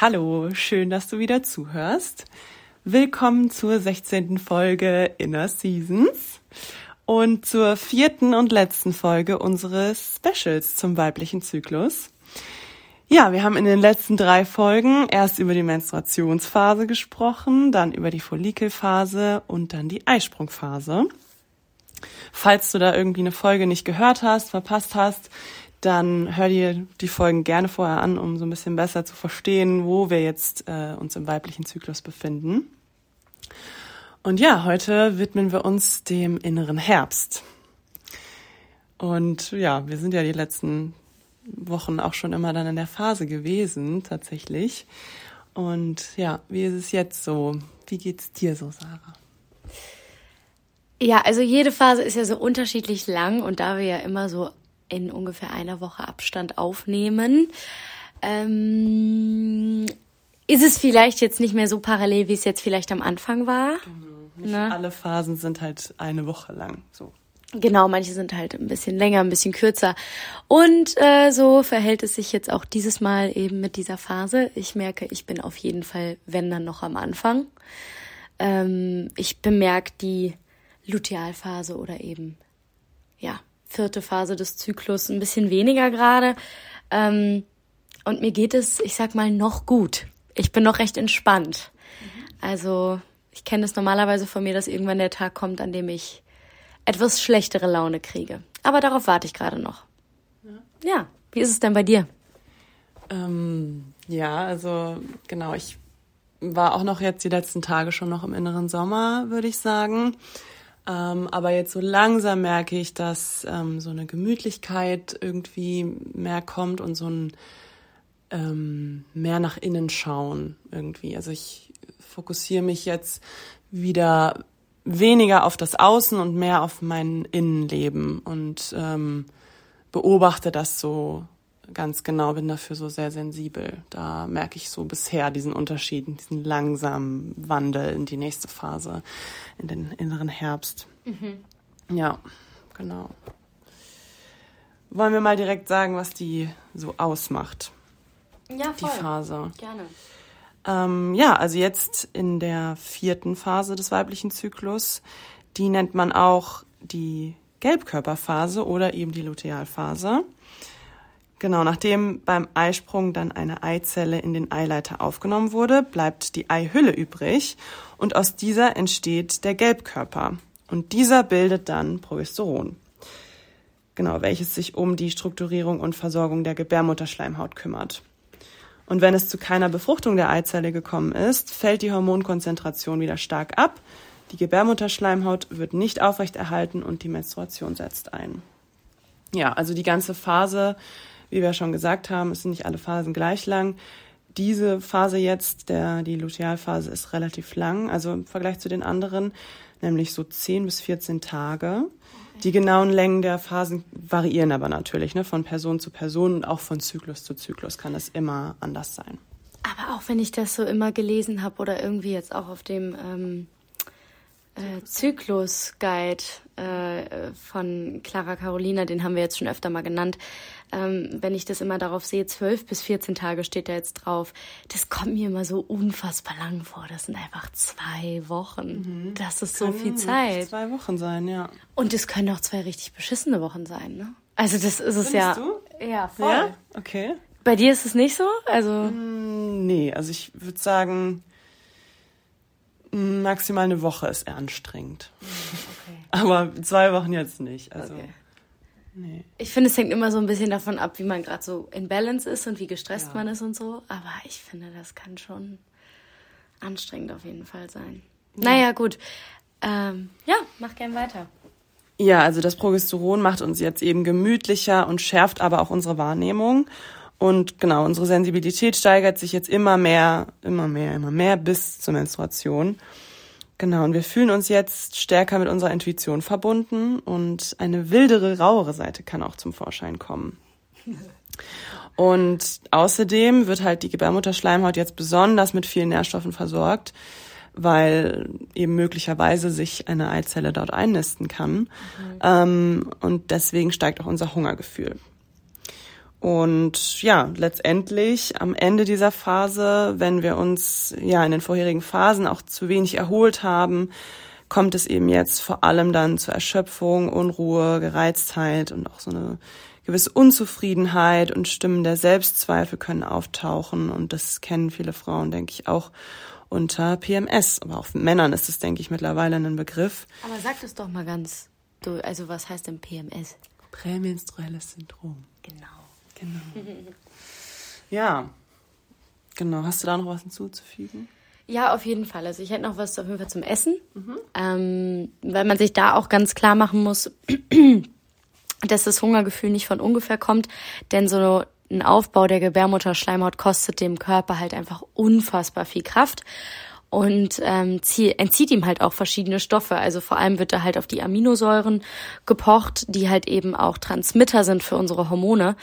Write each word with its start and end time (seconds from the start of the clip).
Hallo, 0.00 0.50
schön, 0.52 0.90
dass 0.90 1.08
du 1.08 1.18
wieder 1.18 1.42
zuhörst. 1.42 2.26
Willkommen 2.84 3.50
zur 3.50 3.80
16. 3.80 4.38
Folge 4.38 5.10
Inner 5.18 5.48
Seasons 5.48 6.38
und 7.04 7.44
zur 7.44 7.74
vierten 7.74 8.32
und 8.32 8.52
letzten 8.52 8.92
Folge 8.92 9.40
unseres 9.40 10.14
Specials 10.14 10.76
zum 10.76 10.96
weiblichen 10.96 11.42
Zyklus. 11.42 12.10
Ja, 13.08 13.32
wir 13.32 13.42
haben 13.42 13.56
in 13.56 13.64
den 13.64 13.80
letzten 13.80 14.16
drei 14.16 14.44
Folgen 14.44 15.08
erst 15.08 15.40
über 15.40 15.52
die 15.52 15.64
Menstruationsphase 15.64 16.86
gesprochen, 16.86 17.72
dann 17.72 17.90
über 17.90 18.12
die 18.12 18.20
Follikelphase 18.20 19.42
und 19.48 19.72
dann 19.72 19.88
die 19.88 20.06
Eisprungphase. 20.06 21.08
Falls 22.30 22.70
du 22.70 22.78
da 22.78 22.94
irgendwie 22.94 23.22
eine 23.22 23.32
Folge 23.32 23.66
nicht 23.66 23.84
gehört 23.84 24.22
hast, 24.22 24.50
verpasst 24.50 24.94
hast, 24.94 25.28
dann 25.80 26.36
hör 26.36 26.48
dir 26.48 26.86
die 27.00 27.08
Folgen 27.08 27.44
gerne 27.44 27.68
vorher 27.68 28.02
an, 28.02 28.18
um 28.18 28.36
so 28.36 28.44
ein 28.44 28.50
bisschen 28.50 28.76
besser 28.76 29.04
zu 29.04 29.14
verstehen, 29.14 29.84
wo 29.84 30.10
wir 30.10 30.22
jetzt 30.22 30.64
äh, 30.66 30.94
uns 30.98 31.14
im 31.16 31.26
weiblichen 31.26 31.64
Zyklus 31.64 32.02
befinden. 32.02 32.68
Und 34.22 34.40
ja, 34.40 34.64
heute 34.64 35.18
widmen 35.18 35.52
wir 35.52 35.64
uns 35.64 36.02
dem 36.02 36.38
inneren 36.38 36.78
Herbst. 36.78 37.44
Und 38.98 39.52
ja, 39.52 39.86
wir 39.86 39.96
sind 39.96 40.12
ja 40.12 40.24
die 40.24 40.32
letzten 40.32 40.94
Wochen 41.44 42.00
auch 42.00 42.14
schon 42.14 42.32
immer 42.32 42.52
dann 42.52 42.66
in 42.66 42.76
der 42.76 42.88
Phase 42.88 43.26
gewesen, 43.26 44.02
tatsächlich. 44.02 44.86
Und 45.54 46.16
ja, 46.16 46.40
wie 46.48 46.64
ist 46.64 46.74
es 46.74 46.92
jetzt 46.92 47.24
so? 47.24 47.56
Wie 47.86 47.98
geht's 47.98 48.32
dir 48.32 48.54
so, 48.56 48.70
Sarah? 48.70 49.14
Ja, 51.00 51.20
also 51.20 51.40
jede 51.40 51.70
Phase 51.70 52.02
ist 52.02 52.16
ja 52.16 52.24
so 52.24 52.36
unterschiedlich 52.36 53.06
lang 53.06 53.42
und 53.42 53.60
da 53.60 53.76
wir 53.76 53.84
ja 53.84 53.98
immer 53.98 54.28
so 54.28 54.50
in 54.88 55.10
ungefähr 55.10 55.52
einer 55.52 55.80
Woche 55.80 56.06
Abstand 56.06 56.58
aufnehmen. 56.58 57.48
Ähm, 58.22 59.86
ist 60.46 60.64
es 60.64 60.78
vielleicht 60.78 61.20
jetzt 61.20 61.40
nicht 61.40 61.54
mehr 61.54 61.68
so 61.68 61.78
parallel, 61.78 62.28
wie 62.28 62.34
es 62.34 62.44
jetzt 62.44 62.60
vielleicht 62.60 62.90
am 62.90 63.02
Anfang 63.02 63.46
war? 63.46 63.76
Genau. 63.84 64.18
Nicht 64.36 64.52
ne? 64.52 64.72
alle 64.72 64.90
Phasen 64.90 65.36
sind 65.36 65.60
halt 65.60 65.94
eine 65.98 66.26
Woche 66.26 66.52
lang 66.52 66.82
so. 66.92 67.12
Genau, 67.52 67.88
manche 67.88 68.12
sind 68.12 68.34
halt 68.34 68.54
ein 68.54 68.66
bisschen 68.66 68.98
länger, 68.98 69.20
ein 69.20 69.30
bisschen 69.30 69.52
kürzer. 69.52 69.94
Und 70.48 70.94
äh, 70.98 71.30
so 71.30 71.62
verhält 71.62 72.02
es 72.02 72.14
sich 72.14 72.30
jetzt 72.30 72.52
auch 72.52 72.66
dieses 72.66 73.00
Mal 73.00 73.32
eben 73.34 73.60
mit 73.60 73.76
dieser 73.76 73.96
Phase. 73.96 74.50
Ich 74.54 74.74
merke, 74.74 75.08
ich 75.10 75.24
bin 75.24 75.40
auf 75.40 75.56
jeden 75.56 75.82
Fall, 75.82 76.18
wenn 76.26 76.50
dann 76.50 76.64
noch 76.64 76.82
am 76.82 76.96
Anfang. 76.98 77.46
Ähm, 78.38 79.08
ich 79.16 79.38
bemerke 79.38 79.92
die 80.00 80.34
Lutealphase 80.84 81.78
oder 81.78 82.00
eben, 82.00 82.36
vierte 83.78 84.02
Phase 84.02 84.34
des 84.34 84.56
Zyklus 84.56 85.08
ein 85.08 85.20
bisschen 85.20 85.50
weniger 85.50 85.92
gerade. 85.92 86.34
Ähm, 86.90 87.44
und 88.04 88.20
mir 88.20 88.32
geht 88.32 88.52
es, 88.52 88.80
ich 88.80 88.96
sag 88.96 89.14
mal, 89.14 89.30
noch 89.30 89.66
gut. 89.66 90.06
Ich 90.34 90.50
bin 90.50 90.64
noch 90.64 90.80
recht 90.80 90.96
entspannt. 90.96 91.70
Also 92.40 93.00
ich 93.30 93.44
kenne 93.44 93.64
es 93.64 93.76
normalerweise 93.76 94.26
von 94.26 94.42
mir, 94.42 94.52
dass 94.52 94.66
irgendwann 94.66 94.98
der 94.98 95.10
Tag 95.10 95.34
kommt, 95.34 95.60
an 95.60 95.72
dem 95.72 95.88
ich 95.88 96.24
etwas 96.86 97.22
schlechtere 97.22 97.68
Laune 97.70 98.00
kriege. 98.00 98.42
Aber 98.64 98.80
darauf 98.80 99.06
warte 99.06 99.28
ich 99.28 99.34
gerade 99.34 99.60
noch. 99.60 99.84
Ja. 100.42 100.90
ja, 100.90 101.06
wie 101.30 101.40
ist 101.40 101.50
es 101.50 101.60
denn 101.60 101.72
bei 101.72 101.84
dir? 101.84 102.08
Ähm, 103.10 103.94
ja, 104.08 104.44
also 104.44 104.96
genau, 105.28 105.54
ich 105.54 105.78
war 106.40 106.74
auch 106.74 106.82
noch 106.82 107.00
jetzt 107.00 107.22
die 107.22 107.28
letzten 107.28 107.62
Tage 107.62 107.92
schon 107.92 108.08
noch 108.08 108.24
im 108.24 108.34
inneren 108.34 108.68
Sommer, 108.68 109.26
würde 109.28 109.46
ich 109.46 109.58
sagen. 109.58 110.16
Ähm, 110.88 111.28
aber 111.28 111.50
jetzt 111.50 111.72
so 111.72 111.80
langsam 111.80 112.40
merke 112.40 112.78
ich, 112.78 112.94
dass 112.94 113.46
ähm, 113.48 113.80
so 113.80 113.90
eine 113.90 114.06
Gemütlichkeit 114.06 115.18
irgendwie 115.20 115.84
mehr 115.84 116.40
kommt 116.40 116.80
und 116.80 116.94
so 116.94 117.08
ein 117.08 117.32
ähm, 118.30 119.04
mehr 119.14 119.38
nach 119.38 119.58
innen 119.58 119.90
schauen 119.90 120.56
irgendwie. 120.70 121.14
Also 121.16 121.30
ich 121.30 121.72
fokussiere 121.98 122.62
mich 122.62 122.84
jetzt 122.86 123.22
wieder 123.70 124.44
weniger 124.84 125.44
auf 125.44 125.56
das 125.58 125.74
Außen 125.74 126.18
und 126.18 126.34
mehr 126.34 126.62
auf 126.62 126.80
mein 126.80 127.26
Innenleben 127.30 128.20
und 128.20 128.74
ähm, 128.76 129.26
beobachte 129.92 130.50
das 130.50 130.80
so 130.80 131.24
ganz 131.74 132.02
genau, 132.02 132.34
bin 132.34 132.48
dafür 132.48 132.76
so 132.76 132.88
sehr 132.88 133.10
sensibel. 133.10 133.82
Da 133.90 134.26
merke 134.26 134.56
ich 134.56 134.70
so 134.70 134.84
bisher 134.84 135.30
diesen 135.30 135.52
Unterschied, 135.52 136.06
diesen 136.06 136.44
langsamen 136.44 137.34
Wandel 137.36 137.94
in 137.94 138.06
die 138.06 138.16
nächste 138.16 138.48
Phase, 138.48 139.02
in 139.58 139.68
den 139.68 139.92
inneren 139.92 140.28
Herbst. 140.28 140.86
Mhm. 141.04 141.44
Ja, 141.90 142.18
genau. 142.74 143.10
Wollen 144.90 145.12
wir 145.12 145.20
mal 145.20 145.36
direkt 145.36 145.68
sagen, 145.68 145.96
was 145.96 146.10
die 146.10 146.48
so 146.74 146.94
ausmacht? 146.96 147.72
Ja, 148.48 148.72
voll. 148.72 148.90
Die 148.92 149.00
Phase. 149.00 149.50
Gerne. 149.58 149.82
Ähm, 150.66 151.14
ja, 151.14 151.36
also 151.36 151.58
jetzt 151.58 152.08
in 152.12 152.40
der 152.40 152.76
vierten 152.76 153.36
Phase 153.36 153.76
des 153.76 153.90
weiblichen 153.90 154.30
Zyklus, 154.30 155.02
die 155.56 155.68
nennt 155.68 155.94
man 155.94 156.12
auch 156.12 156.64
die 156.80 157.36
Gelbkörperphase 157.60 158.66
oder 158.66 158.94
eben 158.94 159.12
die 159.12 159.22
Lutealphase. 159.22 160.24
Genau, 161.38 161.62
nachdem 161.62 162.20
beim 162.24 162.48
Eisprung 162.54 163.12
dann 163.12 163.30
eine 163.30 163.62
Eizelle 163.62 164.18
in 164.18 164.34
den 164.34 164.50
Eileiter 164.50 165.00
aufgenommen 165.00 165.52
wurde, 165.52 165.84
bleibt 165.84 166.34
die 166.34 166.50
Eihülle 166.50 166.90
übrig 166.90 167.56
und 167.96 168.16
aus 168.16 168.34
dieser 168.34 168.76
entsteht 168.76 169.44
der 169.44 169.54
Gelbkörper. 169.54 170.36
Und 170.68 170.92
dieser 170.92 171.22
bildet 171.22 171.68
dann 171.68 172.00
Progesteron. 172.00 172.76
Genau, 173.94 174.20
welches 174.20 174.54
sich 174.54 174.74
um 174.74 174.96
die 174.96 175.10
Strukturierung 175.10 175.80
und 175.80 175.94
Versorgung 175.94 176.44
der 176.44 176.54
Gebärmutterschleimhaut 176.54 177.56
kümmert. 177.56 178.02
Und 178.86 179.00
wenn 179.00 179.14
es 179.14 179.28
zu 179.28 179.38
keiner 179.38 179.68
Befruchtung 179.68 180.16
der 180.16 180.30
Eizelle 180.30 180.72
gekommen 180.72 181.12
ist, 181.12 181.52
fällt 181.52 181.82
die 181.82 181.92
Hormonkonzentration 181.92 183.00
wieder 183.00 183.16
stark 183.16 183.58
ab, 183.58 183.80
die 184.32 184.36
Gebärmutterschleimhaut 184.36 185.46
wird 185.50 185.72
nicht 185.72 186.02
aufrechterhalten 186.02 186.82
und 186.82 187.02
die 187.02 187.08
Menstruation 187.08 187.76
setzt 187.76 188.12
ein. 188.12 188.42
Ja, 189.34 189.52
also 189.52 189.74
die 189.74 189.82
ganze 189.82 190.14
Phase 190.14 190.76
wie 191.30 191.42
wir 191.42 191.52
schon 191.52 191.72
gesagt 191.72 192.10
haben, 192.10 192.32
es 192.32 192.42
sind 192.42 192.52
nicht 192.52 192.66
alle 192.66 192.78
Phasen 192.78 193.12
gleich 193.12 193.46
lang. 193.46 193.76
Diese 194.36 194.80
Phase 194.80 195.18
jetzt, 195.18 195.68
der, 195.68 196.02
die 196.02 196.16
Lutealphase, 196.16 196.90
ist 196.90 197.12
relativ 197.12 197.56
lang, 197.56 197.90
also 197.90 198.12
im 198.12 198.26
Vergleich 198.26 198.58
zu 198.58 198.68
den 198.68 198.82
anderen, 198.82 199.32
nämlich 199.80 200.12
so 200.12 200.22
10 200.24 200.64
bis 200.64 200.80
14 200.80 201.20
Tage. 201.20 201.84
Die 202.44 202.52
genauen 202.52 202.90
Längen 202.90 203.20
der 203.20 203.38
Phasen 203.38 203.84
variieren 203.90 204.52
aber 204.52 204.68
natürlich, 204.68 205.16
ne, 205.16 205.24
von 205.24 205.42
Person 205.42 205.80
zu 205.80 205.90
Person 205.90 206.34
und 206.34 206.44
auch 206.44 206.60
von 206.60 206.78
Zyklus 206.78 207.24
zu 207.24 207.34
Zyklus 207.34 207.78
kann 207.78 207.96
es 207.96 208.08
immer 208.10 208.54
anders 208.60 208.94
sein. 208.94 209.18
Aber 209.64 209.96
auch 209.96 210.02
wenn 210.06 210.20
ich 210.20 210.30
das 210.30 210.54
so 210.54 210.62
immer 210.62 210.92
gelesen 210.92 211.42
habe 211.42 211.60
oder 211.60 211.82
irgendwie 211.82 212.12
jetzt 212.12 212.32
auch 212.32 212.48
auf 212.48 212.62
dem 212.62 212.94
ähm, 212.94 213.46
äh, 214.54 214.84
Zyklus-Guide 214.84 216.22
äh, 216.56 217.32
von 217.32 218.00
Clara 218.04 218.36
Carolina, 218.36 218.84
den 218.84 219.02
haben 219.02 219.16
wir 219.16 219.22
jetzt 219.22 219.38
schon 219.38 219.48
öfter 219.48 219.68
mal 219.68 219.82
genannt, 219.82 220.16
ähm, 220.72 221.18
wenn 221.20 221.34
ich 221.34 221.44
das 221.44 221.60
immer 221.60 221.78
darauf 221.78 222.04
sehe, 222.04 222.26
zwölf 222.26 222.66
bis 222.66 222.82
14 222.82 223.14
Tage 223.14 223.44
steht 223.44 223.68
da 223.68 223.72
jetzt 223.72 223.94
drauf. 223.94 224.34
Das 224.68 224.88
kommt 224.88 225.14
mir 225.14 225.28
immer 225.28 225.44
so 225.44 225.60
unfassbar 225.60 226.36
lang 226.38 226.64
vor. 226.64 226.86
Das 226.88 227.06
sind 227.06 227.16
einfach 227.16 227.50
zwei 227.52 228.22
Wochen. 228.28 228.68
Mhm. 229.08 229.14
Das 229.14 229.42
ist 229.42 229.56
so 229.56 229.72
viel 229.72 229.94
Zeit. 229.94 230.48
Zwei 230.48 230.70
Wochen 230.70 230.98
sein, 230.98 231.28
ja. 231.28 231.48
Und 231.74 231.94
es 231.94 232.06
können 232.06 232.30
auch 232.30 232.40
zwei 232.40 232.62
richtig 232.62 232.92
beschissene 232.92 233.40
Wochen 233.40 233.66
sein, 233.66 233.96
ne? 233.96 234.14
Also 234.36 234.56
das 234.56 234.80
ist 234.80 234.96
es 234.96 235.08
Findest 235.08 235.14
ja. 235.14 235.34
Du? 235.34 235.84
Ja, 235.84 236.08
voll. 236.08 236.30
Ja? 236.30 236.54
Okay. 236.74 237.14
Bei 237.44 237.56
dir 237.56 237.72
ist 237.72 237.86
es 237.86 237.94
nicht 237.94 238.16
so? 238.16 238.28
Also. 238.46 238.70
Mm, 238.70 239.66
nee, 239.66 239.92
also 239.92 240.10
ich 240.10 240.30
würde 240.34 240.58
sagen, 240.58 241.24
maximal 242.92 243.64
eine 243.64 243.82
Woche 243.82 244.06
ist 244.08 244.28
anstrengend. 244.28 245.10
Okay. 245.20 245.98
Aber 246.10 246.52
zwei 246.62 246.92
Wochen 246.92 247.12
jetzt 247.12 247.40
nicht. 247.40 247.74
Also. 247.74 247.94
Okay. 247.94 248.08
Nee. 248.94 249.24
Ich 249.38 249.50
finde, 249.52 249.70
es 249.70 249.76
hängt 249.76 249.92
immer 249.92 250.10
so 250.10 250.18
ein 250.18 250.26
bisschen 250.26 250.50
davon 250.50 250.78
ab, 250.78 250.98
wie 250.98 251.04
man 251.04 251.22
gerade 251.22 251.42
so 251.42 251.68
in 251.72 251.88
Balance 251.88 252.28
ist 252.28 252.46
und 252.46 252.58
wie 252.58 252.66
gestresst 252.66 253.08
ja. 253.08 253.14
man 253.14 253.28
ist 253.28 253.42
und 253.42 253.54
so. 253.54 253.82
Aber 253.88 254.12
ich 254.24 254.38
finde, 254.38 254.66
das 254.76 254.94
kann 254.94 255.18
schon 255.18 255.58
anstrengend 256.60 257.12
auf 257.12 257.24
jeden 257.24 257.46
Fall 257.46 257.70
sein. 257.70 258.02
Ja. 258.36 258.50
Naja, 258.50 258.72
gut. 258.72 258.98
Ähm, 259.62 260.10
ja, 260.26 260.34
mach 260.58 260.74
gern 260.74 260.94
weiter. 260.94 261.26
Ja, 262.00 262.22
also 262.22 262.40
das 262.40 262.56
Progesteron 262.56 263.20
macht 263.20 263.42
uns 263.42 263.58
jetzt 263.58 263.82
eben 263.82 264.04
gemütlicher 264.04 264.86
und 264.86 265.00
schärft 265.00 265.40
aber 265.40 265.60
auch 265.60 265.70
unsere 265.70 265.98
Wahrnehmung. 265.98 266.68
Und 267.18 267.58
genau, 267.58 267.84
unsere 267.84 268.06
Sensibilität 268.06 268.76
steigert 268.76 269.18
sich 269.18 269.32
jetzt 269.32 269.48
immer 269.48 269.76
mehr, 269.76 270.28
immer 270.42 270.68
mehr, 270.68 270.94
immer 270.94 271.10
mehr 271.10 271.36
bis 271.36 271.80
zur 271.80 271.94
Menstruation. 271.94 272.78
Genau, 273.58 273.82
und 273.82 273.92
wir 273.92 274.04
fühlen 274.04 274.30
uns 274.30 274.48
jetzt 274.48 274.96
stärker 274.96 275.40
mit 275.40 275.48
unserer 275.48 275.72
Intuition 275.72 276.22
verbunden 276.22 277.00
und 277.00 277.56
eine 277.58 277.90
wildere, 277.90 278.38
rauere 278.38 278.72
Seite 278.72 279.02
kann 279.02 279.22
auch 279.22 279.36
zum 279.36 279.52
Vorschein 279.52 279.98
kommen. 279.98 280.38
Und 281.96 282.60
außerdem 282.70 283.48
wird 283.48 283.62
halt 283.64 283.82
die 283.82 283.88
Gebärmutterschleimhaut 283.88 284.76
jetzt 284.76 284.94
besonders 284.94 285.52
mit 285.52 285.66
vielen 285.66 285.88
Nährstoffen 285.88 286.30
versorgt, 286.32 286.92
weil 287.54 288.30
eben 288.54 288.76
möglicherweise 288.76 289.50
sich 289.50 289.88
eine 289.88 290.08
Eizelle 290.08 290.52
dort 290.52 290.72
einnisten 290.72 291.26
kann. 291.26 291.52
Mhm. 291.52 291.68
Ähm, 292.22 292.90
und 293.00 293.32
deswegen 293.32 293.72
steigt 293.72 294.00
auch 294.00 294.06
unser 294.06 294.36
Hungergefühl. 294.36 294.96
Und 296.20 297.00
ja, 297.02 297.30
letztendlich 297.36 298.40
am 298.40 298.54
Ende 298.54 298.84
dieser 298.84 299.12
Phase, 299.12 299.94
wenn 299.98 300.22
wir 300.22 300.36
uns 300.36 300.94
ja 301.00 301.24
in 301.24 301.30
den 301.30 301.40
vorherigen 301.40 301.80
Phasen 301.80 302.26
auch 302.26 302.42
zu 302.42 302.68
wenig 302.68 302.96
erholt 302.96 303.42
haben, 303.42 303.90
kommt 304.48 304.74
es 304.74 304.86
eben 304.86 305.08
jetzt 305.08 305.40
vor 305.40 305.62
allem 305.62 305.92
dann 305.92 306.18
zur 306.18 306.34
Erschöpfung, 306.34 307.08
Unruhe, 307.08 307.80
Gereiztheit 307.80 308.72
und 308.72 308.88
auch 308.88 308.98
so 308.98 309.10
eine 309.10 309.38
gewisse 309.84 310.10
Unzufriedenheit 310.10 311.30
und 311.30 311.48
Stimmen 311.48 311.84
der 311.84 311.96
Selbstzweifel 311.96 312.78
können 312.78 313.02
auftauchen. 313.02 313.90
Und 313.90 314.12
das 314.12 314.40
kennen 314.40 314.70
viele 314.70 314.92
Frauen, 314.92 315.30
denke 315.30 315.52
ich, 315.52 315.68
auch 315.68 315.92
unter 316.48 316.96
PMS. 316.96 317.62
Aber 317.62 317.78
auch 317.78 317.94
Männern 317.94 318.32
ist 318.32 318.48
es, 318.48 318.58
denke 318.58 318.80
ich, 318.80 318.90
mittlerweile 318.90 319.36
ein 319.36 319.56
Begriff. 319.56 320.06
Aber 320.24 320.38
sag 320.42 320.60
das 320.60 320.74
doch 320.74 320.88
mal 320.88 321.04
ganz, 321.04 321.48
du, 321.82 322.04
also 322.04 322.28
was 322.28 322.48
heißt 322.48 322.66
denn 322.66 322.80
PMS? 322.80 323.36
Prämenstruelles 323.70 324.72
Syndrom. 324.72 325.24
Genau. 325.42 325.77
Genau. 326.18 326.66
ja, 327.90 328.28
genau. 329.36 329.62
Hast 329.62 329.82
du 329.82 329.86
da 329.86 329.96
noch 329.96 330.06
was 330.06 330.22
hinzuzufügen? 330.22 331.08
Ja, 331.46 331.74
auf 331.74 331.86
jeden 331.86 332.04
Fall. 332.04 332.26
Also 332.26 332.42
ich 332.42 332.50
hätte 332.50 332.62
noch 332.62 332.76
was 332.76 332.98
auf 332.98 333.06
jeden 333.06 333.18
Fall 333.18 333.30
zum 333.30 333.42
Essen, 333.42 333.76
mhm. 333.94 334.18
ähm, 334.34 335.12
weil 335.22 335.44
man 335.44 335.56
sich 335.56 335.72
da 335.72 335.94
auch 335.94 336.10
ganz 336.10 336.34
klar 336.34 336.54
machen 336.54 336.82
muss, 336.82 337.10
dass 338.68 338.84
das 338.84 339.00
Hungergefühl 339.00 339.50
nicht 339.50 339.66
von 339.66 339.80
ungefähr 339.80 340.18
kommt, 340.18 340.48
denn 340.92 341.08
so 341.08 341.44
ein 341.70 341.82
Aufbau 341.82 342.26
der 342.26 342.40
Gebärmutterschleimhaut 342.40 343.38
kostet 343.38 343.80
dem 343.80 343.98
Körper 343.98 344.38
halt 344.38 344.52
einfach 344.52 344.82
unfassbar 344.94 345.64
viel 345.64 345.82
Kraft 345.82 346.22
und 346.90 347.40
ähm, 347.42 347.80
entzieht 348.16 348.50
ihm 348.50 348.64
halt 348.64 348.80
auch 348.80 348.94
verschiedene 348.94 349.40
Stoffe. 349.40 349.76
Also 349.76 350.00
vor 350.00 350.16
allem 350.16 350.38
wird 350.38 350.52
da 350.52 350.62
halt 350.62 350.78
auf 350.78 350.86
die 350.86 351.02
Aminosäuren 351.02 351.82
gepocht, 352.24 352.86
die 352.88 353.10
halt 353.10 353.28
eben 353.28 353.54
auch 353.54 353.76
Transmitter 353.76 354.42
sind 354.42 354.62
für 354.62 354.76
unsere 354.76 355.10
Hormone. 355.10 355.56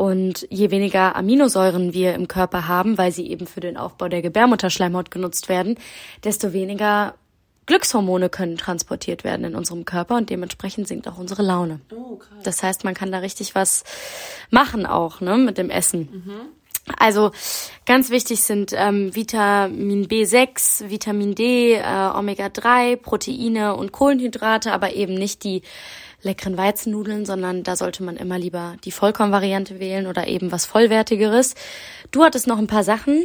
Und 0.00 0.46
je 0.48 0.70
weniger 0.70 1.14
Aminosäuren 1.14 1.92
wir 1.92 2.14
im 2.14 2.26
Körper 2.26 2.66
haben, 2.66 2.96
weil 2.96 3.12
sie 3.12 3.30
eben 3.30 3.46
für 3.46 3.60
den 3.60 3.76
Aufbau 3.76 4.08
der 4.08 4.22
Gebärmutterschleimhaut 4.22 5.10
genutzt 5.10 5.50
werden, 5.50 5.76
desto 6.24 6.54
weniger 6.54 7.16
Glückshormone 7.66 8.30
können 8.30 8.56
transportiert 8.56 9.24
werden 9.24 9.44
in 9.44 9.54
unserem 9.54 9.84
Körper 9.84 10.16
und 10.16 10.30
dementsprechend 10.30 10.88
sinkt 10.88 11.06
auch 11.06 11.18
unsere 11.18 11.42
Laune. 11.42 11.80
Oh, 11.94 12.18
das 12.44 12.62
heißt, 12.62 12.82
man 12.82 12.94
kann 12.94 13.12
da 13.12 13.18
richtig 13.18 13.54
was 13.54 13.84
machen 14.48 14.86
auch 14.86 15.20
ne, 15.20 15.36
mit 15.36 15.58
dem 15.58 15.68
Essen. 15.68 16.08
Mhm. 16.10 16.40
Also 16.96 17.30
ganz 17.84 18.08
wichtig 18.08 18.42
sind 18.42 18.72
ähm, 18.74 19.14
Vitamin 19.14 20.08
B6, 20.08 20.88
Vitamin 20.88 21.34
D, 21.34 21.74
äh, 21.74 21.82
Omega-3, 21.82 22.96
Proteine 22.96 23.76
und 23.76 23.92
Kohlenhydrate, 23.92 24.72
aber 24.72 24.94
eben 24.94 25.12
nicht 25.12 25.44
die 25.44 25.60
leckeren 26.22 26.56
Weizennudeln, 26.56 27.24
sondern 27.24 27.62
da 27.62 27.76
sollte 27.76 28.02
man 28.02 28.16
immer 28.16 28.38
lieber 28.38 28.76
die 28.84 28.92
Vollkornvariante 28.92 29.80
wählen 29.80 30.06
oder 30.06 30.26
eben 30.26 30.52
was 30.52 30.66
Vollwertigeres. 30.66 31.54
Du 32.10 32.24
hattest 32.24 32.46
noch 32.46 32.58
ein 32.58 32.66
paar 32.66 32.84
Sachen, 32.84 33.24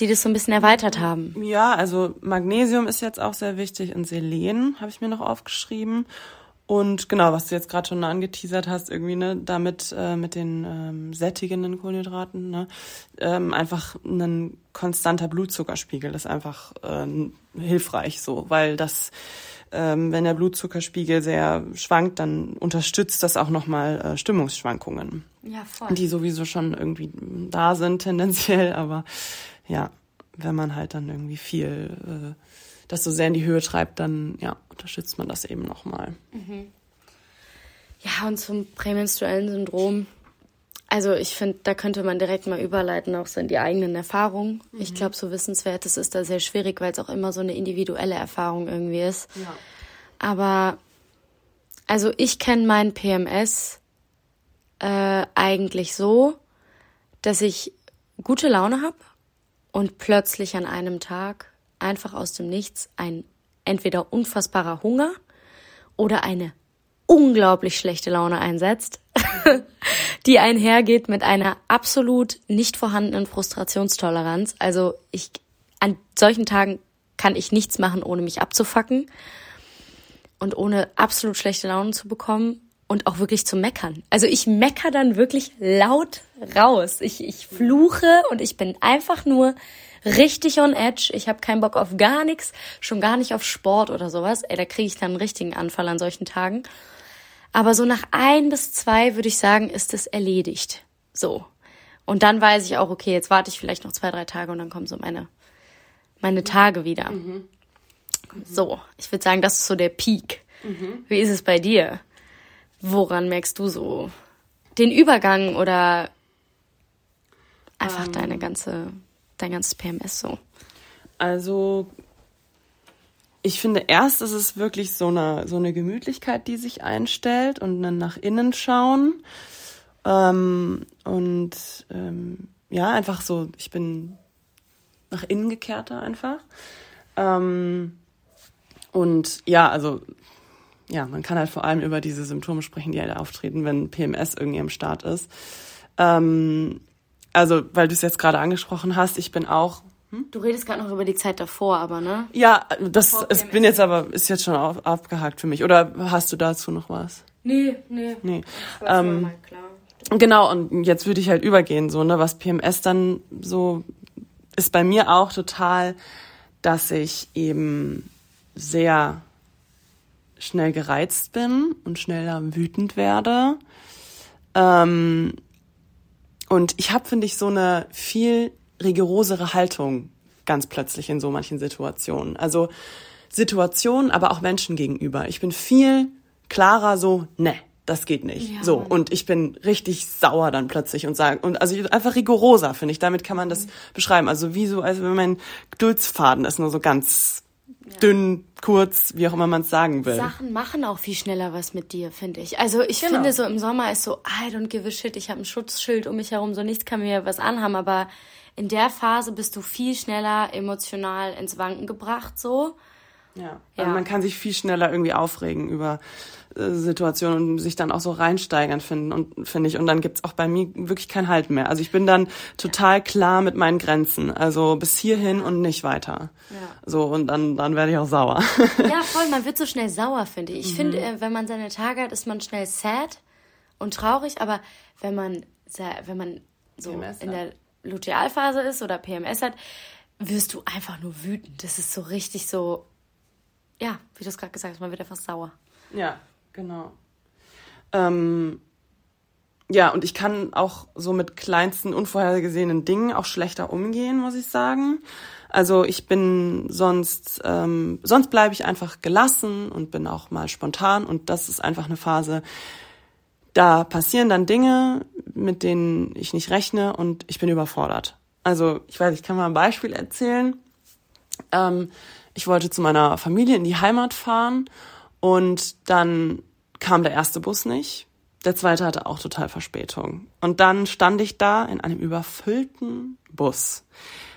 die 0.00 0.06
das 0.06 0.22
so 0.22 0.28
ein 0.28 0.32
bisschen 0.32 0.52
erweitert 0.52 0.98
haben. 0.98 1.34
Ja, 1.42 1.74
also 1.74 2.14
Magnesium 2.20 2.86
ist 2.86 3.00
jetzt 3.00 3.20
auch 3.20 3.34
sehr 3.34 3.56
wichtig 3.56 3.94
und 3.94 4.06
Selen 4.06 4.76
habe 4.80 4.90
ich 4.90 5.00
mir 5.00 5.08
noch 5.08 5.20
aufgeschrieben. 5.20 6.06
Und 6.66 7.10
genau, 7.10 7.30
was 7.32 7.48
du 7.48 7.54
jetzt 7.54 7.68
gerade 7.68 7.88
schon 7.88 8.02
angeteasert 8.04 8.66
hast, 8.68 8.90
irgendwie, 8.90 9.16
ne, 9.16 9.36
damit 9.36 9.94
äh, 9.96 10.16
mit 10.16 10.34
den 10.34 10.64
ähm, 10.64 11.12
sättigenden 11.12 11.78
Kohlenhydraten, 11.78 12.50
ne, 12.50 12.68
ähm, 13.18 13.52
einfach 13.52 13.96
ein 14.02 14.56
konstanter 14.72 15.28
Blutzuckerspiegel 15.28 16.14
ist 16.14 16.26
einfach 16.26 16.72
äh, 16.82 17.06
hilfreich 17.58 18.22
so, 18.22 18.46
weil 18.48 18.78
das 18.78 19.10
ähm, 19.74 20.12
wenn 20.12 20.24
der 20.24 20.34
Blutzuckerspiegel 20.34 21.22
sehr 21.22 21.64
schwankt, 21.74 22.18
dann 22.18 22.54
unterstützt 22.54 23.22
das 23.22 23.36
auch 23.36 23.50
nochmal 23.50 24.00
äh, 24.00 24.16
Stimmungsschwankungen. 24.16 25.24
Ja, 25.42 25.64
voll. 25.64 25.94
Die 25.94 26.08
sowieso 26.08 26.44
schon 26.44 26.74
irgendwie 26.74 27.10
da 27.50 27.74
sind 27.74 28.02
tendenziell, 28.02 28.72
aber 28.72 29.04
ja, 29.68 29.90
wenn 30.36 30.54
man 30.54 30.74
halt 30.74 30.94
dann 30.94 31.08
irgendwie 31.08 31.36
viel 31.36 31.90
äh, 32.06 32.42
das 32.88 33.04
so 33.04 33.10
sehr 33.10 33.28
in 33.28 33.34
die 33.34 33.44
Höhe 33.44 33.60
treibt, 33.60 33.98
dann 33.98 34.36
ja, 34.40 34.56
unterstützt 34.68 35.18
man 35.18 35.28
das 35.28 35.44
eben 35.44 35.62
nochmal. 35.62 36.14
Mhm. 36.32 36.66
Ja, 38.00 38.28
und 38.28 38.38
zum 38.38 38.66
prämenstruellen 38.74 39.48
Syndrom 39.48 40.06
also 40.94 41.12
ich 41.12 41.34
finde, 41.34 41.58
da 41.64 41.74
könnte 41.74 42.04
man 42.04 42.20
direkt 42.20 42.46
mal 42.46 42.60
überleiten, 42.60 43.16
auch 43.16 43.26
so 43.26 43.40
in 43.40 43.48
die 43.48 43.58
eigenen 43.58 43.96
Erfahrungen. 43.96 44.62
Mhm. 44.70 44.80
Ich 44.80 44.94
glaube, 44.94 45.16
so 45.16 45.32
Wissenswertes 45.32 45.96
ist 45.96 46.14
da 46.14 46.24
sehr 46.24 46.38
schwierig, 46.38 46.80
weil 46.80 46.92
es 46.92 47.00
auch 47.00 47.08
immer 47.08 47.32
so 47.32 47.40
eine 47.40 47.56
individuelle 47.56 48.14
Erfahrung 48.14 48.68
irgendwie 48.68 49.02
ist. 49.02 49.28
Ja. 49.34 49.52
Aber 50.20 50.78
also 51.88 52.12
ich 52.16 52.38
kenne 52.38 52.64
mein 52.64 52.94
PMS 52.94 53.80
äh, 54.78 55.26
eigentlich 55.34 55.96
so, 55.96 56.38
dass 57.22 57.40
ich 57.40 57.72
gute 58.22 58.48
Laune 58.48 58.80
habe 58.80 58.94
und 59.72 59.98
plötzlich 59.98 60.54
an 60.54 60.64
einem 60.64 61.00
Tag 61.00 61.50
einfach 61.80 62.14
aus 62.14 62.34
dem 62.34 62.48
Nichts 62.48 62.88
ein 62.94 63.24
entweder 63.64 64.12
unfassbarer 64.12 64.84
Hunger 64.84 65.10
oder 65.96 66.22
eine 66.22 66.52
unglaublich 67.06 67.80
schlechte 67.80 68.10
Laune 68.10 68.38
einsetzt. 68.40 69.00
die 70.26 70.38
einhergeht 70.38 71.08
mit 71.08 71.22
einer 71.22 71.56
absolut 71.68 72.38
nicht 72.48 72.76
vorhandenen 72.76 73.26
Frustrationstoleranz. 73.26 74.54
Also 74.58 74.94
ich, 75.10 75.30
an 75.80 75.96
solchen 76.18 76.46
Tagen 76.46 76.78
kann 77.16 77.36
ich 77.36 77.52
nichts 77.52 77.78
machen, 77.78 78.02
ohne 78.02 78.22
mich 78.22 78.40
abzufacken 78.40 79.10
und 80.38 80.56
ohne 80.56 80.88
absolut 80.96 81.36
schlechte 81.36 81.68
Laune 81.68 81.92
zu 81.92 82.08
bekommen 82.08 82.60
und 82.86 83.06
auch 83.06 83.18
wirklich 83.18 83.46
zu 83.46 83.56
meckern. 83.56 84.02
Also 84.10 84.26
ich 84.26 84.46
mecker 84.46 84.90
dann 84.90 85.16
wirklich 85.16 85.52
laut 85.58 86.20
raus. 86.54 87.00
Ich, 87.00 87.22
ich 87.24 87.46
fluche 87.46 88.22
und 88.30 88.40
ich 88.40 88.56
bin 88.56 88.76
einfach 88.80 89.24
nur 89.24 89.54
richtig 90.04 90.60
on 90.60 90.74
edge. 90.74 91.10
Ich 91.14 91.28
habe 91.28 91.40
keinen 91.40 91.60
Bock 91.60 91.76
auf 91.76 91.96
gar 91.96 92.24
nichts, 92.24 92.52
schon 92.80 93.00
gar 93.00 93.16
nicht 93.16 93.34
auf 93.34 93.42
Sport 93.42 93.90
oder 93.90 94.10
sowas. 94.10 94.42
Ey, 94.42 94.56
da 94.56 94.64
kriege 94.64 94.86
ich 94.86 94.96
dann 94.96 95.12
einen 95.12 95.16
richtigen 95.16 95.54
Anfall 95.54 95.88
an 95.88 95.98
solchen 95.98 96.26
Tagen. 96.26 96.64
Aber 97.54 97.74
so 97.74 97.84
nach 97.84 98.02
ein 98.10 98.48
bis 98.48 98.72
zwei 98.72 99.14
würde 99.14 99.28
ich 99.28 99.38
sagen, 99.38 99.70
ist 99.70 99.94
es 99.94 100.08
erledigt. 100.08 100.84
So. 101.12 101.46
Und 102.04 102.24
dann 102.24 102.40
weiß 102.40 102.66
ich 102.66 102.76
auch, 102.78 102.90
okay, 102.90 103.12
jetzt 103.12 103.30
warte 103.30 103.48
ich 103.48 103.60
vielleicht 103.60 103.84
noch 103.84 103.92
zwei, 103.92 104.10
drei 104.10 104.24
Tage 104.24 104.50
und 104.50 104.58
dann 104.58 104.70
kommen 104.70 104.88
so 104.88 104.96
meine, 104.96 105.28
meine 106.20 106.42
Tage 106.42 106.84
wieder. 106.84 107.12
Mhm. 107.12 107.48
So, 108.44 108.80
ich 108.98 109.10
würde 109.12 109.22
sagen, 109.22 109.40
das 109.40 109.60
ist 109.60 109.68
so 109.68 109.76
der 109.76 109.88
Peak. 109.88 110.42
Mhm. 110.64 111.04
Wie 111.06 111.20
ist 111.20 111.30
es 111.30 111.42
bei 111.42 111.60
dir? 111.60 112.00
Woran 112.80 113.28
merkst 113.28 113.56
du 113.60 113.68
so 113.68 114.10
den 114.76 114.90
Übergang 114.90 115.54
oder 115.54 116.10
einfach 117.78 118.06
ähm, 118.06 118.12
deine 118.12 118.38
ganze, 118.38 118.88
dein 119.38 119.52
ganzes 119.52 119.76
PMS 119.76 120.18
so? 120.18 120.38
Also 121.18 121.86
ich 123.46 123.60
finde, 123.60 123.84
erst 123.88 124.22
ist 124.22 124.32
es 124.32 124.56
wirklich 124.56 124.94
so 124.94 125.08
eine, 125.08 125.46
so 125.46 125.56
eine 125.56 125.74
Gemütlichkeit, 125.74 126.48
die 126.48 126.56
sich 126.56 126.82
einstellt 126.82 127.58
und 127.58 127.82
dann 127.82 127.98
nach 127.98 128.16
innen 128.16 128.54
schauen. 128.54 129.22
Ähm, 130.06 130.86
und 131.04 131.86
ähm, 131.90 132.48
ja, 132.70 132.90
einfach 132.90 133.20
so, 133.20 133.50
ich 133.58 133.70
bin 133.70 134.16
nach 135.10 135.24
innen 135.24 135.50
gekehrter 135.50 136.00
einfach. 136.00 136.38
Ähm, 137.16 137.98
und 138.92 139.42
ja, 139.46 139.68
also 139.68 140.00
ja, 140.88 141.04
man 141.04 141.22
kann 141.22 141.36
halt 141.36 141.50
vor 141.50 141.64
allem 141.64 141.80
über 141.80 142.00
diese 142.00 142.24
Symptome 142.24 142.62
sprechen, 142.62 142.92
die 142.92 143.00
halt 143.00 143.14
auftreten, 143.14 143.66
wenn 143.66 143.90
PMS 143.90 144.34
irgendwie 144.34 144.60
am 144.60 144.70
Start 144.70 145.02
ist. 145.02 145.30
Ähm, 145.98 146.80
also, 147.34 147.62
weil 147.74 147.88
du 147.88 147.92
es 147.94 148.00
jetzt 148.00 148.18
gerade 148.18 148.38
angesprochen 148.38 148.96
hast, 148.96 149.18
ich 149.18 149.32
bin 149.32 149.44
auch 149.44 149.82
hm? 150.14 150.26
Du 150.30 150.38
redest 150.38 150.66
gerade 150.66 150.82
noch 150.82 150.90
über 150.90 151.04
die 151.04 151.14
Zeit 151.14 151.40
davor, 151.40 151.78
aber 151.78 152.00
ne? 152.00 152.28
Ja, 152.32 152.66
das 152.80 153.24
es 153.28 153.44
bin 153.44 153.64
jetzt 153.64 153.80
aber 153.80 154.12
ist 154.12 154.28
jetzt 154.28 154.44
schon 154.44 154.54
auf, 154.54 154.86
abgehakt 154.86 155.40
für 155.40 155.46
mich. 155.46 155.64
Oder 155.64 155.92
hast 155.98 156.32
du 156.32 156.36
dazu 156.36 156.70
noch 156.70 156.88
was? 156.88 157.24
Nee, 157.42 157.76
nee. 157.88 158.16
Nee. 158.22 158.42
Ähm, 158.86 159.22
mal 159.22 159.34
klar. 159.46 160.18
Genau, 160.18 160.50
und 160.50 160.84
jetzt 160.84 161.06
würde 161.06 161.20
ich 161.20 161.28
halt 161.28 161.42
übergehen, 161.42 161.88
so, 161.90 162.04
ne, 162.04 162.18
was 162.18 162.38
PMS 162.38 162.82
dann 162.82 163.20
so 163.40 163.84
ist 164.56 164.70
bei 164.70 164.84
mir 164.84 165.10
auch 165.10 165.32
total, 165.32 165.94
dass 166.62 166.90
ich 166.90 167.28
eben 167.34 168.08
sehr 168.54 169.22
schnell 170.38 170.72
gereizt 170.72 171.32
bin 171.32 171.74
und 171.84 171.98
schneller 171.98 172.54
wütend 172.54 172.96
werde. 172.96 173.56
Ähm, 174.54 175.34
und 176.48 176.74
ich 176.76 176.92
habe, 176.92 177.08
finde 177.08 177.26
ich, 177.26 177.36
so 177.36 177.46
eine 177.46 177.86
viel 177.90 178.52
rigorosere 178.82 179.54
Haltung 179.54 180.10
ganz 180.46 180.66
plötzlich 180.66 181.10
in 181.10 181.20
so 181.20 181.30
manchen 181.30 181.58
Situationen. 181.58 182.36
Also 182.36 182.68
Situationen, 183.28 184.10
aber 184.10 184.30
auch 184.30 184.40
Menschen 184.40 184.76
gegenüber. 184.76 185.28
Ich 185.28 185.40
bin 185.40 185.52
viel 185.52 186.08
klarer 186.48 186.98
so, 186.98 187.26
ne, 187.36 187.54
das 187.86 188.06
geht 188.06 188.24
nicht. 188.24 188.50
Ja. 188.50 188.62
So 188.62 188.76
und 188.76 189.12
ich 189.12 189.26
bin 189.26 189.56
richtig 189.64 190.06
sauer 190.06 190.50
dann 190.50 190.68
plötzlich 190.68 191.06
und 191.06 191.16
sage 191.16 191.40
und 191.40 191.60
also 191.60 191.76
einfach 191.90 192.14
rigoroser 192.14 192.74
finde 192.74 192.92
ich. 192.92 192.98
Damit 192.98 193.24
kann 193.24 193.36
man 193.36 193.48
das 193.48 193.66
mhm. 193.66 193.70
beschreiben. 193.92 194.28
Also 194.28 194.54
wie 194.54 194.66
so, 194.66 194.82
als 194.82 195.02
wenn 195.02 195.14
mein 195.14 195.38
Geduldsfaden 195.70 196.44
ist 196.44 196.58
nur 196.58 196.70
so 196.70 196.80
ganz 196.80 197.42
dünn, 198.02 198.44
kurz, 198.62 199.12
wie 199.16 199.28
auch 199.28 199.34
immer 199.34 199.46
man 199.46 199.60
es 199.62 199.70
sagen 199.70 200.04
will. 200.06 200.16
Sachen 200.16 200.52
machen 200.52 200.84
auch 200.84 200.98
viel 200.98 201.14
schneller 201.14 201.52
was 201.52 201.74
mit 201.74 201.92
dir, 201.92 202.10
finde 202.10 202.40
ich. 202.40 202.58
Also 202.58 202.80
ich 202.80 203.00
Genau. 203.00 203.14
finde 203.14 203.32
so 203.32 203.44
im 203.44 203.58
Sommer 203.58 203.92
ist 203.92 204.02
so, 204.02 204.18
I 204.26 204.54
don't 204.54 204.68
give 204.68 204.88
a 204.88 204.90
shit, 204.90 205.16
ich 205.16 205.28
habe 205.28 205.40
ein 205.40 205.44
Schutzschild 205.44 206.06
um 206.06 206.16
mich 206.16 206.30
herum, 206.30 206.54
so 206.54 206.62
nichts 206.62 206.84
kann 206.86 207.00
mir 207.00 207.26
was 207.26 207.38
anhaben, 207.38 207.76
aber 207.76 208.08
in 208.56 208.68
der 208.68 208.90
Phase 208.90 209.32
bist 209.32 209.56
du 209.56 209.62
viel 209.62 209.94
schneller 209.94 210.52
emotional 210.54 211.32
ins 211.34 211.58
Wanken 211.58 211.86
gebracht, 211.86 212.38
so. 212.38 212.76
Ja. 213.34 213.42
Ja. 213.44 213.58
Also 213.78 213.90
man 213.90 214.04
kann 214.04 214.22
sich 214.22 214.38
viel 214.38 214.52
schneller 214.54 214.92
irgendwie 214.92 215.12
aufregen 215.12 215.68
über 215.68 215.98
äh, 216.54 216.70
Situationen 216.70 217.50
und 217.50 217.58
sich 217.58 217.74
dann 217.74 217.90
auch 217.90 217.98
so 217.98 218.12
reinsteigern 218.12 218.80
finden 218.80 219.10
und 219.12 219.48
finde 219.48 219.68
ich. 219.68 219.76
Und 219.76 219.86
dann 219.86 220.00
gibt's 220.00 220.22
auch 220.22 220.34
bei 220.34 220.46
mir 220.46 220.68
wirklich 220.74 221.08
kein 221.08 221.26
Halt 221.26 221.50
mehr. 221.50 221.68
Also 221.68 221.82
ich 221.82 221.90
bin 221.90 222.06
dann 222.06 222.28
total 222.56 223.02
klar 223.02 223.42
mit 223.42 223.56
meinen 223.56 223.78
Grenzen. 223.78 224.30
Also 224.30 224.76
bis 224.76 224.96
hierhin 224.96 225.40
und 225.40 225.60
nicht 225.62 225.82
weiter. 225.82 226.30
Ja. 226.50 226.56
So, 226.86 227.02
und 227.06 227.26
dann, 227.26 227.56
dann 227.56 227.74
werde 227.74 227.90
ich 227.90 227.98
auch 227.98 228.06
sauer. 228.06 228.40
Ja, 228.78 229.02
voll, 229.02 229.28
man 229.30 229.44
wird 229.44 229.58
so 229.58 229.66
schnell 229.66 229.88
sauer, 229.88 230.26
finde 230.26 230.52
ich. 230.52 230.66
Ich 230.66 230.72
Mhm. 230.74 230.76
finde, 230.76 231.00
äh, 231.00 231.20
wenn 231.20 231.32
man 231.32 231.48
seine 231.48 231.70
Tage 231.70 232.02
hat, 232.02 232.12
ist 232.12 232.28
man 232.28 232.40
schnell 232.40 232.66
sad 232.66 233.18
und 233.80 233.94
traurig, 233.94 234.40
aber 234.40 234.60
wenn 235.00 235.16
man, 235.16 235.44
wenn 236.06 236.16
man 236.16 236.40
so 236.76 236.92
in 236.92 237.30
der 237.32 237.52
Lutealphase 237.84 238.60
ist 238.62 238.82
oder 238.82 238.98
PMS 238.98 239.42
hat, 239.42 239.54
wirst 240.18 240.54
du 240.54 240.62
einfach 240.64 241.00
nur 241.00 241.22
wütend. 241.22 241.62
Das 241.62 241.78
ist 241.78 241.92
so 241.92 242.00
richtig 242.00 242.46
so, 242.46 242.86
ja, 243.80 243.98
wie 244.16 244.24
du 244.24 244.30
es 244.30 244.38
gerade 244.38 244.52
gesagt 244.52 244.74
hast, 244.74 244.80
man 244.80 244.90
wird 244.90 245.00
einfach 245.00 245.16
sauer. 245.16 245.52
Ja, 245.92 246.18
genau. 246.52 246.92
Ähm, 247.92 248.60
ja, 249.70 249.90
und 249.90 250.04
ich 250.04 250.14
kann 250.14 250.52
auch 250.52 250.88
so 250.94 251.12
mit 251.12 251.36
kleinsten 251.36 251.94
unvorhergesehenen 251.94 252.84
Dingen 252.84 253.12
auch 253.12 253.24
schlechter 253.24 253.72
umgehen, 253.72 254.18
muss 254.18 254.34
ich 254.34 254.46
sagen. 254.46 254.98
Also 255.48 255.84
ich 255.84 256.06
bin 256.06 256.66
sonst, 256.68 257.40
ähm, 257.44 258.00
sonst 258.02 258.28
bleibe 258.28 258.52
ich 258.52 258.64
einfach 258.64 259.00
gelassen 259.00 259.70
und 259.70 259.90
bin 259.90 260.06
auch 260.06 260.30
mal 260.30 260.48
spontan 260.48 261.06
und 261.06 261.30
das 261.30 261.48
ist 261.48 261.62
einfach 261.62 261.86
eine 261.86 261.96
Phase, 261.96 262.42
da 263.54 263.84
passieren 263.84 264.28
dann 264.28 264.46
Dinge, 264.46 265.06
mit 265.32 265.62
denen 265.62 266.14
ich 266.16 266.34
nicht 266.34 266.50
rechne 266.50 266.96
und 266.96 267.24
ich 267.28 267.38
bin 267.38 267.48
überfordert. 267.48 268.16
Also 268.42 268.80
ich 268.88 269.00
weiß, 269.00 269.14
ich 269.14 269.22
kann 269.22 269.36
mal 269.36 269.46
ein 269.46 269.54
Beispiel 269.54 269.92
erzählen. 269.92 270.56
Ähm, 271.50 271.90
ich 272.34 272.46
wollte 272.46 272.68
zu 272.68 272.82
meiner 272.82 273.16
Familie 273.16 273.56
in 273.56 273.64
die 273.64 273.76
Heimat 273.76 274.12
fahren 274.12 274.68
und 275.20 275.88
dann 275.88 276.42
kam 276.80 277.02
der 277.02 277.12
erste 277.12 277.40
Bus 277.40 277.64
nicht. 277.64 278.06
Der 278.44 278.56
zweite 278.56 278.84
hatte 278.84 279.06
auch 279.06 279.18
total 279.18 279.48
Verspätung. 279.48 280.26
Und 280.40 280.60
dann 280.60 280.86
stand 280.86 281.20
ich 281.20 281.38
da 281.38 281.64
in 281.64 281.80
einem 281.80 281.98
überfüllten 281.98 283.16
Bus. 283.32 283.84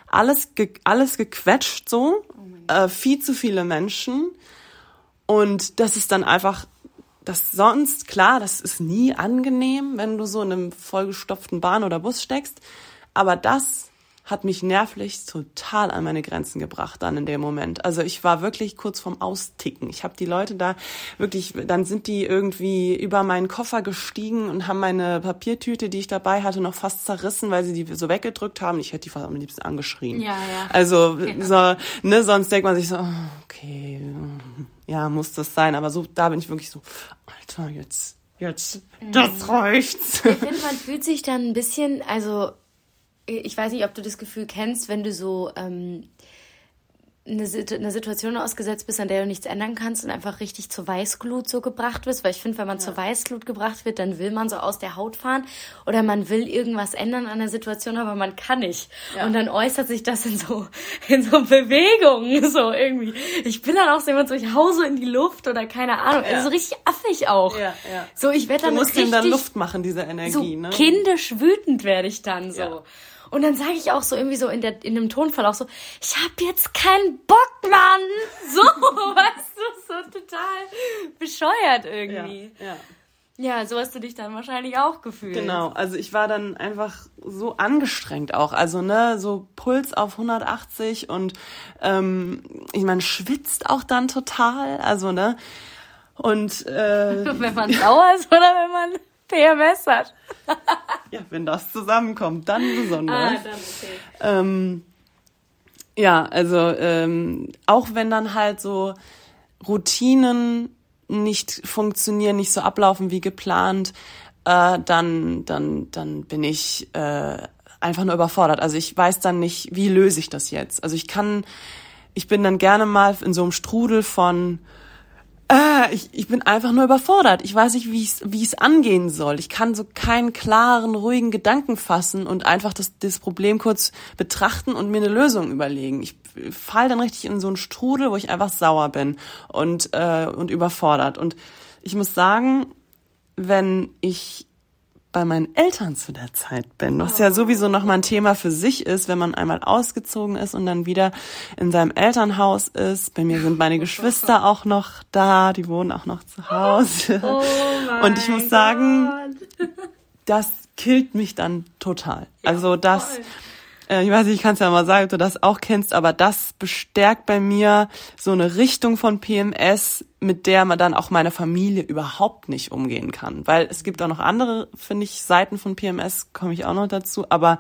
Alles, 0.08 0.56
ge 0.56 0.74
alles 0.86 1.18
gequetscht 1.18 1.90
so, 1.90 2.24
äh, 2.68 2.88
viel 2.88 3.20
zu 3.20 3.34
viele 3.34 3.66
Menschen. 3.66 4.32
Und 5.26 5.82
das 5.82 5.98
ist 5.98 6.14
dann 6.14 6.24
einfach, 6.24 6.68
das 7.28 7.52
sonst, 7.52 8.08
klar, 8.08 8.40
das 8.40 8.62
ist 8.62 8.80
nie 8.80 9.14
angenehm, 9.14 9.94
wenn 9.96 10.18
du 10.18 10.26
so 10.26 10.42
in 10.42 10.52
einem 10.52 10.72
vollgestopften 10.72 11.62
Bahn 11.62 11.84
oder 11.84 12.00
Bus 12.00 12.24
steckst. 12.24 12.62
Aber 13.14 13.36
das 13.36 13.90
hat 14.28 14.44
mich 14.44 14.62
nervlich 14.62 15.26
total 15.26 15.90
an 15.90 16.04
meine 16.04 16.22
Grenzen 16.22 16.60
gebracht 16.60 17.02
dann 17.02 17.16
in 17.16 17.26
dem 17.26 17.40
Moment. 17.40 17.86
Also 17.86 18.02
ich 18.02 18.24
war 18.26 18.42
wirklich 18.42 18.76
kurz 18.76 19.00
vorm 19.00 19.22
Austicken. 19.22 19.90
Ich 19.90 20.04
habe 20.04 20.16
die 20.18 20.26
Leute 20.26 20.56
da 20.56 20.76
wirklich, 21.18 21.54
dann 21.66 21.86
sind 21.86 22.08
die 22.08 22.26
irgendwie 22.26 22.94
über 22.94 23.24
meinen 23.24 23.48
Koffer 23.48 23.82
gestiegen 23.82 24.50
und 24.50 24.68
haben 24.68 24.80
meine 24.80 25.22
Papiertüte, 25.22 25.88
die 25.88 26.00
ich 26.00 26.08
dabei 26.08 26.44
hatte, 26.44 26.60
noch 26.60 26.74
fast 26.74 27.06
zerrissen, 27.06 27.52
weil 27.52 27.64
sie 27.64 27.72
die 27.72 27.96
so 27.96 28.10
weggedrückt 28.10 28.60
haben. 28.60 28.80
Ich 28.80 28.92
hätte 28.92 29.04
die 29.04 29.10
fast 29.10 29.26
am 29.26 29.36
liebsten 29.36 29.62
angeschrien. 29.62 30.20
Ja, 30.22 30.36
ja. 30.36 30.68
Also 30.70 31.18
so, 31.40 31.76
ne, 32.04 32.24
sonst 32.24 32.52
denkt 32.52 32.66
man 32.66 32.76
sich 32.76 32.90
so, 32.90 32.98
oh, 32.98 33.06
okay, 33.46 34.02
ja, 34.88 35.08
muss 35.08 35.32
das 35.32 35.54
sein. 35.54 35.74
Aber 35.74 35.90
so, 35.90 36.06
da 36.14 36.28
bin 36.28 36.40
ich 36.40 36.50
wirklich 36.50 36.70
so, 36.70 36.82
Alter, 37.26 37.70
jetzt, 37.70 38.18
jetzt, 38.40 38.82
das 39.14 39.48
reicht's. 39.48 40.26
Ich 40.26 40.36
finde, 40.36 40.62
man 40.62 40.76
fühlt 40.76 41.06
sich 41.06 41.22
dann 41.22 41.48
ein 41.48 41.54
bisschen, 41.54 42.02
also 42.02 42.52
ich 43.28 43.56
weiß 43.56 43.74
nicht, 43.74 43.86
ob 43.86 43.94
du 43.94 44.02
das 44.02 44.18
Gefühl 44.18 44.46
kennst, 44.46 44.90
wenn 44.90 45.04
du 45.04 45.12
so 45.12 45.52
ähm, 45.56 46.10
eine, 47.30 47.44
eine 47.44 47.92
Situation 47.92 48.38
ausgesetzt 48.38 48.88
bist, 48.88 49.00
an 49.00 49.08
der 49.08 49.22
du 49.22 49.28
nichts 49.28 49.46
ändern 49.46 49.76
kannst 49.76 50.06
und 50.06 50.12
einfach 50.12 50.40
richtig 50.40 50.70
zur 50.70 50.88
Weißglut 50.88 51.50
so 51.50 51.62
gebracht 51.62 52.06
wirst. 52.06 52.24
Weil 52.24 52.32
ich 52.32 52.42
finde, 52.42 52.58
wenn 52.58 52.68
man 52.68 52.80
zur 52.80 52.96
Weißglut 52.96 53.46
gebracht 53.46 53.86
wird, 53.86 54.00
dann 54.00 54.18
will 54.18 54.32
man 54.32 54.50
so 54.50 54.58
aus 54.58 54.80
der 54.80 54.96
Haut 54.96 55.16
fahren 55.16 55.46
oder 55.86 56.04
man 56.04 56.30
will 56.30 56.48
irgendwas 56.48 56.94
ändern 56.94 57.28
an 57.28 57.40
der 57.40 57.50
Situation, 57.50 57.98
aber 57.98 58.16
man 58.16 58.36
kann 58.36 58.60
nicht. 58.60 58.90
Und 59.24 59.34
dann 59.34 59.50
äußert 59.50 59.88
sich 59.88 60.04
das 60.04 60.26
in 60.26 60.38
so, 60.38 60.68
in 61.08 61.24
so 61.24 61.44
Bewegungen, 61.44 62.50
so 62.50 62.72
irgendwie. 62.72 63.14
Ich 63.44 63.62
bin 63.62 63.76
dann 63.76 63.90
auch 63.90 64.00
so 64.00 64.08
jemand 64.08 64.30
so, 64.30 64.36
ich 64.36 64.54
hau 64.54 64.72
so 64.72 64.84
in 64.84 64.96
die 64.96 65.06
Luft 65.06 65.48
oder 65.48 65.66
keine 65.66 66.00
Ahnung. 66.00 66.24
Also 66.24 66.44
so 66.44 66.50
richtig 66.50 66.78
affig 66.86 67.28
auch. 67.28 67.58
Ja, 67.58 67.74
ja. 67.92 68.08
So, 68.16 68.32
ich 68.32 68.48
werde 68.48 68.64
Du 68.64 68.68
dann 68.68 68.76
musst 68.76 68.96
richtig 68.96 69.12
dann 69.12 69.28
Luft 69.28 69.56
machen, 69.56 69.84
diese 69.84 70.02
Energie, 70.02 70.32
so 70.32 70.44
ne? 70.44 70.70
kindisch 70.70 71.40
wütend 71.40 71.84
werde 71.84 72.08
ich 72.08 72.22
dann 72.22 72.52
so. 72.52 72.84
Ja. 73.32 73.36
Und 73.36 73.42
dann 73.42 73.56
sage 73.56 73.74
ich 73.74 73.92
auch 73.92 74.04
so 74.04 74.16
irgendwie 74.16 74.36
so 74.38 74.48
in 74.48 74.62
der 74.62 74.84
in 74.84 74.96
dem 74.96 75.10
Tonfall 75.10 75.46
auch 75.46 75.54
so, 75.54 75.66
ich 76.02 76.16
hab 76.18 76.40
jetzt 76.42 76.74
keinen 76.74 77.20
Bock, 77.26 77.52
Mann. 77.64 78.02
So, 78.50 78.62
weißt 78.62 79.54
du, 79.56 79.82
so 79.88 80.20
total 80.20 81.18
bescheuert 81.20 81.86
irgendwie. 81.86 82.52
ja. 82.60 82.78
Ja, 83.40 83.68
so 83.68 83.78
hast 83.78 83.94
du 83.94 84.00
dich 84.00 84.16
dann 84.16 84.34
wahrscheinlich 84.34 84.80
auch 84.80 85.04
gefühlt. 85.04 85.36
Genau, 85.36 85.70
also 85.70 85.96
ich 85.96 86.12
war 86.12 86.28
dann 86.28 86.58
einfach 86.58 87.06
so 87.24 87.56
angestrengt 87.58 88.34
auch, 88.34 88.52
also 88.52 88.82
ne, 88.82 89.20
so 89.20 89.48
Puls 89.56 89.94
auf 89.94 90.14
180 90.14 91.10
und 91.10 91.34
ähm, 91.80 92.42
ich 92.74 92.82
meine, 92.82 93.02
schwitzt 93.02 93.70
auch 93.70 93.84
dann 93.84 94.08
total, 94.08 94.78
also 94.78 95.12
ne, 95.12 95.38
und 96.16 96.66
äh, 96.66 97.26
Wenn 97.40 97.54
man 97.54 97.72
sauer 97.72 98.12
ist 98.18 98.28
oder 98.28 98.40
wenn 98.40 98.72
man 98.72 99.00
PMS 99.28 99.86
hat. 99.88 100.14
ja, 101.12 101.22
wenn 101.30 101.46
das 101.46 101.72
zusammenkommt, 101.72 102.48
dann 102.50 102.64
besonders. 102.76 103.44
dann 103.44 103.54
okay. 103.54 104.00
Ähm, 104.22 104.86
ja, 105.98 106.24
also 106.26 106.58
ähm, 106.58 107.50
auch 107.66 107.90
wenn 107.94 108.10
dann 108.10 108.34
halt 108.34 108.62
so 108.62 108.94
Routinen 109.68 110.76
nicht 111.08 111.62
funktionieren, 111.66 112.36
nicht 112.36 112.52
so 112.52 112.62
ablaufen 112.62 113.12
wie 113.12 113.22
geplant, 113.22 113.94
äh, 114.46 114.80
dann, 114.80 115.46
dann, 115.46 115.90
dann 115.92 116.24
bin 116.24 116.44
ich 116.44 116.88
äh, 116.94 117.38
einfach 117.80 118.04
nur 118.04 118.14
überfordert. 118.14 118.60
Also 118.60 118.78
ich 118.78 118.96
weiß 118.96 119.20
dann 119.20 119.40
nicht, 119.40 119.70
wie 119.72 119.90
löse 119.90 120.20
ich 120.20 120.30
das 120.30 120.52
jetzt. 120.52 120.84
Also 120.84 120.96
ich 120.96 121.08
kann, 121.08 121.46
ich 122.14 122.28
bin 122.28 122.44
dann 122.44 122.58
gerne 122.58 122.86
mal 122.86 123.16
in 123.24 123.34
so 123.34 123.44
einem 123.44 123.52
Strudel 123.52 124.04
von 124.04 124.60
äh, 125.50 125.94
ich, 125.94 126.10
ich 126.12 126.28
bin 126.28 126.42
einfach 126.42 126.72
nur 126.72 126.84
überfordert. 126.84 127.42
Ich 127.44 127.54
weiß 127.54 127.74
nicht, 127.76 127.92
wie 127.92 128.04
es 128.04 128.22
wie 128.26 128.48
angehen 128.58 129.10
soll. 129.10 129.40
Ich 129.40 129.50
kann 129.50 129.76
so 129.76 129.86
keinen 129.86 130.34
klaren, 130.34 130.96
ruhigen 130.96 131.32
Gedanken 131.32 131.78
fassen 131.78 132.28
und 132.28 132.46
einfach 132.46 132.74
das, 132.74 132.98
das 133.00 133.20
Problem 133.20 133.58
kurz 133.58 133.92
betrachten 134.18 134.74
und 134.74 134.90
mir 134.90 134.98
eine 134.98 135.08
Lösung 135.08 135.52
überlegen. 135.52 136.04
Ich 136.04 136.18
fall 136.52 136.90
dann 136.90 137.00
richtig 137.00 137.26
in 137.26 137.40
so 137.40 137.48
einen 137.48 137.58
Strudel, 137.58 138.12
wo 138.12 138.16
ich 138.16 138.30
einfach 138.30 138.50
sauer 138.50 138.90
bin 138.90 139.18
und, 139.48 139.90
äh, 139.94 140.28
und 140.28 140.52
überfordert. 140.52 141.18
Und 141.18 141.36
ich 141.82 141.96
muss 141.96 142.14
sagen, 142.14 142.68
wenn 143.38 143.90
ich 144.02 144.47
bei 145.18 145.26
meinen 145.26 145.56
Eltern 145.56 145.96
zu 145.96 146.12
der 146.12 146.32
Zeit 146.34 146.78
bin, 146.78 147.00
was 147.00 147.18
ja 147.18 147.32
sowieso 147.32 147.70
noch 147.70 147.84
mal 147.84 147.96
ein 147.96 148.02
Thema 148.04 148.36
für 148.36 148.52
sich 148.52 148.86
ist, 148.86 149.08
wenn 149.08 149.18
man 149.18 149.34
einmal 149.34 149.64
ausgezogen 149.64 150.36
ist 150.36 150.54
und 150.54 150.68
dann 150.68 150.86
wieder 150.86 151.12
in 151.60 151.72
seinem 151.72 151.90
Elternhaus 151.90 152.68
ist. 152.68 153.16
Bei 153.16 153.24
mir 153.24 153.42
sind 153.42 153.58
meine 153.58 153.80
Geschwister 153.80 154.46
auch 154.46 154.64
noch 154.64 155.02
da, 155.12 155.54
die 155.54 155.68
wohnen 155.68 155.92
auch 155.92 156.06
noch 156.06 156.24
zu 156.24 156.48
Hause. 156.52 157.20
und 158.04 158.20
ich 158.20 158.30
muss 158.30 158.48
sagen, 158.48 159.10
das 160.26 160.52
killt 160.76 161.16
mich 161.16 161.34
dann 161.34 161.66
total. 161.80 162.28
also 162.46 162.76
das, 162.76 163.18
äh, 163.18 163.22
ich 163.90 164.12
weiß 164.12 164.26
nicht, 164.26 164.36
ich 164.36 164.42
kann 164.42 164.54
es 164.54 164.60
ja 164.60 164.70
mal 164.70 164.86
sagen, 164.86 165.06
ob 165.06 165.10
du 165.12 165.18
das 165.18 165.42
auch 165.42 165.62
kennst, 165.62 165.94
aber 165.94 166.12
das 166.12 166.54
bestärkt 166.60 167.26
bei 167.26 167.40
mir 167.40 167.88
so 168.20 168.32
eine 168.32 168.56
Richtung 168.56 168.98
von 168.98 169.20
PMS, 169.20 170.04
mit 170.20 170.46
der 170.46 170.66
man 170.66 170.78
dann 170.78 170.94
auch 170.94 171.10
meine 171.10 171.32
Familie 171.32 171.84
überhaupt 171.84 172.50
nicht 172.50 172.72
umgehen 172.72 173.12
kann. 173.12 173.48
Weil 173.48 173.68
es 173.70 173.84
gibt 173.84 174.02
auch 174.02 174.08
noch 174.08 174.20
andere, 174.20 174.68
finde 174.76 175.06
ich, 175.06 175.22
Seiten 175.22 175.58
von 175.58 175.76
PMS, 175.76 176.34
komme 176.34 176.54
ich 176.54 176.66
auch 176.66 176.74
noch 176.74 176.88
dazu, 176.88 177.26
aber 177.30 177.60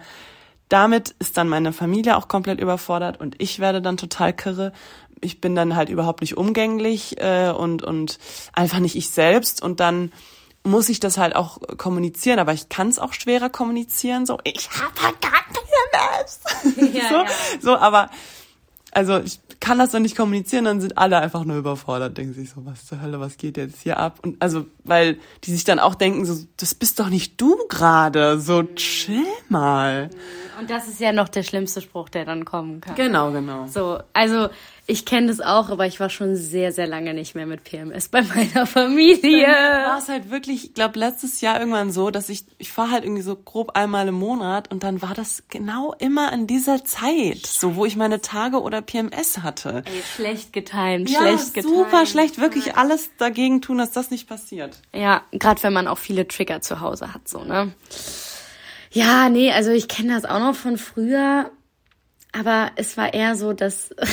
damit 0.67 1.15
ist 1.19 1.37
dann 1.37 1.47
meine 1.47 1.71
Familie 1.71 2.17
auch 2.17 2.27
komplett 2.27 2.59
überfordert 2.59 3.21
und 3.21 3.35
ich 3.37 3.59
werde 3.59 3.81
dann 3.81 3.95
total 3.95 4.33
kirre. 4.33 4.73
Ich 5.21 5.39
bin 5.39 5.55
dann 5.55 5.75
halt 5.77 5.89
überhaupt 5.89 6.21
nicht 6.21 6.35
umgänglich 6.35 7.21
äh, 7.21 7.51
und, 7.51 7.83
und 7.83 8.19
einfach 8.51 8.79
nicht 8.79 8.97
ich 8.97 9.09
selbst 9.09 9.63
und 9.63 9.79
dann 9.79 10.11
muss 10.67 10.89
ich 10.89 10.99
das 10.99 11.17
halt 11.17 11.35
auch 11.35 11.59
kommunizieren, 11.77 12.39
aber 12.39 12.53
ich 12.53 12.69
kann 12.69 12.87
es 12.89 12.99
auch 12.99 13.13
schwerer 13.13 13.49
kommunizieren, 13.49 14.25
so 14.25 14.37
ich 14.43 14.69
habe 14.71 15.15
gar 15.21 15.37
PMS. 15.97 16.39
Ja, 16.93 17.09
so, 17.09 17.15
ja. 17.15 17.25
so, 17.59 17.77
aber 17.77 18.09
also 18.91 19.19
ich 19.19 19.39
kann 19.59 19.79
das 19.79 19.91
dann 19.91 20.03
nicht 20.03 20.15
kommunizieren, 20.15 20.65
dann 20.65 20.81
sind 20.81 20.97
alle 20.97 21.17
einfach 21.17 21.43
nur 21.43 21.57
überfordert, 21.57 22.17
denken 22.17 22.33
sich 22.33 22.49
so, 22.49 22.65
was 22.65 22.85
zur 22.85 23.01
Hölle, 23.01 23.19
was 23.19 23.37
geht 23.37 23.57
jetzt 23.57 23.81
hier 23.81 23.97
ab? 23.97 24.19
Und 24.23 24.41
also, 24.41 24.65
weil 24.83 25.19
die 25.43 25.51
sich 25.51 25.63
dann 25.63 25.79
auch 25.79 25.95
denken, 25.95 26.25
so, 26.25 26.45
das 26.57 26.73
bist 26.73 26.99
doch 26.99 27.09
nicht 27.09 27.39
du 27.39 27.57
gerade, 27.67 28.39
so 28.39 28.63
chill 28.63 29.25
mal. 29.49 30.09
Und 30.59 30.69
das 30.69 30.87
ist 30.87 30.99
ja 30.99 31.11
noch 31.11 31.27
der 31.29 31.43
schlimmste 31.43 31.81
Spruch, 31.81 32.09
der 32.09 32.25
dann 32.25 32.45
kommen 32.45 32.81
kann. 32.81 32.95
Genau, 32.95 33.31
genau. 33.31 33.67
So, 33.67 33.99
also 34.13 34.49
Ich 34.89 35.03
kenne 35.03 35.27
das 35.27 35.41
auch, 35.41 35.69
aber 35.69 35.85
ich 35.85 35.99
war 35.99 36.09
schon 36.09 36.37
sehr, 36.37 36.71
sehr 36.71 36.87
lange 36.87 37.13
nicht 37.13 37.35
mehr 37.35 37.45
mit 37.45 37.65
PMS 37.65 38.07
bei 38.07 38.21
meiner 38.21 38.65
Familie. 38.65 39.45
War 39.45 39.97
es 39.97 40.07
halt 40.07 40.31
wirklich, 40.31 40.63
ich 40.63 40.73
glaube, 40.75 40.97
letztes 40.97 41.41
Jahr 41.41 41.59
irgendwann 41.59 41.91
so, 41.91 42.09
dass 42.09 42.29
ich, 42.29 42.45
ich 42.57 42.71
fahre 42.71 42.91
halt 42.91 43.03
irgendwie 43.03 43.21
so 43.21 43.35
grob 43.35 43.75
einmal 43.75 44.07
im 44.07 44.15
Monat 44.15 44.71
und 44.71 44.83
dann 44.83 45.01
war 45.01 45.13
das 45.13 45.43
genau 45.49 45.93
immer 45.99 46.31
in 46.31 46.47
dieser 46.47 46.85
Zeit, 46.85 47.45
so 47.45 47.75
wo 47.75 47.85
ich 47.85 47.97
meine 47.97 48.21
Tage 48.21 48.61
oder 48.61 48.81
PMS 48.81 49.39
hatte. 49.39 49.83
Ey, 49.85 50.01
schlecht 50.15 50.53
getimt, 50.53 51.09
ja, 51.09 51.19
schlecht 51.19 51.53
getimt. 51.53 51.73
super 51.73 52.05
schlecht, 52.05 52.39
wirklich 52.39 52.77
alles 52.77 53.09
dagegen 53.17 53.61
tun, 53.61 53.79
dass 53.79 53.91
das 53.91 54.09
nicht 54.09 54.29
passiert. 54.29 54.81
Ja, 54.93 55.21
gerade 55.33 55.61
wenn 55.63 55.73
man 55.73 55.89
auch 55.89 55.97
viele 55.97 56.29
Trigger 56.29 56.61
zu 56.61 56.79
Hause 56.79 57.13
hat, 57.13 57.27
so, 57.27 57.43
ne? 57.43 57.73
Ja, 58.91 59.27
nee, 59.27 59.51
also 59.51 59.71
ich 59.71 59.89
kenne 59.89 60.13
das 60.13 60.23
auch 60.23 60.39
noch 60.39 60.55
von 60.55 60.77
früher 60.77 61.51
aber 62.31 62.71
es 62.75 62.97
war 62.97 63.13
eher 63.13 63.35
so, 63.35 63.53
dass 63.53 63.93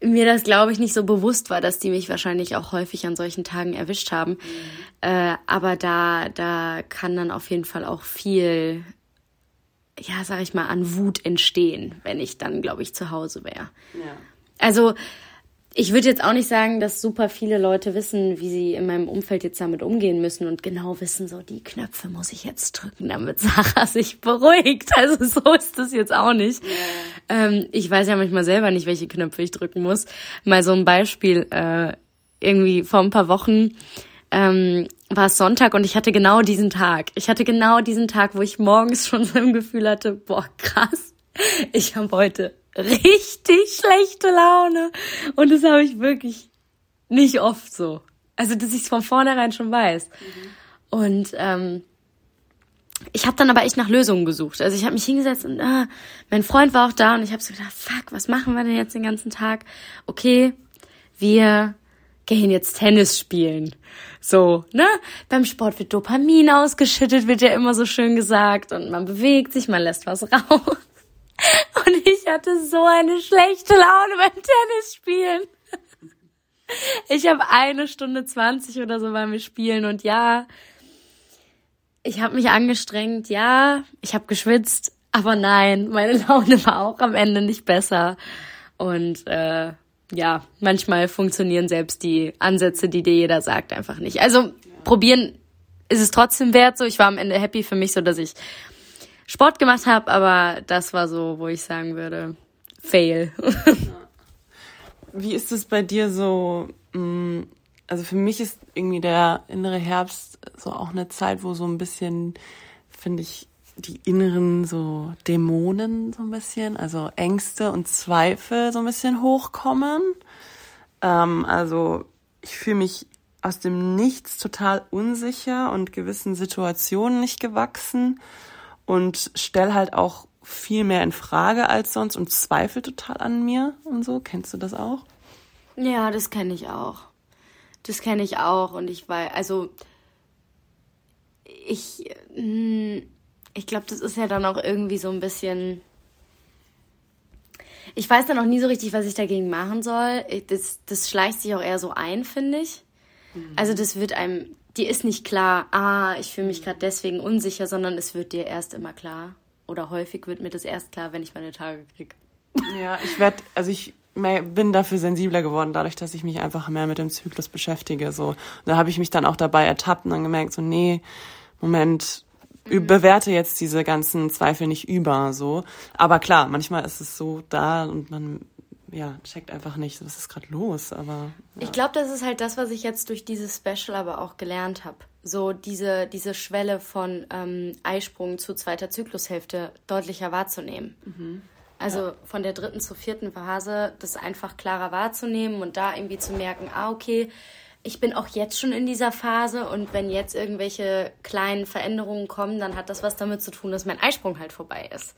mir 0.00 0.24
das, 0.24 0.44
glaube 0.44 0.72
ich, 0.72 0.78
nicht 0.78 0.94
so 0.94 1.04
bewusst 1.04 1.50
war, 1.50 1.60
dass 1.60 1.78
die 1.78 1.90
mich 1.90 2.08
wahrscheinlich 2.08 2.56
auch 2.56 2.72
häufig 2.72 3.06
an 3.06 3.16
solchen 3.16 3.44
Tagen 3.44 3.74
erwischt 3.74 4.12
haben. 4.12 4.32
Mhm. 4.32 4.38
Äh, 5.00 5.36
aber 5.46 5.76
da, 5.76 6.28
da 6.28 6.82
kann 6.88 7.16
dann 7.16 7.30
auf 7.30 7.50
jeden 7.50 7.64
Fall 7.64 7.84
auch 7.84 8.02
viel, 8.02 8.84
ja, 9.98 10.24
sag 10.24 10.40
ich 10.40 10.54
mal, 10.54 10.66
an 10.66 10.96
Wut 10.96 11.24
entstehen, 11.24 12.00
wenn 12.04 12.20
ich 12.20 12.38
dann, 12.38 12.62
glaube 12.62 12.82
ich, 12.82 12.94
zu 12.94 13.10
Hause 13.10 13.44
wäre. 13.44 13.70
Ja. 13.94 14.16
Also 14.58 14.94
ich 15.80 15.92
würde 15.92 16.08
jetzt 16.08 16.24
auch 16.24 16.32
nicht 16.32 16.48
sagen, 16.48 16.80
dass 16.80 17.00
super 17.00 17.28
viele 17.28 17.56
Leute 17.56 17.94
wissen, 17.94 18.40
wie 18.40 18.50
sie 18.50 18.74
in 18.74 18.84
meinem 18.84 19.08
Umfeld 19.08 19.44
jetzt 19.44 19.60
damit 19.60 19.80
umgehen 19.80 20.20
müssen 20.20 20.48
und 20.48 20.60
genau 20.64 21.00
wissen, 21.00 21.28
so 21.28 21.40
die 21.40 21.62
Knöpfe 21.62 22.08
muss 22.08 22.32
ich 22.32 22.42
jetzt 22.42 22.72
drücken, 22.72 23.08
damit 23.08 23.38
Sarah 23.38 23.86
sich 23.86 24.20
beruhigt. 24.20 24.90
Also 24.96 25.24
so 25.24 25.52
ist 25.52 25.78
das 25.78 25.92
jetzt 25.92 26.12
auch 26.12 26.32
nicht. 26.32 26.64
Ähm, 27.28 27.68
ich 27.70 27.88
weiß 27.88 28.08
ja 28.08 28.16
manchmal 28.16 28.42
selber 28.42 28.72
nicht, 28.72 28.86
welche 28.86 29.06
Knöpfe 29.06 29.40
ich 29.42 29.52
drücken 29.52 29.84
muss. 29.84 30.06
Mal 30.42 30.64
so 30.64 30.72
ein 30.72 30.84
Beispiel, 30.84 31.46
äh, 31.50 31.92
irgendwie 32.40 32.82
vor 32.82 32.98
ein 32.98 33.10
paar 33.10 33.28
Wochen 33.28 33.76
ähm, 34.32 34.88
war 35.10 35.26
es 35.26 35.36
Sonntag 35.36 35.74
und 35.74 35.84
ich 35.84 35.94
hatte 35.94 36.10
genau 36.10 36.42
diesen 36.42 36.70
Tag. 36.70 37.10
Ich 37.14 37.28
hatte 37.28 37.44
genau 37.44 37.82
diesen 37.82 38.08
Tag, 38.08 38.34
wo 38.34 38.42
ich 38.42 38.58
morgens 38.58 39.06
schon 39.08 39.24
so 39.24 39.38
ein 39.38 39.52
Gefühl 39.52 39.88
hatte, 39.88 40.10
boah, 40.12 40.48
krass, 40.56 41.14
ich 41.72 41.94
habe 41.94 42.10
heute 42.10 42.57
richtig 42.78 43.74
schlechte 43.74 44.28
Laune. 44.28 44.90
Und 45.36 45.50
das 45.50 45.64
habe 45.64 45.82
ich 45.82 45.98
wirklich 45.98 46.50
nicht 47.08 47.40
oft 47.40 47.72
so. 47.72 48.00
Also, 48.36 48.54
dass 48.54 48.72
ich 48.72 48.82
es 48.82 48.88
von 48.88 49.02
vornherein 49.02 49.52
schon 49.52 49.70
weiß. 49.70 50.08
Mhm. 50.08 50.98
Und 50.98 51.30
ähm, 51.34 51.82
ich 53.12 53.26
habe 53.26 53.36
dann 53.36 53.50
aber 53.50 53.64
echt 53.64 53.76
nach 53.76 53.88
Lösungen 53.88 54.24
gesucht. 54.24 54.60
Also 54.60 54.76
ich 54.76 54.84
habe 54.84 54.94
mich 54.94 55.04
hingesetzt 55.04 55.44
und 55.44 55.60
äh, 55.60 55.86
mein 56.30 56.42
Freund 56.42 56.74
war 56.74 56.88
auch 56.88 56.92
da 56.92 57.14
und 57.14 57.22
ich 57.22 57.32
habe 57.32 57.42
so 57.42 57.52
gedacht, 57.52 57.72
fuck, 57.72 58.10
was 58.10 58.28
machen 58.28 58.54
wir 58.54 58.64
denn 58.64 58.76
jetzt 58.76 58.94
den 58.94 59.02
ganzen 59.02 59.30
Tag? 59.30 59.64
Okay, 60.06 60.52
wir 61.18 61.74
gehen 62.26 62.50
jetzt 62.50 62.78
Tennis 62.78 63.18
spielen. 63.18 63.74
So, 64.20 64.64
ne? 64.72 64.86
Beim 65.28 65.44
Sport 65.44 65.78
wird 65.78 65.92
Dopamin 65.92 66.50
ausgeschüttet, 66.50 67.26
wird 67.26 67.40
ja 67.40 67.50
immer 67.50 67.72
so 67.72 67.86
schön 67.86 68.16
gesagt 68.16 68.72
und 68.72 68.90
man 68.90 69.04
bewegt 69.04 69.52
sich, 69.52 69.68
man 69.68 69.82
lässt 69.82 70.06
was 70.06 70.22
raus. 70.32 70.76
Und 71.86 72.06
ich 72.06 72.26
hatte 72.26 72.64
so 72.64 72.84
eine 72.84 73.20
schlechte 73.20 73.74
Laune 73.74 74.16
beim 74.16 74.42
Tennisspielen. 74.42 75.42
Ich 77.08 77.26
habe 77.26 77.48
eine 77.48 77.88
Stunde 77.88 78.26
zwanzig 78.26 78.78
oder 78.82 79.00
so 79.00 79.10
beim 79.10 79.38
Spielen 79.38 79.86
und 79.86 80.02
ja, 80.02 80.46
ich 82.02 82.20
habe 82.20 82.34
mich 82.34 82.50
angestrengt, 82.50 83.30
ja, 83.30 83.84
ich 84.02 84.12
habe 84.14 84.26
geschwitzt, 84.26 84.92
aber 85.10 85.34
nein, 85.34 85.88
meine 85.88 86.12
Laune 86.28 86.64
war 86.66 86.80
auch 86.80 86.98
am 87.00 87.14
Ende 87.14 87.40
nicht 87.40 87.64
besser. 87.64 88.18
Und 88.76 89.26
äh, 89.26 89.72
ja, 90.12 90.44
manchmal 90.60 91.08
funktionieren 91.08 91.68
selbst 91.68 92.02
die 92.02 92.34
Ansätze, 92.38 92.88
die 92.88 93.02
dir 93.02 93.14
jeder 93.14 93.40
sagt, 93.42 93.72
einfach 93.72 93.98
nicht. 93.98 94.20
Also 94.20 94.52
probieren 94.84 95.38
ist 95.88 96.00
es 96.00 96.10
trotzdem 96.10 96.54
wert. 96.54 96.78
So, 96.78 96.84
ich 96.84 96.98
war 96.98 97.06
am 97.06 97.18
Ende 97.18 97.38
happy 97.38 97.62
für 97.62 97.76
mich, 97.76 97.92
so 97.92 98.00
dass 98.00 98.18
ich 98.18 98.34
Sport 99.28 99.58
gemacht 99.58 99.84
habe, 99.84 100.10
aber 100.10 100.62
das 100.62 100.94
war 100.94 101.06
so, 101.06 101.38
wo 101.38 101.48
ich 101.48 101.62
sagen 101.62 101.96
würde, 101.96 102.34
fail. 102.80 103.30
Wie 105.12 105.34
ist 105.34 105.52
es 105.52 105.66
bei 105.66 105.82
dir 105.82 106.10
so? 106.10 106.68
Mm, 106.94 107.42
also 107.86 108.04
für 108.04 108.16
mich 108.16 108.40
ist 108.40 108.58
irgendwie 108.72 109.00
der 109.00 109.44
innere 109.48 109.76
Herbst 109.76 110.38
so 110.56 110.72
auch 110.72 110.90
eine 110.90 111.08
Zeit, 111.08 111.42
wo 111.42 111.52
so 111.52 111.66
ein 111.66 111.76
bisschen, 111.76 112.34
finde 112.88 113.22
ich, 113.22 113.48
die 113.76 114.00
inneren 114.06 114.64
so 114.64 115.12
Dämonen 115.26 116.14
so 116.14 116.22
ein 116.22 116.30
bisschen, 116.30 116.78
also 116.78 117.10
Ängste 117.14 117.70
und 117.70 117.86
Zweifel 117.86 118.72
so 118.72 118.78
ein 118.78 118.86
bisschen 118.86 119.20
hochkommen. 119.20 120.00
Ähm, 121.02 121.44
also 121.44 122.06
ich 122.40 122.56
fühle 122.56 122.76
mich 122.76 123.06
aus 123.42 123.60
dem 123.60 123.94
Nichts 123.94 124.38
total 124.38 124.86
unsicher 124.90 125.70
und 125.70 125.92
gewissen 125.92 126.34
Situationen 126.34 127.20
nicht 127.20 127.40
gewachsen 127.40 128.20
und 128.88 129.30
stell 129.34 129.74
halt 129.74 129.92
auch 129.92 130.26
viel 130.42 130.82
mehr 130.82 131.02
in 131.02 131.12
Frage 131.12 131.68
als 131.68 131.92
sonst 131.92 132.16
und 132.16 132.30
zweifle 132.30 132.80
total 132.80 133.18
an 133.18 133.44
mir 133.44 133.74
und 133.84 134.02
so. 134.02 134.18
Kennst 134.18 134.54
du 134.54 134.56
das 134.56 134.72
auch? 134.72 135.04
Ja, 135.76 136.10
das 136.10 136.30
kenne 136.30 136.54
ich 136.54 136.68
auch. 136.68 137.00
Das 137.82 138.00
kenne 138.00 138.22
ich 138.22 138.38
auch 138.38 138.72
und 138.72 138.88
ich 138.88 139.06
weiß, 139.06 139.30
also 139.34 139.68
ich, 141.44 142.10
hm, 142.34 143.02
ich 143.52 143.66
glaube, 143.66 143.84
das 143.88 144.00
ist 144.00 144.16
ja 144.16 144.26
dann 144.26 144.46
auch 144.46 144.56
irgendwie 144.56 144.98
so 144.98 145.10
ein 145.10 145.20
bisschen. 145.20 145.82
Ich 147.94 148.08
weiß 148.08 148.24
dann 148.24 148.38
auch 148.38 148.46
nie 148.46 148.60
so 148.60 148.68
richtig, 148.68 148.94
was 148.94 149.04
ich 149.04 149.14
dagegen 149.14 149.50
machen 149.50 149.82
soll. 149.82 150.24
Das, 150.46 150.78
das 150.86 151.10
schleicht 151.10 151.42
sich 151.42 151.54
auch 151.54 151.62
eher 151.62 151.78
so 151.78 151.90
ein, 151.90 152.24
finde 152.24 152.60
ich. 152.60 152.84
Mhm. 153.34 153.52
Also 153.56 153.74
das 153.74 153.96
wird 153.96 154.14
einem 154.14 154.56
dir 154.78 154.88
ist 154.88 155.04
nicht 155.04 155.24
klar, 155.24 155.66
ah, 155.72 156.14
ich 156.18 156.32
fühle 156.32 156.46
mich 156.46 156.62
gerade 156.62 156.78
deswegen 156.78 157.20
unsicher, 157.20 157.66
sondern 157.66 157.98
es 157.98 158.14
wird 158.14 158.32
dir 158.32 158.46
erst 158.46 158.74
immer 158.74 158.92
klar. 158.92 159.34
Oder 159.66 159.90
häufig 159.90 160.26
wird 160.26 160.40
mir 160.40 160.50
das 160.50 160.64
erst 160.64 160.92
klar, 160.92 161.12
wenn 161.12 161.22
ich 161.22 161.34
meine 161.34 161.52
Tage 161.52 161.84
kriege. 161.96 162.14
Ja, 162.80 162.98
ich 163.04 163.18
werde, 163.18 163.36
also 163.54 163.70
ich 163.70 163.92
bin 164.14 164.72
dafür 164.72 164.98
sensibler 164.98 165.42
geworden, 165.42 165.72
dadurch, 165.72 165.94
dass 165.94 166.14
ich 166.14 166.24
mich 166.24 166.40
einfach 166.40 166.68
mehr 166.68 166.86
mit 166.86 166.98
dem 166.98 167.10
Zyklus 167.10 167.48
beschäftige. 167.48 168.12
So, 168.12 168.34
da 168.64 168.76
habe 168.76 168.90
ich 168.90 168.98
mich 168.98 169.10
dann 169.10 169.24
auch 169.24 169.36
dabei 169.36 169.64
ertappt 169.66 170.06
und 170.06 170.10
dann 170.10 170.22
gemerkt, 170.22 170.52
so, 170.52 170.62
nee, 170.62 171.02
Moment, 171.60 172.24
mhm. 172.68 172.86
bewerte 172.86 173.30
jetzt 173.30 173.60
diese 173.60 173.84
ganzen 173.84 174.30
Zweifel 174.30 174.66
nicht 174.66 174.88
über, 174.88 175.32
so. 175.32 175.64
Aber 175.96 176.18
klar, 176.18 176.48
manchmal 176.48 176.84
ist 176.84 177.00
es 177.00 177.16
so 177.16 177.42
da 177.48 177.84
und 177.84 178.10
man 178.10 178.40
ja, 178.90 179.18
checkt 179.24 179.50
einfach 179.50 179.76
nicht, 179.76 180.04
was 180.04 180.18
ist 180.18 180.28
gerade 180.28 180.46
los, 180.50 180.92
aber. 180.92 181.30
Ja. 181.54 181.62
Ich 181.62 181.72
glaube, 181.72 181.92
das 181.94 182.10
ist 182.10 182.22
halt 182.24 182.40
das, 182.40 182.56
was 182.56 182.70
ich 182.70 182.82
jetzt 182.82 183.08
durch 183.08 183.24
dieses 183.24 183.56
Special 183.56 183.96
aber 183.96 184.20
auch 184.20 184.36
gelernt 184.36 184.84
habe. 184.84 184.96
So 185.22 185.52
diese, 185.52 186.06
diese 186.06 186.34
Schwelle 186.34 186.80
von 186.80 187.26
ähm, 187.30 187.72
Eisprung 187.82 188.38
zu 188.38 188.54
zweiter 188.54 188.90
Zyklushälfte 188.90 189.72
deutlicher 189.86 190.32
wahrzunehmen. 190.32 190.96
Mhm. 191.04 191.42
Also 191.78 191.98
ja. 191.98 192.14
von 192.24 192.42
der 192.42 192.52
dritten 192.52 192.80
zur 192.80 192.96
vierten 192.96 193.32
Phase 193.32 193.94
das 193.98 194.16
einfach 194.16 194.56
klarer 194.56 194.90
wahrzunehmen 194.90 195.62
und 195.62 195.76
da 195.76 195.94
irgendwie 195.94 196.18
zu 196.18 196.32
merken, 196.32 196.70
ah, 196.74 196.90
okay, 196.90 197.30
ich 197.82 198.00
bin 198.00 198.12
auch 198.12 198.26
jetzt 198.28 198.58
schon 198.58 198.72
in 198.72 198.86
dieser 198.86 199.12
Phase 199.12 199.68
und 199.68 199.92
wenn 199.92 200.10
jetzt 200.10 200.34
irgendwelche 200.34 201.12
kleinen 201.22 201.66
Veränderungen 201.66 202.26
kommen, 202.26 202.58
dann 202.58 202.74
hat 202.74 202.90
das 202.90 203.02
was 203.02 203.16
damit 203.16 203.42
zu 203.42 203.50
tun, 203.50 203.70
dass 203.70 203.84
mein 203.84 204.00
Eisprung 204.00 204.38
halt 204.38 204.52
vorbei 204.52 204.90
ist. 204.94 205.14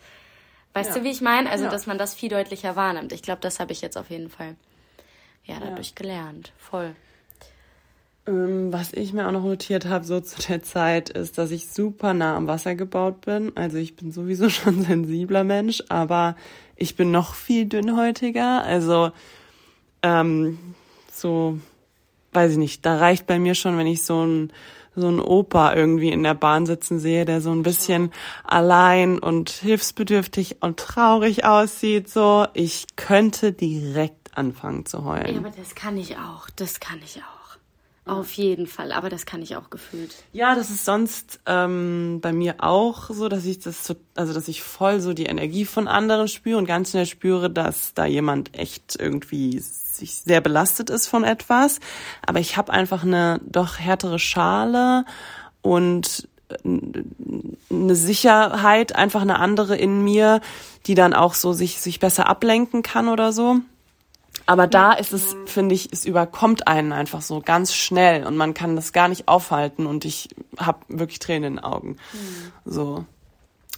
Weißt 0.72 0.90
ja. 0.90 0.98
du, 0.98 1.04
wie 1.04 1.11
ich 1.11 1.20
meine? 1.20 1.50
Also, 1.50 1.64
ja. 1.64 1.70
dass 1.70 1.87
man 1.87 1.98
das 1.98 2.14
viel 2.14 2.28
deutlicher 2.28 2.76
wahrnimmt. 2.76 3.12
Ich 3.12 3.22
glaube, 3.22 3.40
das 3.40 3.61
habe 3.61 3.72
ich 3.72 3.80
jetzt 3.80 3.96
auf 3.96 4.11
jeden 4.11 4.30
Fall 4.30 4.56
ja 5.44 5.56
dadurch 5.61 5.88
ja. 5.88 5.94
gelernt. 5.96 6.52
Voll. 6.59 6.94
Ähm, 8.26 8.72
was 8.72 8.92
ich 8.92 9.12
mir 9.12 9.26
auch 9.26 9.33
noch 9.33 9.44
notiert 9.44 9.87
habe, 9.87 10.04
so 10.04 10.20
zu 10.20 10.40
der 10.42 10.62
Zeit, 10.62 11.11
ist, 11.11 11.38
dass 11.38 11.50
ich 11.50 11.68
super 11.68 12.14
nah 12.14 12.37
am 12.37 12.46
Wasser 12.46 12.74
gebaut 12.74 13.22
bin. 13.22 13.56
Also 13.56 13.78
ich 13.78 13.96
bin 13.96 14.12
sowieso 14.12 14.48
schon 14.50 14.80
ein 14.80 14.85
sensibler 14.85 15.44
Mensch, 15.44 15.83
aber 15.88 16.37
ich 16.76 16.96
bin 16.96 17.11
noch 17.11 17.35
viel 17.35 17.66
dünnhäutiger. 17.66 18.62
Also 18.62 19.12
ähm, 20.02 20.59
so, 21.11 21.59
weiß 22.33 22.52
ich 22.52 22.59
nicht, 22.59 22.87
da 22.87 22.98
reicht 22.98 23.26
bei 23.26 23.38
mir 23.38 23.54
schon, 23.54 23.76
wenn 23.76 23.87
ich 23.87 24.02
so 24.02 24.24
ein 24.24 24.52
so 24.96 25.09
ein 25.09 25.20
Opa 25.20 25.74
irgendwie 25.74 26.11
in 26.11 26.22
der 26.22 26.35
Bahn 26.35 26.66
sitzen 26.66 26.98
sehe, 26.98 27.24
der 27.24 27.40
so 27.40 27.50
ein 27.50 27.62
bisschen 27.62 28.12
allein 28.44 29.18
und 29.18 29.50
hilfsbedürftig 29.50 30.57
und 30.61 30.79
traurig 30.79 31.44
aussieht, 31.44 32.09
so, 32.09 32.46
ich 32.55 32.87
könnte 32.96 33.53
direkt 33.53 34.37
anfangen 34.37 34.87
zu 34.87 35.05
heulen. 35.05 35.35
Ja, 35.35 35.40
aber 35.40 35.50
das 35.50 35.74
kann 35.74 35.96
ich 35.96 36.16
auch, 36.16 36.50
das 36.57 36.81
kann 36.81 37.00
ich 37.05 37.18
auch. 37.18 37.39
Auf 38.11 38.33
jeden 38.33 38.66
Fall, 38.66 38.90
aber 38.90 39.09
das 39.09 39.25
kann 39.25 39.40
ich 39.40 39.55
auch 39.55 39.70
gefühlt. 39.70 40.16
Ja, 40.33 40.57
das 40.57 40.68
ist 40.70 40.85
sonst 40.85 41.38
ähm, 41.46 42.18
bei 42.20 42.33
mir 42.33 42.57
auch 42.59 43.09
so, 43.09 43.29
dass 43.29 43.44
ich 43.44 43.61
das 43.61 43.87
so, 43.87 43.94
also 44.16 44.35
dass 44.35 44.49
ich 44.49 44.64
voll 44.64 45.01
so 45.01 45.12
die 45.12 45.27
Energie 45.27 45.64
von 45.64 45.87
anderen 45.87 46.27
spüre 46.27 46.59
und 46.59 46.66
ganz 46.66 46.90
schnell 46.90 47.07
spüre, 47.07 47.51
dass 47.51 47.94
da 47.94 48.07
jemand 48.07 48.59
echt 48.59 48.96
irgendwie 48.99 49.61
sich 49.61 50.16
sehr 50.16 50.40
belastet 50.40 50.90
ist 50.90 51.07
von 51.07 51.23
etwas. 51.23 51.79
Aber 52.27 52.40
ich 52.40 52.57
habe 52.57 52.73
einfach 52.73 53.05
eine 53.05 53.40
doch 53.44 53.79
härtere 53.79 54.18
Schale 54.18 55.05
und 55.62 56.29
eine 56.64 57.94
Sicherheit, 57.94 58.96
einfach 58.96 59.23
eine 59.23 59.38
andere 59.38 59.77
in 59.77 60.03
mir, 60.03 60.40
die 60.87 60.96
dann 60.96 61.14
auch 61.14 61.35
so 61.35 61.53
sich, 61.53 61.81
sich 61.81 62.01
besser 62.01 62.29
ablenken 62.29 62.83
kann 62.83 63.09
oder 63.09 63.33
so. 63.33 63.61
Aber 64.46 64.66
da 64.66 64.92
ist 64.92 65.12
es, 65.12 65.37
finde 65.46 65.74
ich, 65.74 65.92
es 65.92 66.05
überkommt 66.05 66.66
einen 66.66 66.92
einfach 66.92 67.22
so 67.22 67.40
ganz 67.40 67.74
schnell 67.74 68.26
und 68.26 68.37
man 68.37 68.55
kann 68.55 68.76
das 68.76 68.92
gar 68.92 69.09
nicht 69.09 69.29
aufhalten 69.29 69.87
und 69.87 70.05
ich 70.05 70.29
habe 70.59 70.81
wirklich 70.88 71.18
Tränen 71.18 71.44
in 71.44 71.57
den 71.57 71.64
Augen. 71.64 71.96
Mhm. 72.12 72.53
So. 72.64 73.05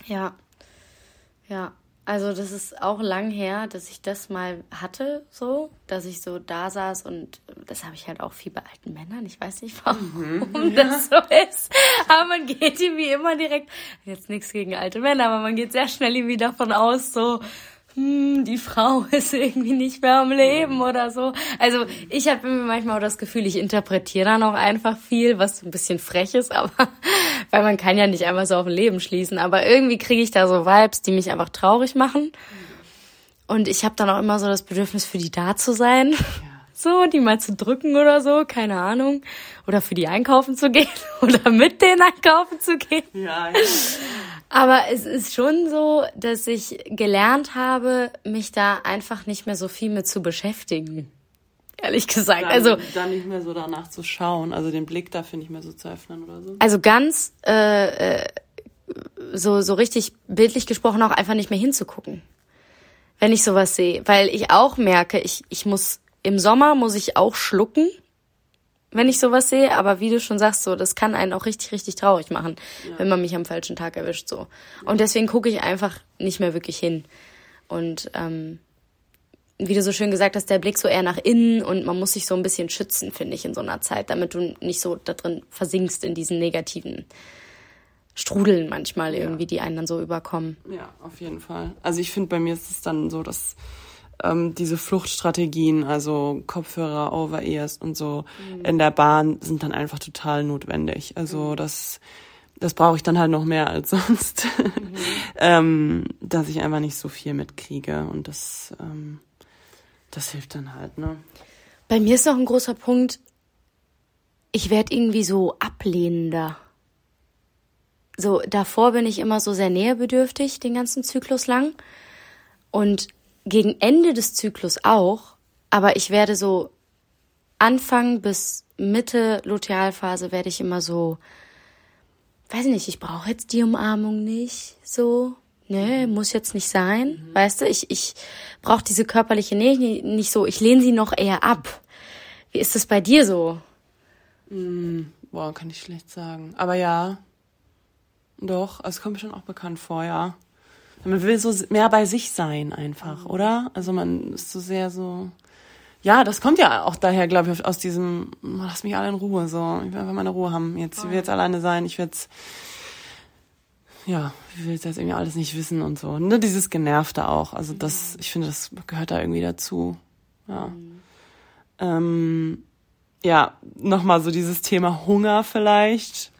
Ja. 0.07 0.35
Ja. 1.49 1.73
Also 2.05 2.33
das 2.33 2.51
ist 2.51 2.83
auch 2.83 3.01
lang 3.01 3.31
her, 3.31 3.69
dass 3.69 3.89
ich 3.89 4.03
das 4.03 4.29
mal 4.29 4.65
hatte, 4.73 5.25
so, 5.31 5.71
dass 5.87 6.05
ich 6.05 6.21
so 6.21 6.41
da 6.41 6.69
saß 6.69 7.03
und 7.03 7.41
das 7.69 7.85
habe 7.85 7.95
ich 7.95 8.09
halt 8.09 8.21
auch 8.21 8.33
viel 8.33 8.51
bei 8.51 8.63
alten 8.69 8.93
Männern. 8.93 9.25
Ich 9.25 9.41
weiß 9.41 9.63
nicht, 9.63 9.81
warum 9.85 10.51
mhm, 10.53 10.75
das 10.75 11.11
so 11.11 11.17
ist. 11.17 11.73
Aber 12.09 12.25
man 12.27 12.47
geht 12.47 12.81
irgendwie 12.81 13.13
immer 13.13 13.37
direkt, 13.37 13.71
jetzt 14.05 14.29
nichts 14.29 14.53
gegen 14.53 14.75
alte 14.75 14.99
Männer, 14.99 15.27
aber 15.27 15.43
man 15.43 15.55
geht 15.55 15.71
sehr 15.71 15.87
schnell 15.87 16.17
irgendwie 16.17 16.37
davon 16.37 16.73
aus, 16.73 17.13
so, 17.13 17.41
hm, 17.95 18.45
die 18.45 18.59
Frau 18.59 19.05
ist 19.11 19.35
irgendwie 19.35 19.73
nicht 19.73 20.03
mehr 20.03 20.21
am 20.21 20.33
Leben 20.33 20.81
oder 20.81 21.11
so. 21.11 21.33
Also 21.59 21.85
ich 22.09 22.29
habe 22.29 22.49
manchmal 22.49 22.97
auch 22.97 23.03
das 23.03 23.19
Gefühl, 23.19 23.47
ich 23.47 23.57
interpretiere 23.57 24.25
dann 24.25 24.43
auch 24.43 24.55
einfach 24.55 24.97
viel, 24.97 25.39
was 25.39 25.63
ein 25.63 25.71
bisschen 25.71 25.99
frech 25.99 26.35
ist, 26.35 26.53
aber 26.57 26.71
weil 27.51 27.63
man 27.63 27.77
kann 27.77 27.99
ja 27.99 28.07
nicht 28.07 28.25
einfach 28.25 28.47
so 28.47 28.57
auf 28.57 28.67
ein 28.67 28.73
Leben 28.73 29.01
schließen. 29.01 29.39
Aber 29.39 29.67
irgendwie 29.67 29.99
kriege 29.99 30.23
ich 30.23 30.31
da 30.31 30.49
so 30.49 30.65
Vibes, 30.65 31.03
die 31.03 31.13
mich 31.13 31.31
einfach 31.31 31.51
traurig 31.51 31.95
machen. 31.95 32.33
Und 33.47 33.69
ich 33.69 33.85
habe 33.85 33.95
dann 33.97 34.09
auch 34.09 34.19
immer 34.19 34.39
so 34.39 34.47
das 34.47 34.63
Bedürfnis, 34.63 35.05
für 35.05 35.19
die 35.19 35.31
da 35.31 35.57
zu 35.57 35.73
sein. 35.73 36.15
So, 36.75 37.07
die 37.07 37.21
mal 37.21 37.39
zu 37.39 37.55
drücken 37.55 37.95
oder 37.97 38.21
so, 38.23 38.45
keine 38.49 38.81
Ahnung. 38.81 39.23
Oder 39.69 39.81
für 39.81 39.95
die 39.95 40.09
einkaufen 40.09 40.57
zu 40.57 40.69
gehen 40.71 40.89
oder 41.21 41.51
mit 41.51 41.81
denen 41.81 42.01
einkaufen 42.01 42.59
zu 42.59 42.77
gehen. 42.77 43.05
Ja, 43.13 43.51
ja. 43.51 43.55
Aber 44.53 44.83
es 44.93 45.07
ist 45.07 45.33
schon 45.33 45.71
so, 45.71 46.05
dass 46.15 46.47
ich 46.47 46.79
gelernt 46.91 47.55
habe, 47.55 48.11
mich 48.23 48.53
da 48.53 48.81
einfach 48.85 49.27
nicht 49.27 49.47
mehr 49.47 49.57
so 49.57 49.67
viel 49.67 49.89
mit 49.89 50.07
zu 50.07 50.21
beschäftigen. 50.21 51.11
Ehrlich 51.79 52.07
gesagt. 52.07 52.43
Dann, 52.43 52.51
also 52.51 52.77
dann 52.93 53.11
nicht 53.11 53.27
mehr 53.27 53.41
so 53.41 53.55
danach 53.55 53.89
zu 53.89 54.03
schauen, 54.03 54.53
also 54.53 54.71
den 54.71 54.85
Blick 54.85 55.11
dafür 55.11 55.39
nicht 55.39 55.51
mehr 55.51 55.63
so 55.63 55.73
zu 55.73 55.89
öffnen 55.89 56.23
oder 56.23 56.43
so. 56.43 56.57
Also 56.59 56.79
ganz 56.79 57.33
äh, 57.47 58.21
äh, 58.25 58.29
so 59.33 59.63
so 59.63 59.73
richtig 59.73 60.13
bildlich 60.29 60.67
gesprochen 60.67 61.03
auch 61.03 61.13
einfach 61.13 61.35
nicht 61.35 61.49
mehr 61.49 61.59
hinzugucken, 61.59 62.21
wenn 63.19 63.33
ich 63.33 63.43
sowas 63.43 63.75
sehe, 63.75 64.03
weil 64.05 64.29
ich 64.29 64.51
auch 64.51 64.77
merke, 64.77 65.19
ich 65.19 65.45
ich 65.49 65.65
muss 65.65 66.01
im 66.23 66.39
Sommer 66.39 66.75
muss 66.75 66.95
ich 66.95 67.17
auch 67.17 67.35
schlucken 67.35 67.89
wenn 68.93 69.09
ich 69.09 69.19
sowas 69.19 69.49
sehe, 69.49 69.77
aber 69.77 70.01
wie 70.01 70.11
du 70.11 70.21
schon 70.21 70.39
sagst, 70.39 70.63
so, 70.63 70.77
das 70.77 70.95
kann 70.95 71.15
einen 71.15 71.33
auch 71.33 71.47
richtig, 71.47 71.73
richtig 71.73 71.95
traurig 71.97 72.31
machen, 72.31 72.57
ja. 72.89 72.99
wenn 72.99 73.09
man 73.09 73.21
mich 73.21 73.35
am 73.35 73.45
falschen 73.45 73.77
Tag 73.77 73.97
erwischt, 73.97 74.29
so. 74.29 74.47
Und 74.85 75.01
deswegen 75.01 75.27
gucke 75.27 75.49
ich 75.49 75.63
einfach 75.63 75.99
nicht 76.19 76.41
mehr 76.41 76.55
wirklich 76.55 76.79
hin. 76.79 77.05
Und 77.69 78.11
ähm, 78.15 78.59
wie 79.59 79.75
du 79.75 79.83
so 79.83 79.93
schön 79.93 80.11
gesagt 80.11 80.37
hast, 80.37 80.51
der 80.51 80.59
Blick 80.59 80.79
so 80.79 80.89
eher 80.89 81.03
nach 81.03 81.19
innen 81.19 81.63
und 81.63 81.87
man 81.87 81.99
muss 81.99 82.13
sich 82.13 82.27
so 82.27 82.35
ein 82.35 82.43
bisschen 82.43 82.69
schützen, 82.69 83.13
finde 83.13 83.35
ich, 83.35 83.45
in 83.45 83.55
so 83.55 83.61
einer 83.61 83.81
Zeit, 83.81 84.11
damit 84.11 84.35
du 84.35 84.55
nicht 84.61 84.81
so 84.81 84.97
da 84.97 85.15
drin 85.15 85.43
versinkst 85.51 86.05
in 86.05 86.15
diesen 86.15 86.39
negativen 86.39 87.07
Strudeln 88.15 88.69
manchmal 88.69 89.15
irgendwie, 89.15 89.45
ja. 89.45 89.49
die 89.49 89.61
einen 89.61 89.77
dann 89.77 89.87
so 89.87 90.01
überkommen. 90.01 90.57
Ja, 90.71 90.93
auf 91.03 91.21
jeden 91.21 91.41
Fall. 91.41 91.73
Also 91.83 92.01
ich 92.01 92.11
finde, 92.11 92.29
bei 92.29 92.39
mir 92.39 92.55
ist 92.55 92.71
es 92.71 92.83
dann 92.83 93.09
so, 93.09 93.23
dass 93.23 93.57
ähm, 94.23 94.55
diese 94.55 94.79
Fluchtstrategien, 94.79 95.85
also 95.85 96.43
Kopfhörer, 96.47 97.13
Over-Ears 97.13 97.79
und 97.79 97.97
so 97.97 98.25
mhm. 98.51 98.65
in 98.65 98.79
der 98.79 98.91
Bahn 98.91 99.41
sind 99.41 99.63
dann 99.63 99.73
einfach 99.73 99.99
total 99.99 100.45
notwendig. 100.45 101.17
Also 101.17 101.51
mhm. 101.51 101.57
das, 101.57 102.01
das 102.59 102.75
brauche 102.75 102.97
ich 102.97 103.03
dann 103.03 103.19
halt 103.19 103.31
noch 103.31 103.45
mehr 103.45 103.69
als 103.69 103.91
sonst, 103.91 104.47
mhm. 104.59 104.95
ähm, 105.37 106.05
dass 106.21 106.49
ich 106.49 106.63
einfach 106.63 106.81
nicht 106.81 106.97
so 106.97 107.09
viel 107.09 107.35
mitkriege 107.35 108.07
und 108.11 108.29
das, 108.29 108.75
ähm, 108.81 109.21
das 110.11 110.31
hilft 110.31 110.55
dann 110.55 110.75
halt, 110.75 110.99
ne? 110.99 111.17
Bei 111.89 112.01
mir 112.01 112.15
ist 112.15 112.25
noch 112.25 112.39
ein 112.39 112.47
großer 112.47 112.75
Punkt, 112.75 113.21
ich 114.53 114.71
werde 114.71 114.95
irgendwie 114.95 115.25
so 115.25 115.57
ablehnender. 115.59 116.57
So, 118.17 118.41
davor 118.47 118.93
bin 118.93 119.07
ich 119.07 119.19
immer 119.19 119.41
so 119.41 119.53
sehr 119.53 119.71
näherbedürftig, 119.71 120.61
den 120.61 120.75
ganzen 120.75 121.03
Zyklus 121.03 121.47
lang. 121.47 121.75
Und 122.71 123.09
gegen 123.45 123.81
Ende 123.81 124.15
des 124.15 124.35
Zyklus 124.35 124.79
auch, 124.85 125.37
aber 125.71 125.97
ich 125.97 126.11
werde 126.11 126.37
so 126.37 126.71
Anfang 127.59 128.21
bis 128.21 128.65
Mitte 128.77 129.41
Lutealphase 129.45 130.33
werde 130.33 130.49
ich 130.49 130.61
immer 130.61 130.81
so, 130.81 131.19
weiß 132.51 132.67
nicht, 132.67 132.89
ich 132.89 132.99
brauche 132.99 133.31
jetzt 133.31 133.53
die 133.53 133.63
Umarmung 133.63 134.25
nicht, 134.25 134.77
so, 134.83 135.35
ne, 135.69 136.07
muss 136.07 136.33
jetzt 136.33 136.55
nicht 136.55 136.69
sein, 136.69 137.25
mhm. 137.29 137.35
weißt 137.35 137.61
du, 137.61 137.67
ich, 137.67 137.91
ich 137.91 138.15
brauche 138.63 138.85
diese 138.85 139.05
körperliche 139.05 139.57
Nähe 139.57 140.05
nicht 140.05 140.33
so, 140.33 140.47
ich 140.47 140.61
lehne 140.61 140.83
sie 140.83 140.93
noch 140.93 141.13
eher 141.17 141.45
ab. 141.45 141.81
Wie 142.51 142.59
ist 142.59 142.75
das 142.75 142.87
bei 142.87 143.01
dir 143.01 143.25
so? 143.25 143.61
Mhm. 144.51 145.13
Boah, 145.31 145.55
kann 145.55 145.71
ich 145.71 145.81
schlecht 145.81 146.11
sagen. 146.11 146.55
Aber 146.59 146.75
ja, 146.75 147.19
doch, 148.39 148.85
es 148.85 149.01
kommt 149.01 149.15
mir 149.15 149.21
schon 149.21 149.33
auch 149.33 149.43
bekannt 149.43 149.79
vor, 149.79 150.05
ja. 150.05 150.37
Man 151.05 151.23
will 151.23 151.39
so 151.39 151.53
mehr 151.71 151.89
bei 151.89 152.05
sich 152.05 152.31
sein 152.31 152.73
einfach, 152.73 153.27
oder? 153.27 153.71
Also 153.75 153.93
man 153.93 154.33
ist 154.35 154.51
so 154.51 154.61
sehr 154.61 154.91
so. 154.91 155.31
Ja, 156.03 156.25
das 156.25 156.41
kommt 156.41 156.59
ja 156.59 156.85
auch 156.85 156.97
daher, 156.97 157.29
glaube 157.29 157.53
ich, 157.53 157.65
aus 157.65 157.79
diesem, 157.79 158.33
lass 158.43 158.83
mich 158.83 158.97
alle 158.97 159.09
in 159.09 159.15
Ruhe, 159.15 159.49
so, 159.49 159.81
ich 159.85 159.93
will 159.93 160.01
einfach 160.01 160.13
meine 160.13 160.31
Ruhe 160.31 160.51
haben. 160.51 160.77
Jetzt, 160.77 160.99
ich 160.99 161.05
will 161.05 161.17
jetzt 161.17 161.31
alleine 161.31 161.61
sein, 161.61 161.87
ich 161.87 161.99
will 161.99 162.07
jetzt, 162.07 162.29
ja, 164.07 164.33
ich 164.57 164.65
will 164.65 164.73
jetzt 164.73 164.85
irgendwie 164.85 165.13
alles 165.13 165.37
nicht 165.37 165.57
wissen 165.57 165.81
und 165.81 165.99
so. 165.99 166.19
Ne, 166.19 166.41
dieses 166.41 166.71
Genervte 166.71 167.29
auch. 167.29 167.53
Also 167.53 167.73
das, 167.73 168.17
ich 168.19 168.33
finde, 168.33 168.49
das 168.49 168.71
gehört 168.89 169.13
da 169.13 169.21
irgendwie 169.21 169.41
dazu. 169.41 169.97
Ja. 170.49 170.69
Mhm. 170.69 171.01
Ähm, 171.79 172.63
ja, 173.25 173.57
nochmal 173.77 174.21
so 174.21 174.31
dieses 174.31 174.61
Thema 174.63 175.07
Hunger 175.07 175.45
vielleicht. 175.45 176.33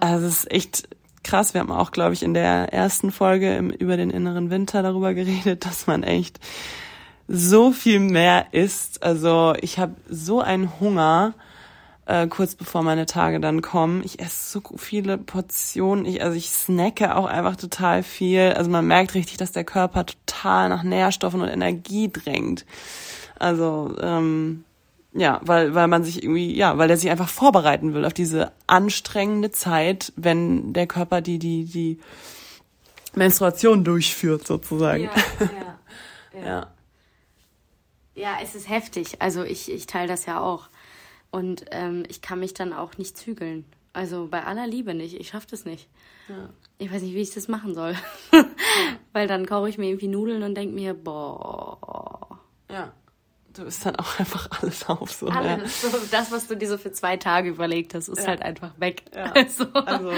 Also 0.00 0.26
es 0.26 0.38
ist 0.38 0.50
echt 0.50 0.88
krass. 1.24 1.54
Wir 1.54 1.60
haben 1.60 1.72
auch, 1.72 1.90
glaube 1.90 2.14
ich, 2.14 2.22
in 2.22 2.34
der 2.34 2.72
ersten 2.72 3.10
Folge 3.10 3.54
im, 3.56 3.70
über 3.70 3.96
den 3.96 4.10
inneren 4.10 4.50
Winter 4.50 4.82
darüber 4.82 5.14
geredet, 5.14 5.64
dass 5.66 5.86
man 5.86 6.02
echt 6.02 6.40
so 7.28 7.72
viel 7.72 8.00
mehr 8.00 8.46
isst. 8.52 9.02
Also 9.02 9.54
ich 9.60 9.78
habe 9.78 9.94
so 10.08 10.40
einen 10.40 10.80
Hunger 10.80 11.34
äh, 12.06 12.26
kurz 12.26 12.54
bevor 12.54 12.82
meine 12.82 13.06
Tage 13.06 13.40
dann 13.40 13.62
kommen. 13.62 14.02
Ich 14.04 14.20
esse 14.20 14.58
so 14.60 14.76
viele 14.76 15.18
Portionen. 15.18 16.04
Ich, 16.04 16.22
also 16.22 16.36
ich 16.36 16.50
snacke 16.50 17.16
auch 17.16 17.26
einfach 17.26 17.56
total 17.56 18.02
viel. 18.02 18.52
Also 18.56 18.70
man 18.70 18.86
merkt 18.86 19.14
richtig, 19.14 19.36
dass 19.36 19.52
der 19.52 19.64
Körper 19.64 20.06
total 20.06 20.68
nach 20.68 20.82
Nährstoffen 20.82 21.40
und 21.40 21.48
Energie 21.48 22.10
drängt. 22.12 22.66
Also 23.38 23.96
ähm, 24.00 24.64
ja, 25.14 25.40
weil, 25.42 25.74
weil 25.74 25.88
man 25.88 26.04
sich 26.04 26.22
irgendwie, 26.22 26.54
ja, 26.56 26.78
weil 26.78 26.88
er 26.88 26.96
sich 26.96 27.10
einfach 27.10 27.28
vorbereiten 27.28 27.92
will 27.92 28.04
auf 28.04 28.14
diese 28.14 28.52
anstrengende 28.66 29.50
Zeit, 29.50 30.12
wenn 30.16 30.72
der 30.72 30.86
Körper 30.86 31.20
die, 31.20 31.38
die, 31.38 31.66
die 31.66 32.00
Menstruation 33.14 33.84
durchführt, 33.84 34.46
sozusagen. 34.46 35.04
Ja, 35.04 35.10
ja, 35.40 36.40
ja. 36.40 36.46
ja. 36.46 36.72
ja 38.14 38.36
es 38.42 38.54
ist 38.54 38.70
heftig. 38.70 39.20
Also 39.20 39.42
ich, 39.42 39.70
ich 39.70 39.86
teile 39.86 40.08
das 40.08 40.24
ja 40.24 40.40
auch. 40.40 40.68
Und 41.30 41.66
ähm, 41.72 42.04
ich 42.08 42.22
kann 42.22 42.40
mich 42.40 42.54
dann 42.54 42.72
auch 42.72 42.96
nicht 42.96 43.16
zügeln. 43.18 43.66
Also 43.92 44.28
bei 44.30 44.44
aller 44.44 44.66
Liebe 44.66 44.94
nicht. 44.94 45.20
Ich 45.20 45.28
schaffe 45.28 45.46
das 45.50 45.66
nicht. 45.66 45.88
Ja. 46.28 46.48
Ich 46.78 46.90
weiß 46.90 47.02
nicht, 47.02 47.14
wie 47.14 47.20
ich 47.20 47.34
das 47.34 47.48
machen 47.48 47.74
soll. 47.74 47.94
Weil 49.12 49.28
dann 49.28 49.44
koche 49.44 49.68
ich 49.68 49.76
mir 49.76 49.88
irgendwie 49.88 50.08
Nudeln 50.08 50.42
und 50.42 50.54
denke 50.54 50.74
mir, 50.74 50.94
boah. 50.94 52.40
Ja 52.70 52.94
du 53.52 53.64
isst 53.64 53.86
dann 53.86 53.96
auch 53.96 54.18
einfach 54.18 54.48
alles 54.60 54.88
auf. 54.88 55.12
So, 55.12 55.28
alles. 55.28 55.82
Ja. 55.82 55.90
So, 55.90 55.98
das, 56.10 56.32
was 56.32 56.46
du 56.48 56.56
dir 56.56 56.68
so 56.68 56.78
für 56.78 56.92
zwei 56.92 57.16
Tage 57.16 57.48
überlegt 57.48 57.94
hast, 57.94 58.08
ist 58.08 58.20
ja. 58.20 58.28
halt 58.28 58.42
einfach 58.42 58.72
weg. 58.78 59.04
Ja. 59.14 59.32
Also. 59.42 59.66
also. 59.72 60.10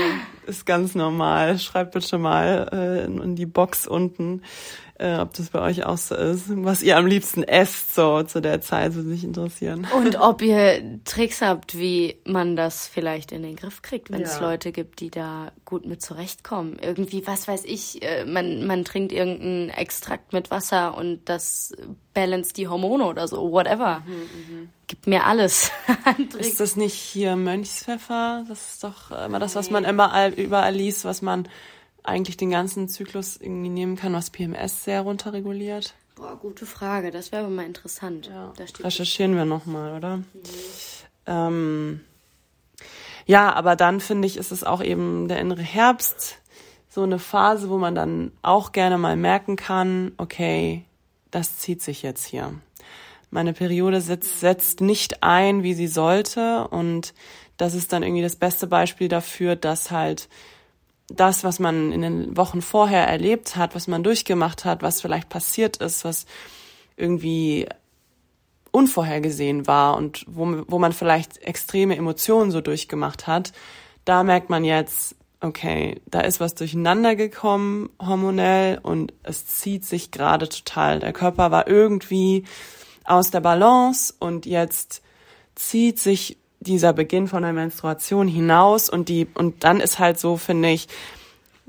ist 0.47 0.67
ganz 0.67 0.95
normal. 0.95 1.59
Schreib 1.59 1.93
bitte 1.93 2.19
mal 2.19 2.69
äh, 2.73 3.05
in 3.05 3.37
die 3.37 3.47
Box 3.47 3.87
unten, 3.87 4.43
äh, 4.97 5.17
ob 5.19 5.35
das 5.35 5.51
bei 5.51 5.61
euch 5.61 5.85
auch 5.85 5.99
so 5.99 6.15
ist, 6.15 6.45
was 6.49 6.83
ihr 6.83 6.97
am 6.97 7.07
liebsten 7.07 7.43
esst, 7.43 7.95
so 7.95 8.23
zu 8.23 8.41
der 8.41 8.61
Zeit, 8.61 8.95
würde 8.95 9.09
mich 9.09 9.25
interessieren. 9.25 9.89
Und 9.97 10.17
ob 10.21 10.41
ihr 10.41 11.01
Tricks 11.05 11.43
habt, 11.43 11.77
wie 11.77 12.17
man 12.25 12.55
das 12.55 12.87
vielleicht 12.87 13.33
in 13.33 13.43
den 13.43 13.57
Griff 13.57 13.83
kriegt, 13.83 14.13
wenn 14.13 14.21
ja. 14.21 14.27
es 14.27 14.39
Leute 14.39 14.71
gibt, 14.71 15.01
die 15.01 15.11
da 15.11 15.51
gut 15.65 15.85
mit 15.85 16.01
zurechtkommen. 16.01 16.79
Irgendwie, 16.81 17.27
was 17.27 17.49
weiß 17.49 17.65
ich, 17.65 18.05
äh, 18.05 18.25
man, 18.25 18.67
man 18.67 18.85
trinkt 18.85 19.11
irgendeinen 19.11 19.71
Extrakt 19.71 20.33
mit 20.33 20.53
Wasser 20.53 20.97
und 20.97 21.23
das 21.25 21.75
balance 22.13 22.53
die 22.55 22.69
Hormone 22.69 23.05
oder 23.05 23.27
so, 23.27 23.51
whatever. 23.51 24.01
Mhm, 24.07 24.13
mh. 24.13 24.69
Gib 24.87 25.07
mir 25.09 25.25
alles. 25.25 25.73
ist 26.39 26.61
das 26.61 26.77
nicht 26.77 26.95
hier 26.95 27.35
Mönchspfeffer? 27.35 28.45
Das 28.49 28.75
ist 28.75 28.85
doch 28.85 29.11
immer 29.11 29.41
das, 29.41 29.57
was 29.57 29.71
man 29.71 29.85
immer 29.85 30.31
überall 30.37 30.75
liest, 30.75 31.05
was 31.05 31.21
man 31.21 31.49
eigentlich 32.05 32.37
den 32.37 32.51
ganzen 32.51 32.89
Zyklus 32.89 33.37
irgendwie 33.37 33.71
nehmen 33.71 33.97
kann, 33.97 34.13
was 34.13 34.31
PMS 34.31 34.85
sehr 34.85 35.01
runterreguliert? 35.01 35.95
Boah, 36.15 36.37
gute 36.37 36.67
Frage. 36.67 37.11
Das 37.11 37.33
wäre 37.33 37.49
mal 37.49 37.67
interessant. 37.67 38.31
Ja. 38.33 38.53
Recherchieren 38.81 39.35
wir 39.35 39.45
nochmal, 39.45 39.97
oder? 39.97 40.19
Mhm. 40.19 40.25
Ähm, 41.27 42.01
ja, 43.27 43.53
aber 43.53 43.75
dann 43.75 44.01
finde 44.01 44.27
ich, 44.27 44.37
ist 44.37 44.53
es 44.53 44.63
auch 44.63 44.83
eben 44.83 45.29
der 45.29 45.41
innere 45.41 45.63
Herbst 45.63 46.37
so 46.89 47.03
eine 47.03 47.19
Phase, 47.19 47.71
wo 47.71 47.79
man 47.79 47.97
dann 47.97 48.31
auch 48.43 48.71
gerne 48.71 48.99
mal 48.99 49.17
merken 49.17 49.57
kann, 49.57 50.13
okay, 50.17 50.85
das 51.33 51.59
zieht 51.59 51.83
sich 51.83 52.03
jetzt 52.03 52.25
hier. 52.25 52.55
Meine 53.31 53.53
Periode 53.53 54.01
setzt, 54.01 54.39
setzt 54.39 54.81
nicht 54.81 55.25
ein, 55.25 55.65
wie 55.65 55.75
sie 55.75 55.89
sollte 55.89 56.69
und 56.69 57.13
das 57.57 57.75
ist 57.75 57.93
dann 57.93 58.05
irgendwie 58.05 58.23
das 58.23 58.37
beste 58.37 58.69
Beispiel 58.69 59.09
dafür, 59.09 59.57
dass 59.57 59.91
halt 59.91 60.29
das, 61.15 61.45
was 61.45 61.59
man 61.59 61.93
in 61.93 62.03
den 62.03 62.37
Wochen 62.37 62.63
vorher 62.63 63.07
erlebt 63.07 63.57
hat, 63.57 63.75
was 63.75 63.87
man 63.87 64.03
durchgemacht 64.03 64.65
hat, 64.65 64.83
was 64.83 65.01
vielleicht 65.01 65.29
passiert 65.29 65.79
ist, 65.79 66.05
was 66.05 66.27
irgendwie 66.97 67.67
unvorhergesehen 68.71 69.67
war 69.67 69.97
und 69.97 70.25
wo, 70.27 70.65
wo 70.67 70.79
man 70.79 70.93
vielleicht 70.93 71.39
extreme 71.39 71.97
Emotionen 71.97 72.51
so 72.51 72.61
durchgemacht 72.61 73.27
hat, 73.27 73.53
da 74.05 74.23
merkt 74.23 74.51
man 74.51 74.65
jetzt, 74.65 75.15
okay, 75.41 76.01
da 76.07 76.21
ist 76.21 76.41
was 76.41 76.55
durcheinander 76.55 77.17
gekommen 77.17 77.91
hormonell 78.01 78.79
und 78.83 79.13
es 79.23 79.47
zieht 79.47 79.85
sich 79.85 80.11
gerade 80.11 80.49
total. 80.49 81.01
Der 81.01 81.13
Körper 81.13 81.51
war 81.51 81.69
irgendwie 81.69 82.45
aus 83.05 83.31
der 83.31 83.41
Balance 83.41 84.15
und 84.19 84.47
jetzt 84.47 85.03
zieht 85.55 85.99
sich 85.99 86.39
dieser 86.67 86.93
Beginn 86.93 87.29
von 87.29 87.43
der 87.43 87.53
Menstruation 87.53 88.29
hinaus 88.29 88.89
und 88.89 89.09
die 89.09 89.27
und 89.35 89.65
dann 89.65 89.81
ist 89.81 89.99
halt 89.99 90.19
so 90.19 90.37
finde 90.37 90.71
ich 90.71 90.89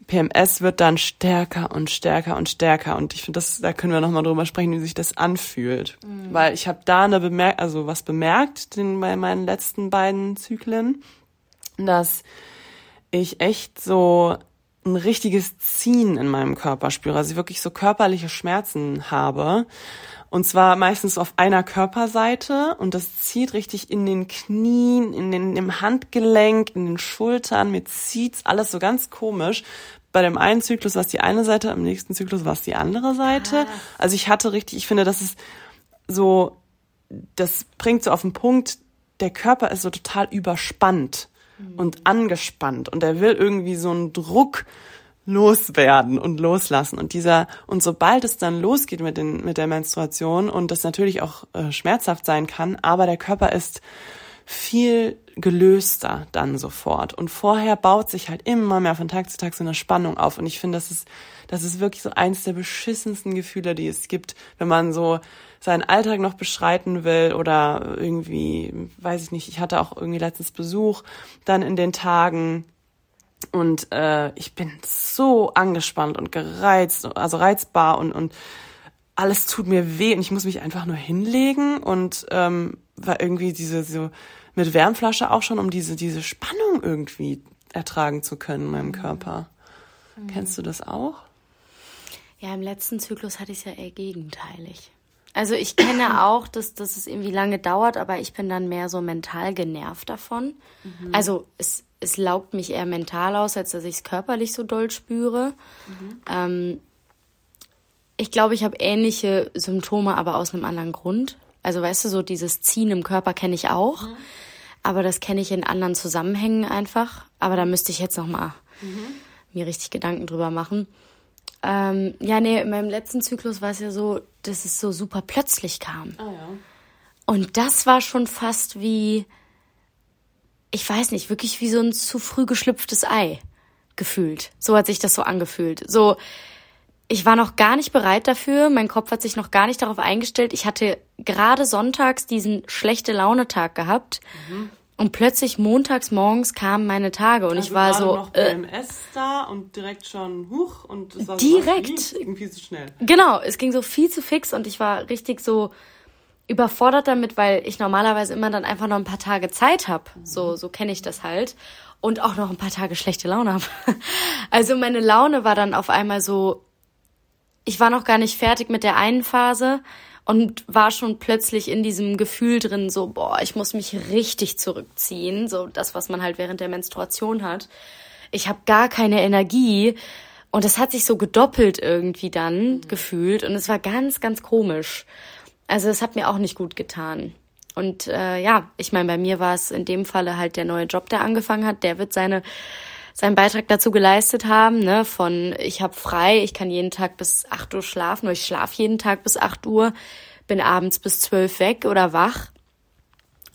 PMS 0.07 0.61
wird 0.61 0.81
dann 0.81 0.97
stärker 0.97 1.71
und 1.71 1.89
stärker 1.89 2.37
und 2.37 2.49
stärker 2.49 2.95
und 2.95 3.13
ich 3.13 3.23
finde 3.23 3.37
das 3.37 3.59
da 3.59 3.73
können 3.73 3.93
wir 3.93 4.01
noch 4.01 4.11
mal 4.11 4.23
drüber 4.23 4.45
sprechen 4.45 4.73
wie 4.73 4.79
sich 4.79 4.93
das 4.93 5.17
anfühlt 5.17 5.97
mhm. 6.05 6.33
weil 6.33 6.53
ich 6.53 6.67
habe 6.67 6.79
da 6.85 7.05
eine 7.05 7.19
bemerkt 7.19 7.59
also 7.59 7.87
was 7.87 8.03
bemerkt 8.03 8.75
den, 8.75 8.99
bei 8.99 9.15
meinen 9.15 9.45
letzten 9.45 9.89
beiden 9.89 10.37
Zyklen 10.37 11.03
dass 11.77 12.23
ich 13.11 13.41
echt 13.41 13.79
so 13.79 14.37
ein 14.85 14.95
richtiges 14.95 15.57
Ziehen 15.57 16.15
in 16.17 16.27
meinem 16.27 16.55
Körper 16.55 16.91
spüre, 16.91 17.17
also 17.17 17.31
ich 17.31 17.35
wirklich 17.35 17.61
so 17.61 17.71
körperliche 17.71 18.29
Schmerzen 18.29 19.09
habe. 19.09 19.65
Und 20.29 20.45
zwar 20.45 20.75
meistens 20.75 21.17
auf 21.17 21.33
einer 21.37 21.63
Körperseite 21.63 22.75
und 22.77 22.93
das 22.93 23.19
zieht 23.19 23.53
richtig 23.53 23.89
in 23.89 24.05
den 24.05 24.27
Knien, 24.27 25.13
in 25.13 25.31
den, 25.31 25.55
im 25.55 25.81
Handgelenk, 25.81 26.75
in 26.75 26.85
den 26.85 26.97
Schultern. 26.97 27.71
Mir 27.71 27.85
zieht's 27.85 28.45
alles 28.45 28.71
so 28.71 28.79
ganz 28.79 29.09
komisch. 29.09 29.63
Bei 30.11 30.21
dem 30.21 30.37
einen 30.37 30.61
Zyklus 30.61 30.95
war 30.95 31.01
es 31.01 31.07
die 31.07 31.19
eine 31.19 31.43
Seite, 31.43 31.71
am 31.71 31.81
nächsten 31.81 32.13
Zyklus 32.13 32.45
war 32.45 32.53
es 32.53 32.61
die 32.61 32.75
andere 32.75 33.15
Seite. 33.15 33.65
Ah. 33.67 33.79
Also 33.97 34.15
ich 34.15 34.27
hatte 34.27 34.51
richtig, 34.51 34.77
ich 34.77 34.87
finde, 34.87 35.03
das 35.03 35.21
ist 35.21 35.37
so, 36.07 36.57
das 37.35 37.65
bringt 37.77 38.03
so 38.03 38.11
auf 38.11 38.21
den 38.21 38.33
Punkt, 38.33 38.77
der 39.19 39.31
Körper 39.31 39.71
ist 39.71 39.81
so 39.81 39.89
total 39.89 40.27
überspannt 40.29 41.29
und 41.77 42.05
angespannt. 42.05 42.89
Und 42.89 43.03
er 43.03 43.19
will 43.19 43.33
irgendwie 43.33 43.75
so 43.75 43.91
einen 43.91 44.13
Druck 44.13 44.65
loswerden 45.25 46.19
und 46.19 46.39
loslassen. 46.39 46.99
Und 46.99 47.13
dieser 47.13 47.47
und 47.67 47.81
sobald 47.81 48.23
es 48.23 48.37
dann 48.37 48.61
losgeht 48.61 49.01
mit 49.01 49.17
den 49.17 49.43
mit 49.43 49.57
der 49.57 49.67
Menstruation 49.67 50.49
und 50.49 50.71
das 50.71 50.83
natürlich 50.83 51.21
auch 51.21 51.45
äh, 51.53 51.71
schmerzhaft 51.71 52.25
sein 52.25 52.47
kann, 52.47 52.77
aber 52.81 53.05
der 53.05 53.17
Körper 53.17 53.51
ist 53.51 53.81
viel 54.45 55.19
gelöster 55.35 56.27
dann 56.31 56.57
sofort. 56.57 57.13
Und 57.13 57.29
vorher 57.29 57.75
baut 57.75 58.09
sich 58.09 58.29
halt 58.29 58.47
immer 58.47 58.79
mehr 58.79 58.95
von 58.95 59.07
Tag 59.07 59.29
zu 59.29 59.37
Tag 59.37 59.53
so 59.53 59.63
eine 59.63 59.73
Spannung 59.73 60.17
auf. 60.17 60.37
Und 60.37 60.45
ich 60.45 60.59
finde, 60.59 60.77
das 60.77 60.91
ist 60.91 61.07
das 61.47 61.63
ist 61.63 61.79
wirklich 61.79 62.01
so 62.01 62.11
eins 62.11 62.43
der 62.43 62.53
beschissensten 62.53 63.35
Gefühle, 63.35 63.75
die 63.75 63.87
es 63.87 64.07
gibt, 64.07 64.35
wenn 64.57 64.67
man 64.67 64.93
so 64.93 65.19
seinen 65.59 65.83
Alltag 65.83 66.19
noch 66.19 66.33
beschreiten 66.35 67.03
will 67.03 67.33
oder 67.33 67.95
irgendwie, 67.97 68.89
weiß 68.97 69.23
ich 69.23 69.31
nicht, 69.31 69.47
ich 69.47 69.59
hatte 69.59 69.79
auch 69.79 69.95
irgendwie 69.95 70.19
letztens 70.19 70.51
Besuch 70.51 71.03
dann 71.43 71.61
in 71.61 71.75
den 71.75 71.93
Tagen. 71.93 72.65
Und 73.51 73.91
äh, 73.91 74.31
ich 74.35 74.55
bin 74.55 74.71
so 74.85 75.53
angespannt 75.53 76.17
und 76.17 76.31
gereizt, 76.31 77.15
also 77.15 77.37
reizbar 77.37 77.97
und, 77.97 78.11
und 78.11 78.33
alles 79.15 79.45
tut 79.45 79.67
mir 79.67 79.99
weh 79.99 80.13
und 80.13 80.21
ich 80.21 80.31
muss 80.31 80.45
mich 80.45 80.61
einfach 80.61 80.85
nur 80.85 80.95
hinlegen 80.95 81.77
und 81.77 82.25
ähm, 82.31 82.77
war 82.97 83.21
irgendwie 83.21 83.53
diese 83.53 83.83
so 83.83 84.09
mit 84.55 84.73
Wärmflasche 84.73 85.31
auch 85.31 85.41
schon, 85.43 85.59
um 85.59 85.69
diese 85.69 85.95
diese 85.95 86.23
Spannung 86.23 86.81
irgendwie 86.81 87.41
ertragen 87.73 88.23
zu 88.23 88.37
können 88.37 88.65
in 88.65 88.71
meinem 88.71 88.91
Körper. 88.91 89.49
Mhm. 90.15 90.27
Kennst 90.27 90.57
du 90.57 90.61
das 90.61 90.81
auch? 90.81 91.15
Ja, 92.39 92.53
im 92.53 92.61
letzten 92.61 92.99
Zyklus 92.99 93.39
hatte 93.39 93.51
ich 93.51 93.59
es 93.59 93.63
ja 93.65 93.73
eher 93.73 93.91
gegenteilig. 93.91 94.91
Also 95.33 95.53
ich 95.53 95.75
kenne 95.75 96.23
auch, 96.23 96.47
dass, 96.47 96.73
dass 96.73 96.97
es 96.97 97.07
irgendwie 97.07 97.31
lange 97.31 97.59
dauert, 97.59 97.97
aber 97.97 98.19
ich 98.19 98.33
bin 98.33 98.49
dann 98.49 98.69
mehr 98.69 98.89
so 98.89 99.01
mental 99.01 99.53
genervt 99.53 100.09
davon. 100.09 100.53
Mhm. 100.83 101.13
Also 101.13 101.45
es, 101.57 101.83
es 101.99 102.17
laugt 102.17 102.53
mich 102.53 102.71
eher 102.71 102.85
mental 102.85 103.35
aus, 103.35 103.57
als 103.57 103.71
dass 103.71 103.83
ich 103.83 103.95
es 103.95 104.03
körperlich 104.03 104.53
so 104.53 104.63
doll 104.63 104.89
spüre. 104.89 105.53
Mhm. 105.87 106.21
Ähm, 106.29 106.79
ich 108.17 108.31
glaube, 108.31 108.53
ich 108.53 108.63
habe 108.63 108.77
ähnliche 108.79 109.51
Symptome, 109.53 110.15
aber 110.15 110.37
aus 110.37 110.53
einem 110.53 110.63
anderen 110.63 110.93
Grund. 110.93 111.37
Also 111.65 111.81
weißt 111.81 112.05
du, 112.05 112.09
so 112.09 112.21
dieses 112.21 112.61
Ziehen 112.61 112.91
im 112.91 113.03
Körper 113.03 113.33
kenne 113.33 113.55
ich 113.55 113.69
auch, 113.69 114.03
mhm. 114.03 114.15
aber 114.83 115.01
das 115.01 115.19
kenne 115.19 115.41
ich 115.41 115.51
in 115.51 115.63
anderen 115.63 115.95
Zusammenhängen 115.95 116.63
einfach. 116.63 117.25
Aber 117.39 117.55
da 117.55 117.65
müsste 117.65 117.91
ich 117.91 117.97
jetzt 117.97 118.17
noch 118.17 118.27
mal 118.27 118.53
mhm. 118.81 119.07
mir 119.51 119.65
richtig 119.65 119.89
Gedanken 119.89 120.27
drüber 120.27 120.51
machen. 120.51 120.87
Ähm, 121.63 122.13
ja, 122.19 122.39
nee, 122.39 122.61
in 122.61 122.69
meinem 122.69 122.91
letzten 122.91 123.19
Zyklus 123.21 123.63
war 123.63 123.71
es 123.71 123.79
ja 123.79 123.89
so, 123.89 124.21
dass 124.43 124.65
es 124.65 124.79
so 124.79 124.91
super 124.91 125.23
plötzlich 125.25 125.79
kam. 125.79 126.13
Ah, 126.19 126.25
ja. 126.25 126.49
Und 127.25 127.57
das 127.57 127.87
war 127.87 127.99
schon 128.01 128.27
fast 128.27 128.79
wie, 128.79 129.25
ich 130.69 130.87
weiß 130.87 131.09
nicht, 131.09 131.31
wirklich 131.31 131.61
wie 131.61 131.69
so 131.71 131.79
ein 131.79 131.93
zu 131.93 132.19
früh 132.19 132.45
geschlüpftes 132.45 133.05
Ei 133.05 133.39
gefühlt. 133.95 134.51
So 134.59 134.77
hat 134.77 134.85
sich 134.85 134.99
das 134.99 135.15
so 135.15 135.23
angefühlt. 135.23 135.83
So, 135.89 136.17
ich 137.07 137.25
war 137.25 137.35
noch 137.35 137.55
gar 137.55 137.75
nicht 137.75 137.91
bereit 137.91 138.27
dafür. 138.27 138.69
Mein 138.69 138.87
Kopf 138.87 139.09
hat 139.09 139.23
sich 139.23 139.35
noch 139.35 139.49
gar 139.49 139.65
nicht 139.65 139.81
darauf 139.81 139.97
eingestellt. 139.97 140.53
Ich 140.53 140.67
hatte 140.67 140.99
gerade 141.17 141.65
sonntags 141.65 142.25
diesen 142.25 142.63
schlechte 142.67 143.13
Launetag 143.13 143.75
gehabt. 143.75 144.19
Mhm. 144.49 144.69
Und 144.97 145.11
plötzlich 145.11 145.57
montags 145.57 146.09
morgens 146.11 146.53
kamen 146.53 146.87
meine 146.87 147.11
Tage 147.11 147.47
und 147.49 147.57
also 147.57 147.67
ich 147.67 147.73
war 147.73 147.93
so 147.93 148.15
noch 148.15 148.33
äh, 148.33 148.55
PMS 148.55 148.87
da 149.13 149.43
und 149.43 149.75
direkt 149.75 150.07
schon 150.07 150.49
hoch 150.49 150.85
und 150.85 151.13
es 151.15 151.27
war 151.27 151.35
direkt 151.35 151.99
so 151.99 152.17
irgendwie 152.17 152.49
zu 152.49 152.61
schnell. 152.61 152.85
Genau, 153.01 153.41
es 153.41 153.57
ging 153.57 153.73
so 153.73 153.81
viel 153.81 154.09
zu 154.09 154.21
fix 154.21 154.53
und 154.53 154.67
ich 154.67 154.79
war 154.79 155.09
richtig 155.09 155.41
so 155.41 155.71
überfordert 156.47 157.09
damit, 157.09 157.35
weil 157.35 157.61
ich 157.67 157.77
normalerweise 157.77 158.33
immer 158.33 158.49
dann 158.49 158.63
einfach 158.63 158.87
noch 158.87 158.95
ein 158.95 159.03
paar 159.03 159.19
Tage 159.19 159.49
Zeit 159.49 159.89
habe. 159.89 160.05
Mhm. 160.15 160.25
So 160.25 160.55
so 160.55 160.69
kenne 160.69 160.93
ich 160.93 161.01
das 161.01 161.23
halt 161.23 161.57
und 161.99 162.21
auch 162.21 162.37
noch 162.37 162.49
ein 162.49 162.55
paar 162.55 162.71
Tage 162.71 162.95
schlechte 162.95 163.27
Laune 163.27 163.51
habe. 163.51 163.65
Also 164.49 164.77
meine 164.77 165.01
Laune 165.01 165.43
war 165.43 165.55
dann 165.55 165.73
auf 165.73 165.89
einmal 165.89 166.21
so 166.21 166.63
ich 167.65 167.81
war 167.81 167.89
noch 167.89 168.05
gar 168.05 168.17
nicht 168.17 168.37
fertig 168.37 168.69
mit 168.69 168.83
der 168.83 168.95
einen 168.95 169.23
Phase 169.23 169.81
und 170.25 170.63
war 170.67 170.91
schon 170.91 171.19
plötzlich 171.19 171.69
in 171.69 171.83
diesem 171.83 172.17
Gefühl 172.17 172.59
drin, 172.59 172.89
so, 172.89 173.07
boah, 173.07 173.39
ich 173.41 173.55
muss 173.55 173.73
mich 173.73 173.95
richtig 174.11 174.57
zurückziehen, 174.57 175.47
so 175.47 175.67
das, 175.67 175.93
was 175.93 176.09
man 176.09 176.21
halt 176.21 176.37
während 176.37 176.59
der 176.59 176.69
Menstruation 176.69 177.43
hat. 177.43 177.69
Ich 178.31 178.47
habe 178.47 178.59
gar 178.65 178.89
keine 178.89 179.21
Energie 179.21 179.95
und 180.51 180.65
es 180.65 180.77
hat 180.77 180.91
sich 180.91 181.05
so 181.05 181.15
gedoppelt 181.15 181.79
irgendwie 181.79 182.31
dann 182.31 182.75
mhm. 182.75 182.81
gefühlt 182.87 183.43
und 183.43 183.53
es 183.53 183.69
war 183.69 183.77
ganz, 183.77 184.19
ganz 184.19 184.41
komisch. 184.41 185.05
Also 185.67 185.89
es 185.89 186.01
hat 186.01 186.15
mir 186.15 186.29
auch 186.29 186.39
nicht 186.39 186.55
gut 186.55 186.75
getan. 186.75 187.33
Und 187.75 188.07
äh, 188.07 188.39
ja, 188.39 188.71
ich 188.77 188.93
meine, 188.93 189.07
bei 189.07 189.17
mir 189.17 189.39
war 189.39 189.53
es 189.53 189.69
in 189.69 189.85
dem 189.85 190.05
Falle 190.05 190.37
halt 190.37 190.55
der 190.55 190.65
neue 190.65 190.85
Job, 190.85 191.09
der 191.09 191.21
angefangen 191.21 191.65
hat. 191.65 191.83
Der 191.83 191.97
wird 191.97 192.13
seine 192.13 192.41
seinen 193.15 193.35
Beitrag 193.35 193.69
dazu 193.69 193.91
geleistet 193.91 194.45
haben, 194.45 194.79
ne, 194.79 195.05
von 195.05 195.55
ich 195.57 195.81
habe 195.81 195.93
frei, 195.93 196.43
ich 196.43 196.53
kann 196.53 196.69
jeden 196.69 196.91
Tag 196.91 197.15
bis 197.15 197.45
acht 197.49 197.73
Uhr 197.73 197.81
schlafen, 197.81 198.25
oder 198.25 198.33
ich 198.33 198.45
schlafe 198.45 198.75
jeden 198.75 198.97
Tag 198.97 199.23
bis 199.23 199.37
acht 199.37 199.65
Uhr, 199.65 199.93
bin 200.47 200.59
abends 200.59 200.99
bis 200.99 201.21
zwölf 201.21 201.59
weg 201.59 201.85
oder 201.85 202.11
wach, 202.11 202.51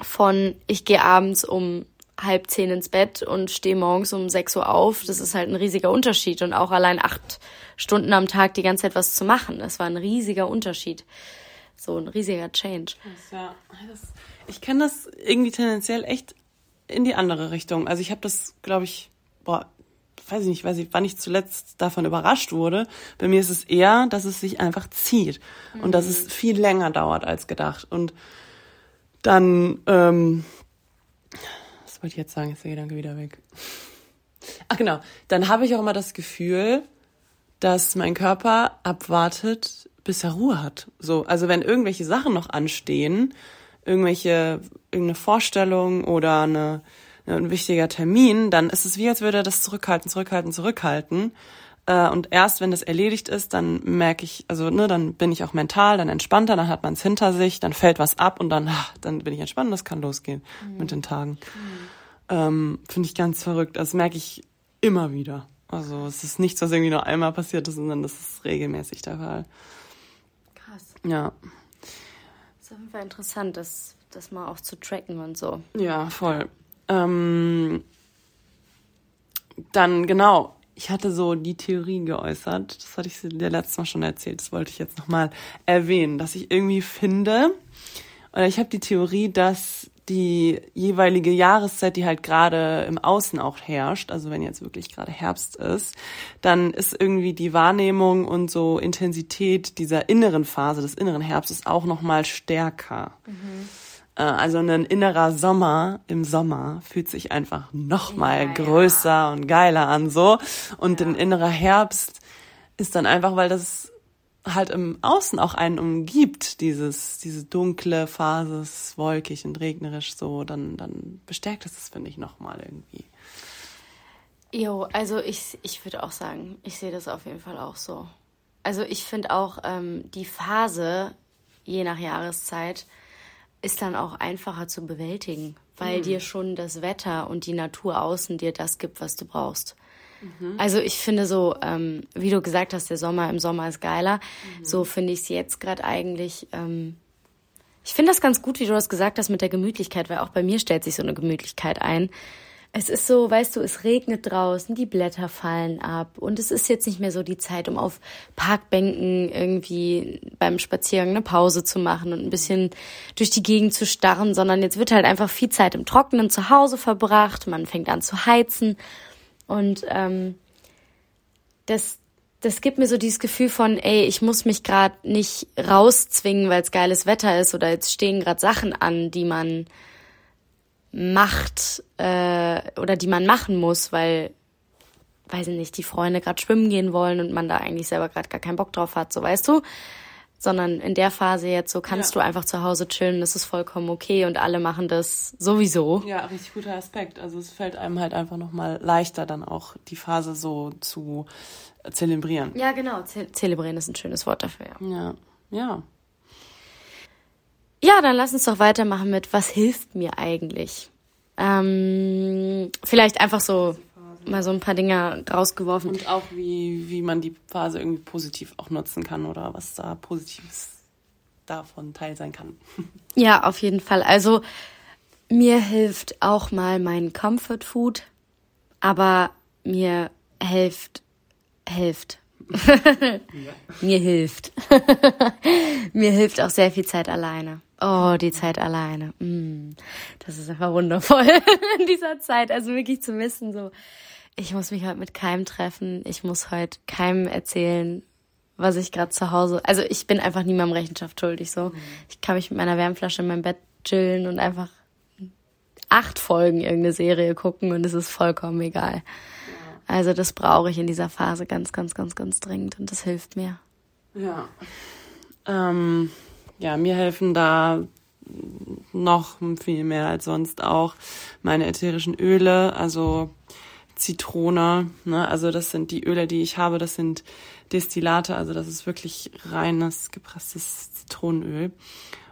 von 0.00 0.56
ich 0.66 0.86
gehe 0.86 1.02
abends 1.02 1.44
um 1.44 1.84
halb 2.18 2.50
zehn 2.50 2.70
ins 2.70 2.88
Bett 2.88 3.22
und 3.22 3.50
stehe 3.50 3.76
morgens 3.76 4.12
um 4.12 4.28
sechs 4.28 4.56
Uhr 4.56 4.68
auf. 4.68 5.04
Das 5.04 5.20
ist 5.20 5.34
halt 5.34 5.48
ein 5.48 5.56
riesiger 5.56 5.90
Unterschied. 5.90 6.42
Und 6.42 6.52
auch 6.52 6.70
allein 6.70 7.02
acht 7.02 7.40
Stunden 7.76 8.12
am 8.12 8.28
Tag 8.28 8.54
die 8.54 8.62
ganze 8.62 8.82
Zeit 8.82 8.94
was 8.94 9.14
zu 9.14 9.24
machen. 9.24 9.58
Das 9.58 9.78
war 9.78 9.86
ein 9.86 9.96
riesiger 9.96 10.48
Unterschiid. 10.48 11.04
So 11.76 11.96
ein 11.96 12.08
riesiger 12.08 12.52
Change. 12.52 12.94
Ja, 13.32 13.54
das, 13.90 14.00
ich 14.48 14.60
kenne 14.60 14.80
das 14.84 15.10
irgendwie 15.24 15.50
tendenziell 15.50 16.04
echt 16.04 16.34
in 16.88 17.04
die 17.04 17.14
andere 17.14 17.50
Richtung. 17.50 17.88
Also 17.88 18.02
ich 18.02 18.10
habe 18.10 18.20
das, 18.20 18.54
glaube 18.62 18.84
ich, 18.84 19.10
boah, 19.50 19.66
weiß 20.28 20.42
ich 20.42 20.48
nicht, 20.48 20.64
weiß 20.64 20.78
ich, 20.78 20.88
wann 20.92 21.04
ich 21.04 21.18
zuletzt 21.18 21.74
davon 21.78 22.04
überrascht 22.04 22.52
wurde. 22.52 22.86
Bei 23.18 23.26
mir 23.26 23.40
ist 23.40 23.50
es 23.50 23.64
eher, 23.64 24.06
dass 24.08 24.24
es 24.24 24.40
sich 24.40 24.60
einfach 24.60 24.88
zieht 24.88 25.40
mhm. 25.74 25.80
und 25.80 25.92
dass 25.92 26.06
es 26.06 26.24
mhm. 26.24 26.28
viel 26.28 26.60
länger 26.60 26.90
dauert 26.90 27.24
als 27.24 27.48
gedacht. 27.48 27.86
Und 27.90 28.14
dann, 29.22 29.80
ähm, 29.86 30.44
was 31.84 31.96
wollte 31.96 32.14
ich 32.14 32.16
jetzt 32.16 32.32
sagen? 32.32 32.52
Ist 32.52 32.62
der 32.62 32.70
Gedanke 32.70 32.94
wieder 32.94 33.16
weg. 33.16 33.38
Ach 34.68 34.76
genau, 34.76 35.00
dann 35.26 35.48
habe 35.48 35.64
ich 35.64 35.74
auch 35.74 35.80
immer 35.80 35.92
das 35.92 36.14
Gefühl, 36.14 36.84
dass 37.58 37.96
mein 37.96 38.14
Körper 38.14 38.78
abwartet, 38.84 39.90
bis 40.04 40.22
er 40.22 40.32
Ruhe 40.32 40.62
hat. 40.62 40.88
So, 41.00 41.24
also 41.26 41.48
wenn 41.48 41.60
irgendwelche 41.60 42.04
Sachen 42.04 42.32
noch 42.32 42.48
anstehen, 42.48 43.34
irgendwelche, 43.84 44.60
irgendeine 44.92 45.16
Vorstellung 45.16 46.04
oder 46.04 46.42
eine 46.42 46.82
ein 47.36 47.50
wichtiger 47.50 47.88
Termin, 47.88 48.50
dann 48.50 48.70
ist 48.70 48.84
es 48.84 48.96
wie, 48.96 49.08
als 49.08 49.20
würde 49.20 49.38
er 49.38 49.42
das 49.42 49.62
zurückhalten, 49.62 50.10
zurückhalten, 50.10 50.52
zurückhalten. 50.52 51.32
Äh, 51.86 52.08
und 52.08 52.28
erst 52.30 52.60
wenn 52.60 52.70
das 52.70 52.82
erledigt 52.82 53.28
ist, 53.28 53.54
dann 53.54 53.82
merke 53.84 54.24
ich, 54.24 54.44
also 54.48 54.70
ne, 54.70 54.86
dann 54.86 55.14
bin 55.14 55.32
ich 55.32 55.44
auch 55.44 55.52
mental, 55.52 55.98
dann 55.98 56.08
entspannter, 56.08 56.56
dann 56.56 56.68
hat 56.68 56.82
man 56.82 56.94
es 56.94 57.02
hinter 57.02 57.32
sich, 57.32 57.60
dann 57.60 57.72
fällt 57.72 57.98
was 57.98 58.18
ab 58.18 58.40
und 58.40 58.50
dann, 58.50 58.68
ach, 58.68 58.94
dann 59.00 59.18
bin 59.18 59.34
ich 59.34 59.40
entspannt 59.40 59.66
und 59.66 59.72
das 59.72 59.84
kann 59.84 60.00
losgehen 60.00 60.42
mhm. 60.66 60.78
mit 60.78 60.90
den 60.90 61.02
Tagen. 61.02 61.32
Mhm. 61.32 61.38
Ähm, 62.28 62.78
Finde 62.88 63.08
ich 63.08 63.14
ganz 63.14 63.42
verrückt. 63.42 63.76
Das 63.76 63.92
merke 63.92 64.16
ich 64.16 64.42
immer 64.80 65.12
wieder. 65.12 65.48
Also 65.68 66.06
es 66.06 66.24
ist 66.24 66.38
nichts, 66.38 66.62
was 66.62 66.70
irgendwie 66.72 66.90
nur 66.90 67.06
einmal 67.06 67.32
passiert 67.32 67.66
ist, 67.68 67.76
sondern 67.76 68.02
das 68.02 68.12
ist 68.12 68.44
regelmäßig 68.44 69.02
der 69.02 69.18
Fall. 69.18 69.44
Krass. 70.54 70.94
Ja. 71.04 71.32
Das 71.80 71.90
ist 72.66 72.72
auf 72.72 72.78
jeden 72.78 72.90
Fall 72.90 73.02
interessant, 73.02 73.56
das, 73.56 73.96
das 74.10 74.30
mal 74.32 74.48
auch 74.48 74.60
zu 74.60 74.78
tracken 74.78 75.18
und 75.18 75.36
so. 75.36 75.60
Ja, 75.76 76.10
voll. 76.10 76.48
Ähm, 76.90 77.84
dann 79.72 80.06
genau, 80.06 80.56
ich 80.74 80.90
hatte 80.90 81.12
so 81.12 81.34
die 81.34 81.56
Theorie 81.56 82.04
geäußert, 82.04 82.82
das 82.82 82.96
hatte 82.96 83.08
ich 83.08 83.20
dir 83.20 83.50
letztes 83.50 83.78
Mal 83.78 83.84
schon 83.84 84.02
erzählt, 84.02 84.40
das 84.40 84.50
wollte 84.50 84.70
ich 84.70 84.78
jetzt 84.78 84.98
nochmal 84.98 85.30
erwähnen, 85.66 86.18
dass 86.18 86.34
ich 86.34 86.50
irgendwie 86.50 86.82
finde, 86.82 87.54
oder 88.32 88.46
ich 88.46 88.58
habe 88.58 88.68
die 88.68 88.80
Theorie, 88.80 89.30
dass 89.30 89.90
die 90.08 90.60
jeweilige 90.74 91.30
Jahreszeit, 91.30 91.96
die 91.96 92.04
halt 92.04 92.24
gerade 92.24 92.84
im 92.88 92.98
Außen 92.98 93.38
auch 93.38 93.58
herrscht, 93.60 94.10
also 94.10 94.30
wenn 94.30 94.42
jetzt 94.42 94.60
wirklich 94.60 94.92
gerade 94.92 95.12
Herbst 95.12 95.54
ist, 95.56 95.94
dann 96.40 96.72
ist 96.72 96.96
irgendwie 96.98 97.32
die 97.32 97.52
Wahrnehmung 97.52 98.24
und 98.26 98.50
so 98.50 98.80
Intensität 98.80 99.78
dieser 99.78 100.08
inneren 100.08 100.44
Phase 100.44 100.82
des 100.82 100.94
inneren 100.94 101.22
Herbstes 101.22 101.66
auch 101.66 101.84
noch 101.84 102.02
mal 102.02 102.24
stärker. 102.24 103.12
Mhm. 103.26 103.68
Also 104.20 104.58
ein 104.58 104.84
innerer 104.84 105.32
Sommer 105.32 106.00
im 106.06 106.24
Sommer 106.24 106.82
fühlt 106.82 107.08
sich 107.08 107.32
einfach 107.32 107.68
noch 107.72 108.14
mal 108.14 108.46
ja, 108.46 108.52
größer 108.52 109.08
ja. 109.08 109.32
und 109.32 109.46
geiler 109.46 109.88
an 109.88 110.10
so 110.10 110.38
und 110.78 111.00
ja. 111.00 111.06
ein 111.06 111.14
innerer 111.14 111.48
Herbst 111.48 112.20
ist 112.76 112.94
dann 112.94 113.06
einfach, 113.06 113.36
weil 113.36 113.48
das 113.48 113.90
halt 114.44 114.70
im 114.70 114.98
Außen 115.02 115.38
auch 115.38 115.54
einen 115.54 115.78
umgibt, 115.78 116.60
dieses, 116.60 117.18
diese 117.18 117.44
dunkle 117.44 118.06
Phase, 118.06 118.64
wolkig 118.96 119.44
und 119.44 119.60
regnerisch 119.60 120.16
so, 120.16 120.44
dann, 120.44 120.76
dann 120.76 121.20
bestärkt 121.26 121.66
es 121.66 121.74
das, 121.74 121.88
finde 121.90 122.10
ich, 122.10 122.18
nochmal 122.18 122.60
irgendwie. 122.60 123.04
Jo, 124.52 124.82
also 124.92 125.18
ich, 125.18 125.58
ich 125.62 125.84
würde 125.84 126.02
auch 126.02 126.12
sagen, 126.12 126.58
ich 126.62 126.78
sehe 126.78 126.90
das 126.90 127.06
auf 127.06 127.26
jeden 127.26 127.40
Fall 127.40 127.58
auch 127.58 127.76
so. 127.76 128.08
Also 128.62 128.82
ich 128.82 129.04
finde 129.04 129.30
auch, 129.30 129.58
ähm, 129.62 130.10
die 130.12 130.24
Phase, 130.24 131.14
je 131.64 131.84
nach 131.84 131.98
Jahreszeit, 131.98 132.86
ist 133.62 133.82
dann 133.82 133.94
auch 133.94 134.14
einfacher 134.14 134.68
zu 134.68 134.86
bewältigen, 134.86 135.56
weil 135.76 135.98
mhm. 135.98 136.02
dir 136.02 136.20
schon 136.20 136.56
das 136.56 136.82
Wetter 136.82 137.28
und 137.28 137.46
die 137.46 137.52
Natur 137.52 138.00
außen 138.02 138.38
dir 138.38 138.52
das 138.52 138.78
gibt, 138.78 139.00
was 139.00 139.16
du 139.16 139.24
brauchst. 139.24 139.76
Mhm. 140.20 140.54
Also 140.58 140.78
ich 140.78 140.98
finde 140.98 141.26
so, 141.26 141.54
ähm, 141.62 142.02
wie 142.14 142.30
du 142.30 142.40
gesagt 142.40 142.74
hast, 142.74 142.90
der 142.90 142.96
Sommer 142.96 143.28
im 143.30 143.38
Sommer 143.38 143.68
ist 143.68 143.80
geiler. 143.80 144.16
Mhm. 144.58 144.64
So 144.64 144.84
finde 144.84 145.12
ich 145.12 145.20
es 145.20 145.28
jetzt 145.28 145.60
gerade 145.60 145.84
eigentlich. 145.84 146.48
Ähm, 146.52 146.96
ich 147.84 147.94
finde 147.94 148.10
das 148.10 148.20
ganz 148.20 148.42
gut, 148.42 148.60
wie 148.60 148.66
du 148.66 148.72
das 148.72 148.88
gesagt 148.88 149.18
hast 149.18 149.30
mit 149.30 149.40
der 149.40 149.48
Gemütlichkeit, 149.48 150.10
weil 150.10 150.18
auch 150.18 150.28
bei 150.28 150.42
mir 150.42 150.58
stellt 150.58 150.84
sich 150.84 150.94
so 150.94 151.02
eine 151.02 151.14
Gemütlichkeit 151.14 151.80
ein. 151.80 152.10
Es 152.72 152.88
ist 152.88 153.08
so, 153.08 153.28
weißt 153.28 153.56
du, 153.56 153.60
es 153.60 153.82
regnet 153.82 154.30
draußen, 154.30 154.76
die 154.76 154.86
Blätter 154.86 155.28
fallen 155.28 155.80
ab. 155.80 156.18
Und 156.18 156.38
es 156.38 156.52
ist 156.52 156.68
jetzt 156.68 156.86
nicht 156.86 157.00
mehr 157.00 157.10
so 157.10 157.24
die 157.24 157.36
Zeit, 157.36 157.68
um 157.68 157.76
auf 157.76 157.98
Parkbänken 158.36 159.28
irgendwie 159.28 160.20
beim 160.38 160.60
Spaziergang 160.60 161.10
eine 161.10 161.22
Pause 161.22 161.64
zu 161.64 161.80
machen 161.80 162.12
und 162.12 162.20
ein 162.20 162.30
bisschen 162.30 162.70
durch 163.16 163.30
die 163.30 163.42
Gegend 163.42 163.74
zu 163.74 163.86
starren, 163.86 164.34
sondern 164.34 164.62
jetzt 164.62 164.78
wird 164.78 164.92
halt 164.92 165.04
einfach 165.04 165.28
viel 165.28 165.48
Zeit 165.48 165.74
im 165.74 165.84
Trockenen 165.84 166.30
zu 166.30 166.48
Hause 166.48 166.78
verbracht, 166.78 167.48
man 167.48 167.66
fängt 167.66 167.88
an 167.88 168.02
zu 168.02 168.24
heizen. 168.24 168.76
Und 169.48 169.84
ähm, 169.88 170.36
das, 171.66 171.98
das 172.40 172.60
gibt 172.60 172.78
mir 172.78 172.86
so 172.86 172.98
dieses 172.98 173.18
Gefühl 173.18 173.48
von, 173.48 173.78
ey, 173.78 174.04
ich 174.04 174.22
muss 174.22 174.44
mich 174.44 174.62
gerade 174.62 174.94
nicht 175.02 175.48
rauszwingen, 175.58 176.48
weil 176.48 176.62
es 176.62 176.70
geiles 176.70 177.04
Wetter 177.04 177.40
ist 177.40 177.52
oder 177.52 177.68
jetzt 177.68 177.92
stehen 177.92 178.20
gerade 178.20 178.40
Sachen 178.40 178.72
an, 178.72 179.10
die 179.10 179.24
man 179.24 179.66
macht 180.92 181.82
äh, 181.98 182.60
oder 182.80 182.96
die 182.96 183.06
man 183.06 183.26
machen 183.26 183.56
muss, 183.56 183.92
weil, 183.92 184.32
weiß 185.28 185.48
ich 185.48 185.56
nicht, 185.56 185.76
die 185.76 185.82
Freunde 185.82 186.20
gerade 186.20 186.40
schwimmen 186.40 186.70
gehen 186.70 186.92
wollen 186.92 187.20
und 187.20 187.32
man 187.32 187.48
da 187.48 187.58
eigentlich 187.58 187.88
selber 187.88 188.08
gerade 188.08 188.28
gar 188.28 188.40
keinen 188.40 188.56
Bock 188.56 188.72
drauf 188.72 188.96
hat, 188.96 189.12
so 189.12 189.22
weißt 189.22 189.48
du 189.48 189.62
sondern 190.40 190.80
in 190.80 190.94
der 190.94 191.10
Phase 191.10 191.48
jetzt 191.48 191.70
so 191.70 191.82
kannst 191.82 192.14
ja. 192.14 192.20
du 192.20 192.26
einfach 192.26 192.46
zu 192.46 192.62
Hause 192.62 192.88
chillen, 192.88 193.20
das 193.20 193.36
ist 193.36 193.44
vollkommen 193.44 193.90
okay 193.90 194.24
und 194.24 194.38
alle 194.38 194.58
machen 194.58 194.88
das 194.88 195.36
sowieso. 195.38 196.02
Ja, 196.06 196.24
richtig 196.24 196.54
guter 196.54 196.74
Aspekt. 196.74 197.18
Also 197.18 197.38
es 197.38 197.50
fällt 197.50 197.76
einem 197.76 198.00
halt 198.00 198.14
einfach 198.14 198.38
nochmal 198.38 198.80
leichter 198.82 199.26
dann 199.26 199.44
auch 199.44 199.76
die 199.88 199.96
Phase 199.96 200.34
so 200.34 200.70
zu 200.80 201.26
zelebrieren. 201.90 202.52
Ja, 202.54 202.72
genau. 202.72 203.02
Ze 203.02 203.30
zelebrieren 203.32 203.76
ist 203.76 203.88
ein 203.88 203.96
schönes 203.96 204.26
Wort 204.26 204.42
dafür, 204.42 204.66
ja. 204.66 204.88
Ja, 204.88 205.14
ja. 205.50 205.82
Ja, 207.82 208.00
dann 208.02 208.16
lass 208.16 208.32
uns 208.32 208.44
doch 208.44 208.58
weitermachen 208.58 209.10
mit, 209.10 209.32
was 209.32 209.48
hilft 209.48 209.94
mir 209.94 210.18
eigentlich? 210.18 210.90
Ähm, 211.36 212.70
vielleicht 212.84 213.20
einfach 213.20 213.40
so 213.40 213.76
mal 214.26 214.42
so 214.42 214.50
ein 214.50 214.60
paar 214.60 214.74
Dinge 214.74 215.24
rausgeworfen. 215.30 215.90
Und 215.90 216.08
auch 216.08 216.22
wie, 216.30 216.88
wie 216.88 217.02
man 217.02 217.20
die 217.20 217.34
Phase 217.46 217.78
irgendwie 217.78 218.02
positiv 218.02 218.52
auch 218.58 218.70
nutzen 218.70 219.02
kann 219.02 219.26
oder 219.26 219.54
was 219.54 219.74
da 219.74 219.94
Positives 219.94 220.68
davon 221.46 221.94
teil 221.94 222.16
sein 222.16 222.32
kann. 222.32 222.56
Ja, 223.16 223.42
auf 223.42 223.58
jeden 223.58 223.80
Fall. 223.80 224.04
Also 224.04 224.40
mir 225.28 225.60
hilft 225.60 226.22
auch 226.22 226.52
mal 226.52 226.78
mein 226.78 227.12
Comfort 227.12 227.64
Food, 227.64 228.04
aber 228.78 229.30
mir 229.64 230.12
hilft, 230.40 231.02
hilft. 231.68 232.20
mir 233.80 233.98
hilft. 233.98 234.52
mir 235.92 236.12
hilft 236.12 236.40
auch 236.40 236.50
sehr 236.50 236.70
viel 236.70 236.86
Zeit 236.86 237.08
alleine. 237.08 237.60
Oh, 237.80 238.16
die 238.20 238.32
Zeit 238.32 238.58
alleine. 238.58 239.14
Mm, 239.18 239.70
das 240.26 240.38
ist 240.38 240.50
einfach 240.50 240.72
wundervoll 240.72 241.26
in 241.78 241.86
dieser 241.86 242.20
Zeit. 242.20 242.50
Also 242.50 242.74
wirklich 242.74 243.02
zu 243.02 243.16
wissen, 243.18 243.52
so, 243.52 243.70
ich 244.36 244.52
muss 244.52 244.70
mich 244.70 244.84
heute 244.84 244.98
mit 244.98 245.14
keinem 245.14 245.44
treffen. 245.44 246.02
Ich 246.06 246.24
muss 246.24 246.50
heute 246.50 246.78
keinem 246.86 247.26
erzählen, 247.26 248.02
was 248.56 248.76
ich 248.76 248.92
gerade 248.92 249.10
zu 249.10 249.30
Hause. 249.30 249.62
Also 249.64 249.82
ich 249.82 250.06
bin 250.06 250.20
einfach 250.20 250.42
niemandem 250.42 250.76
Rechenschaft 250.76 251.18
schuldig. 251.18 251.50
So, 251.50 251.70
mhm. 251.70 251.74
ich 252.08 252.20
kann 252.20 252.36
mich 252.36 252.50
mit 252.50 252.58
meiner 252.58 252.76
Wärmflasche 252.76 253.22
in 253.22 253.28
meinem 253.28 253.42
Bett 253.42 253.56
chillen 253.84 254.26
und 254.26 254.38
einfach 254.38 254.68
acht 255.88 256.18
Folgen 256.18 256.60
irgendeine 256.60 256.92
Serie 256.92 257.34
gucken 257.34 257.72
und 257.72 257.84
es 257.84 257.94
ist 257.94 258.10
vollkommen 258.10 258.60
egal. 258.60 259.02
Also 259.86 260.12
das 260.12 260.32
brauche 260.32 260.70
ich 260.70 260.78
in 260.78 260.86
dieser 260.86 261.08
Phase 261.08 261.46
ganz, 261.46 261.72
ganz, 261.72 261.94
ganz, 261.94 262.14
ganz 262.14 262.38
dringend 262.38 262.78
und 262.78 262.92
das 262.92 263.02
hilft 263.02 263.36
mir. 263.36 263.58
Ja. 264.14 264.48
Ähm, 265.46 266.12
ja, 266.60 266.76
mir 266.76 266.94
helfen 266.94 267.34
da 267.34 267.82
noch 268.92 269.38
viel 269.60 269.82
mehr 269.82 270.06
als 270.06 270.26
sonst 270.26 270.62
auch 270.62 270.94
meine 271.42 271.66
ätherischen 271.66 272.14
Öle. 272.14 272.74
Also 272.76 273.30
Zitrone. 273.96 274.90
Ne? 275.04 275.28
Also 275.28 275.50
das 275.50 275.70
sind 275.70 275.90
die 275.90 276.04
Öle, 276.04 276.26
die 276.26 276.42
ich 276.42 276.56
habe, 276.56 276.78
das 276.78 276.94
sind 276.94 277.22
Destillate, 277.72 278.34
also 278.34 278.52
das 278.52 278.66
ist 278.66 278.86
wirklich 278.86 279.30
reines 279.50 280.10
gepresstes 280.10 280.92
Zitronenöl. 280.92 281.70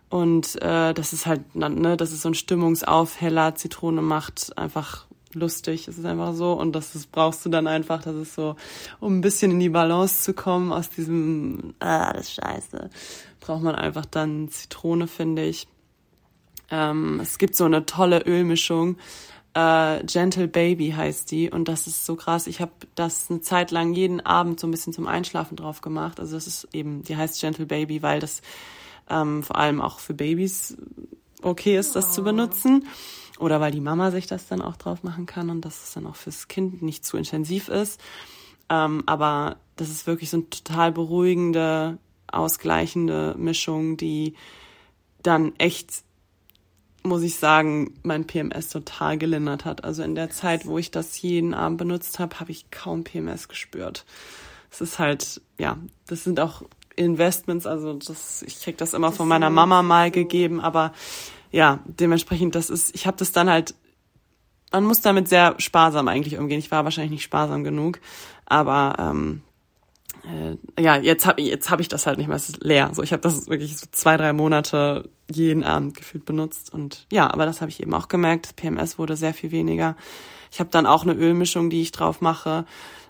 Und 0.09 0.61
äh, 0.63 0.95
das 0.95 1.13
ist 1.13 1.27
halt, 1.27 1.55
ne, 1.55 1.97
das 1.97 2.13
ist 2.13 2.23
so 2.23 2.31
ein 2.31 2.35
Stimmungsaufheller. 2.35 3.55
Zitrone 3.55 4.01
macht 4.01 4.57
einfach 4.57 5.07
lustig, 5.35 5.89
es 5.89 5.99
ist 5.99 6.05
einfach 6.05 6.35
so. 6.35 6.53
Und 6.53 6.73
das 6.73 6.95
ist, 6.95 7.13
brauchst 7.13 7.45
du 7.45 7.49
dann 7.49 7.67
einfach, 7.67 8.03
das 8.03 8.17
ist 8.17 8.35
so, 8.35 8.57
um 9.01 9.19
ein 9.19 9.21
bisschen 9.21 9.51
in 9.53 9.61
die 9.61 9.69
Balance 9.69 10.23
zu 10.23 10.35
kommen 10.35 10.73
aus 10.73 10.91
diesem, 10.91 11.75
ah, 11.81 12.13
das 12.13 12.29
ist 12.29 12.35
scheiße, 12.35 12.91
braucht 13.41 13.63
man 13.63 13.75
einfach 13.75 14.07
dann 14.07 14.49
Zitrone, 14.49 15.07
finde 15.07 15.45
ich. 15.45 15.69
Ähm, 16.71 17.21
es 17.21 17.39
gibt 17.39 17.57
so 17.57 17.65
eine 17.65 17.87
tolle 17.87 18.21
Ölmischung, 18.27 18.97
äh, 19.55 20.05
Gentle 20.05 20.47
Baby 20.47 20.91
heißt 20.97 21.31
die 21.31 21.51
und 21.51 21.69
das 21.69 21.87
ist 21.87 22.07
so 22.07 22.15
krass. 22.15 22.47
Ich 22.47 22.61
habe 22.61 22.73
das 22.95 23.31
eine 23.31 23.41
Zeit 23.41 23.71
lang 23.71 23.93
jeden 23.95 24.21
Abend 24.21 24.61
so 24.61 24.67
ein 24.67 24.71
bisschen 24.71 24.93
zum 24.93 25.07
Einschlafen 25.07 25.57
drauf 25.57 25.81
gemacht. 25.81 26.21
Also 26.21 26.37
das 26.37 26.47
ist 26.47 26.69
eben, 26.73 27.03
die 27.03 27.17
heißt 27.17 27.41
Gentle 27.41 27.67
Baby, 27.67 28.03
weil 28.03 28.21
das 28.21 28.43
ähm, 29.11 29.43
vor 29.43 29.57
allem 29.57 29.81
auch 29.81 29.99
für 29.99 30.15
Babys 30.15 30.77
okay 31.43 31.77
ist, 31.77 31.97
das 31.97 32.11
oh. 32.11 32.13
zu 32.13 32.23
benutzen. 32.23 32.87
Oder 33.39 33.61
weil 33.61 33.73
die 33.73 33.81
Mama 33.81 34.11
sich 34.11 34.27
das 34.27 34.49
dann 34.49 34.61
auch 34.61 34.77
drauf 34.77 35.03
machen 35.03 35.27
kann 35.27 35.51
und 35.51 35.65
dass 35.65 35.85
es 35.85 35.93
dann 35.95 36.07
auch 36.07 36.17
fürs 36.17 36.49
Kind 36.49 36.83
nicht 36.83 37.05
zu 37.05 37.17
intensiv 37.17 37.69
ist. 37.69 38.01
Ähm, 38.69 39.03
aber 39.07 39.57
das 39.77 39.89
ist 39.91 40.07
wirklich 40.07 40.31
so 40.31 40.39
eine 40.39 40.51
total 40.51 40.93
beruhigende, 40.93 41.99
ausgleichende 42.31 43.35
Mischung, 43.39 43.97
die 43.97 44.35
dann 45.23 45.55
echt 45.59 46.03
muss 47.03 47.23
ich 47.23 47.37
sagen, 47.37 47.95
mein 48.03 48.27
PMS 48.27 48.69
total 48.69 49.19
gelindert 49.19 49.65
hat. 49.65 49.85
Also 49.85 50.03
in 50.03 50.15
der 50.15 50.31
Zeit, 50.31 50.67
wo 50.67 50.79
ich 50.79 50.91
das 50.91 51.21
jeden 51.23 51.55
Abend 51.55 51.79
benutzt 51.79 52.19
habe, 52.19 52.39
habe 52.41 52.51
ich 52.51 52.71
kaum 52.71 53.05
PMS 53.05 53.49
gespürt. 53.49 54.05
Es 54.71 54.81
ist 54.81 54.99
halt, 54.99 55.41
ja, 55.59 55.79
das 56.07 56.25
sind 56.25 56.41
auch 56.41 56.63
Investments, 56.97 57.67
also 57.67 57.95
das, 57.95 58.43
ich 58.43 58.61
krieg 58.61 58.77
das 58.77 58.93
immer 58.93 59.09
das 59.09 59.17
von 59.17 59.29
meiner 59.29 59.51
Mama 59.51 59.83
mal 59.83 60.09
so. 60.09 60.13
gegeben, 60.13 60.61
aber 60.61 60.93
ja, 61.51 61.81
dementsprechend, 61.87 62.55
das 62.55 62.71
ist, 62.71 62.95
ich 62.95 63.07
habe 63.07 63.17
das 63.17 63.33
dann 63.33 63.51
halt 63.51 63.75
man 64.73 64.85
muss 64.85 65.01
damit 65.01 65.29
sehr 65.29 65.55
sparsam 65.59 66.09
eigentlich 66.09 66.39
umgehen. 66.39 66.59
Ich 66.59 66.71
war 66.71 66.85
wahrscheinlich 66.85 67.13
nicht 67.13 67.23
sparsam 67.23 67.65
genug, 67.65 68.01
aber 68.47 68.97
ähm, 68.99 69.43
äh, 70.25 70.83
ja, 70.83 70.97
jetzt 70.97 71.27
habe 71.27 71.41
jetzt 71.41 71.71
hab 71.71 71.81
ich 71.81 71.89
das 71.89 72.07
halt 72.07 72.19
nicht 72.19 72.27
mehr, 72.27 72.37
es 72.37 72.49
ist 72.49 72.63
leer. 72.63 72.91
So, 72.93 73.03
ich 73.03 73.13
habe 73.13 73.23
das 73.23 73.49
wirklich 73.49 73.77
so 73.77 73.87
zwei, 73.91 74.17
drei 74.17 74.33
Monate 74.33 75.09
jeden 75.31 75.65
Abend 75.65 75.97
gefühlt 75.97 76.25
benutzt 76.25 76.73
und 76.73 77.07
ja, 77.13 77.33
aber 77.33 77.47
das 77.47 77.61
habe 77.61 77.71
ich 77.71 77.81
eben 77.81 77.95
auch 77.95 78.09
gemerkt. 78.09 78.47
Das 78.47 78.53
PMS 78.55 78.99
wurde 78.99 79.17
sehr 79.17 79.35
viel 79.35 79.51
weniger. 79.51 79.97
Ich 80.51 80.61
habe 80.61 80.71
dann 80.71 80.87
auch 80.87 81.03
eine 81.03 81.15
Ölmischung, 81.15 81.71
die 81.71 81.83
ich 81.83 81.93
drauf 81.93 82.21
mache, 82.21 82.65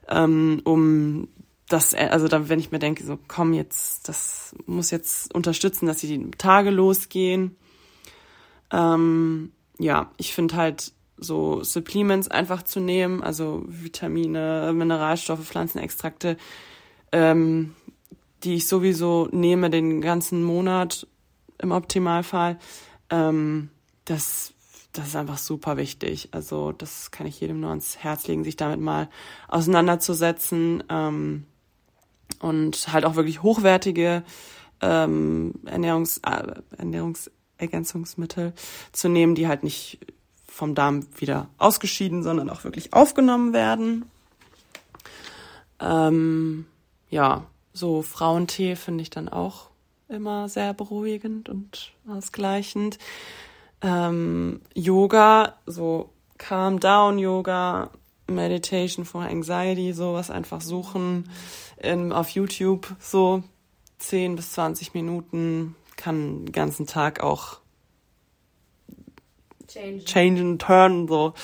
ähm, 0.09 0.61
um 0.64 1.28
das, 1.68 1.93
also 1.93 2.28
da, 2.28 2.49
wenn 2.49 2.61
ich 2.61 2.70
mir 2.70 2.78
denke, 2.78 3.05
so 3.05 3.18
komm 3.28 3.53
jetzt, 3.53 4.09
das 4.09 4.55
muss 4.66 4.91
jetzt 4.91 5.34
unterstützen, 5.34 5.86
dass 5.86 5.99
die 5.99 6.30
Tage 6.32 6.70
losgehen. 6.70 7.57
Ähm, 8.71 9.53
ja, 9.79 10.11
ich 10.16 10.35
finde 10.35 10.57
halt 10.57 10.93
so 11.16 11.62
Supplements 11.64 12.29
einfach 12.29 12.62
zu 12.62 12.81
nehmen, 12.81 13.23
also 13.23 13.64
Vitamine, 13.66 14.73
Mineralstoffe, 14.75 15.45
Pflanzenextrakte, 15.45 16.37
ähm, 17.12 17.75
die 18.45 18.55
ich 18.55 18.69
sowieso 18.69 19.29
nehme 19.33 19.71
den 19.71 20.01
ganzen 20.01 20.45
Monat 20.45 21.07
im 21.59 21.73
Optimalfall. 21.73 22.59
Ähm, 23.11 23.71
das, 24.05 24.53
das 24.93 25.09
ist 25.09 25.16
einfach 25.16 25.39
super 25.39 25.77
wichtig. 25.77 26.29
Also 26.33 26.73
das 26.73 27.11
kann 27.11 27.27
ich 27.27 27.41
jedem 27.41 27.61
nur 27.61 27.71
ans 27.71 27.99
Herz 27.99 28.27
legen, 28.27 28.45
sich 28.45 28.57
damit 28.57 28.81
mal 28.81 29.09
auseinanderzusetzen 29.49 30.85
ähm, 30.89 31.47
und 32.41 32.93
halt 32.93 33.05
auch 33.05 33.16
wirklich 33.16 33.43
hochwertige 33.43 34.23
ähm, 34.81 35.55
Ernährungs, 35.66 36.19
äh, 36.19 36.53
Ernährungsergänzungsmittel 37.59 38.52
zu 38.92 39.09
nehmen, 39.09 39.34
die 39.34 39.48
halt 39.48 39.62
nicht 39.62 39.98
vom 40.46 40.74
Darm 40.74 41.06
wieder 41.18 41.48
ausgeschieden, 41.59 42.22
sondern 42.22 42.50
auch 42.50 42.64
wirklich 42.64 42.92
aufgenommen 42.92 43.52
werden. 43.52 44.04
Ähm, 45.80 46.66
ja, 47.11 47.46
so 47.72 48.02
Frauentee 48.02 48.74
finde 48.74 49.02
ich 49.02 49.11
dann 49.11 49.28
auch 49.28 49.68
immer 50.09 50.48
sehr 50.48 50.74
beruhigend 50.74 51.48
und 51.48 51.92
ausgleichend. 52.09 52.98
Ähm, 53.82 54.61
Yoga, 54.74 55.54
so 55.66 56.11
Calm 56.38 56.80
Down 56.80 57.18
Yoga, 57.18 57.90
Meditation 58.26 59.04
for 59.04 59.22
Anxiety, 59.22 59.92
sowas 59.92 60.30
einfach 60.30 60.61
suchen 60.61 61.30
in, 61.76 62.12
auf 62.12 62.30
YouTube, 62.30 62.88
so 62.98 63.44
10 63.98 64.36
bis 64.36 64.52
20 64.52 64.94
Minuten, 64.94 65.76
kann 65.99 66.46
den 66.46 66.53
ganzen 66.53 66.86
Tag 66.86 67.22
auch 67.22 67.61
change, 69.68 70.40
and 70.40 70.62
turn, 70.62 71.07
so 71.09 71.34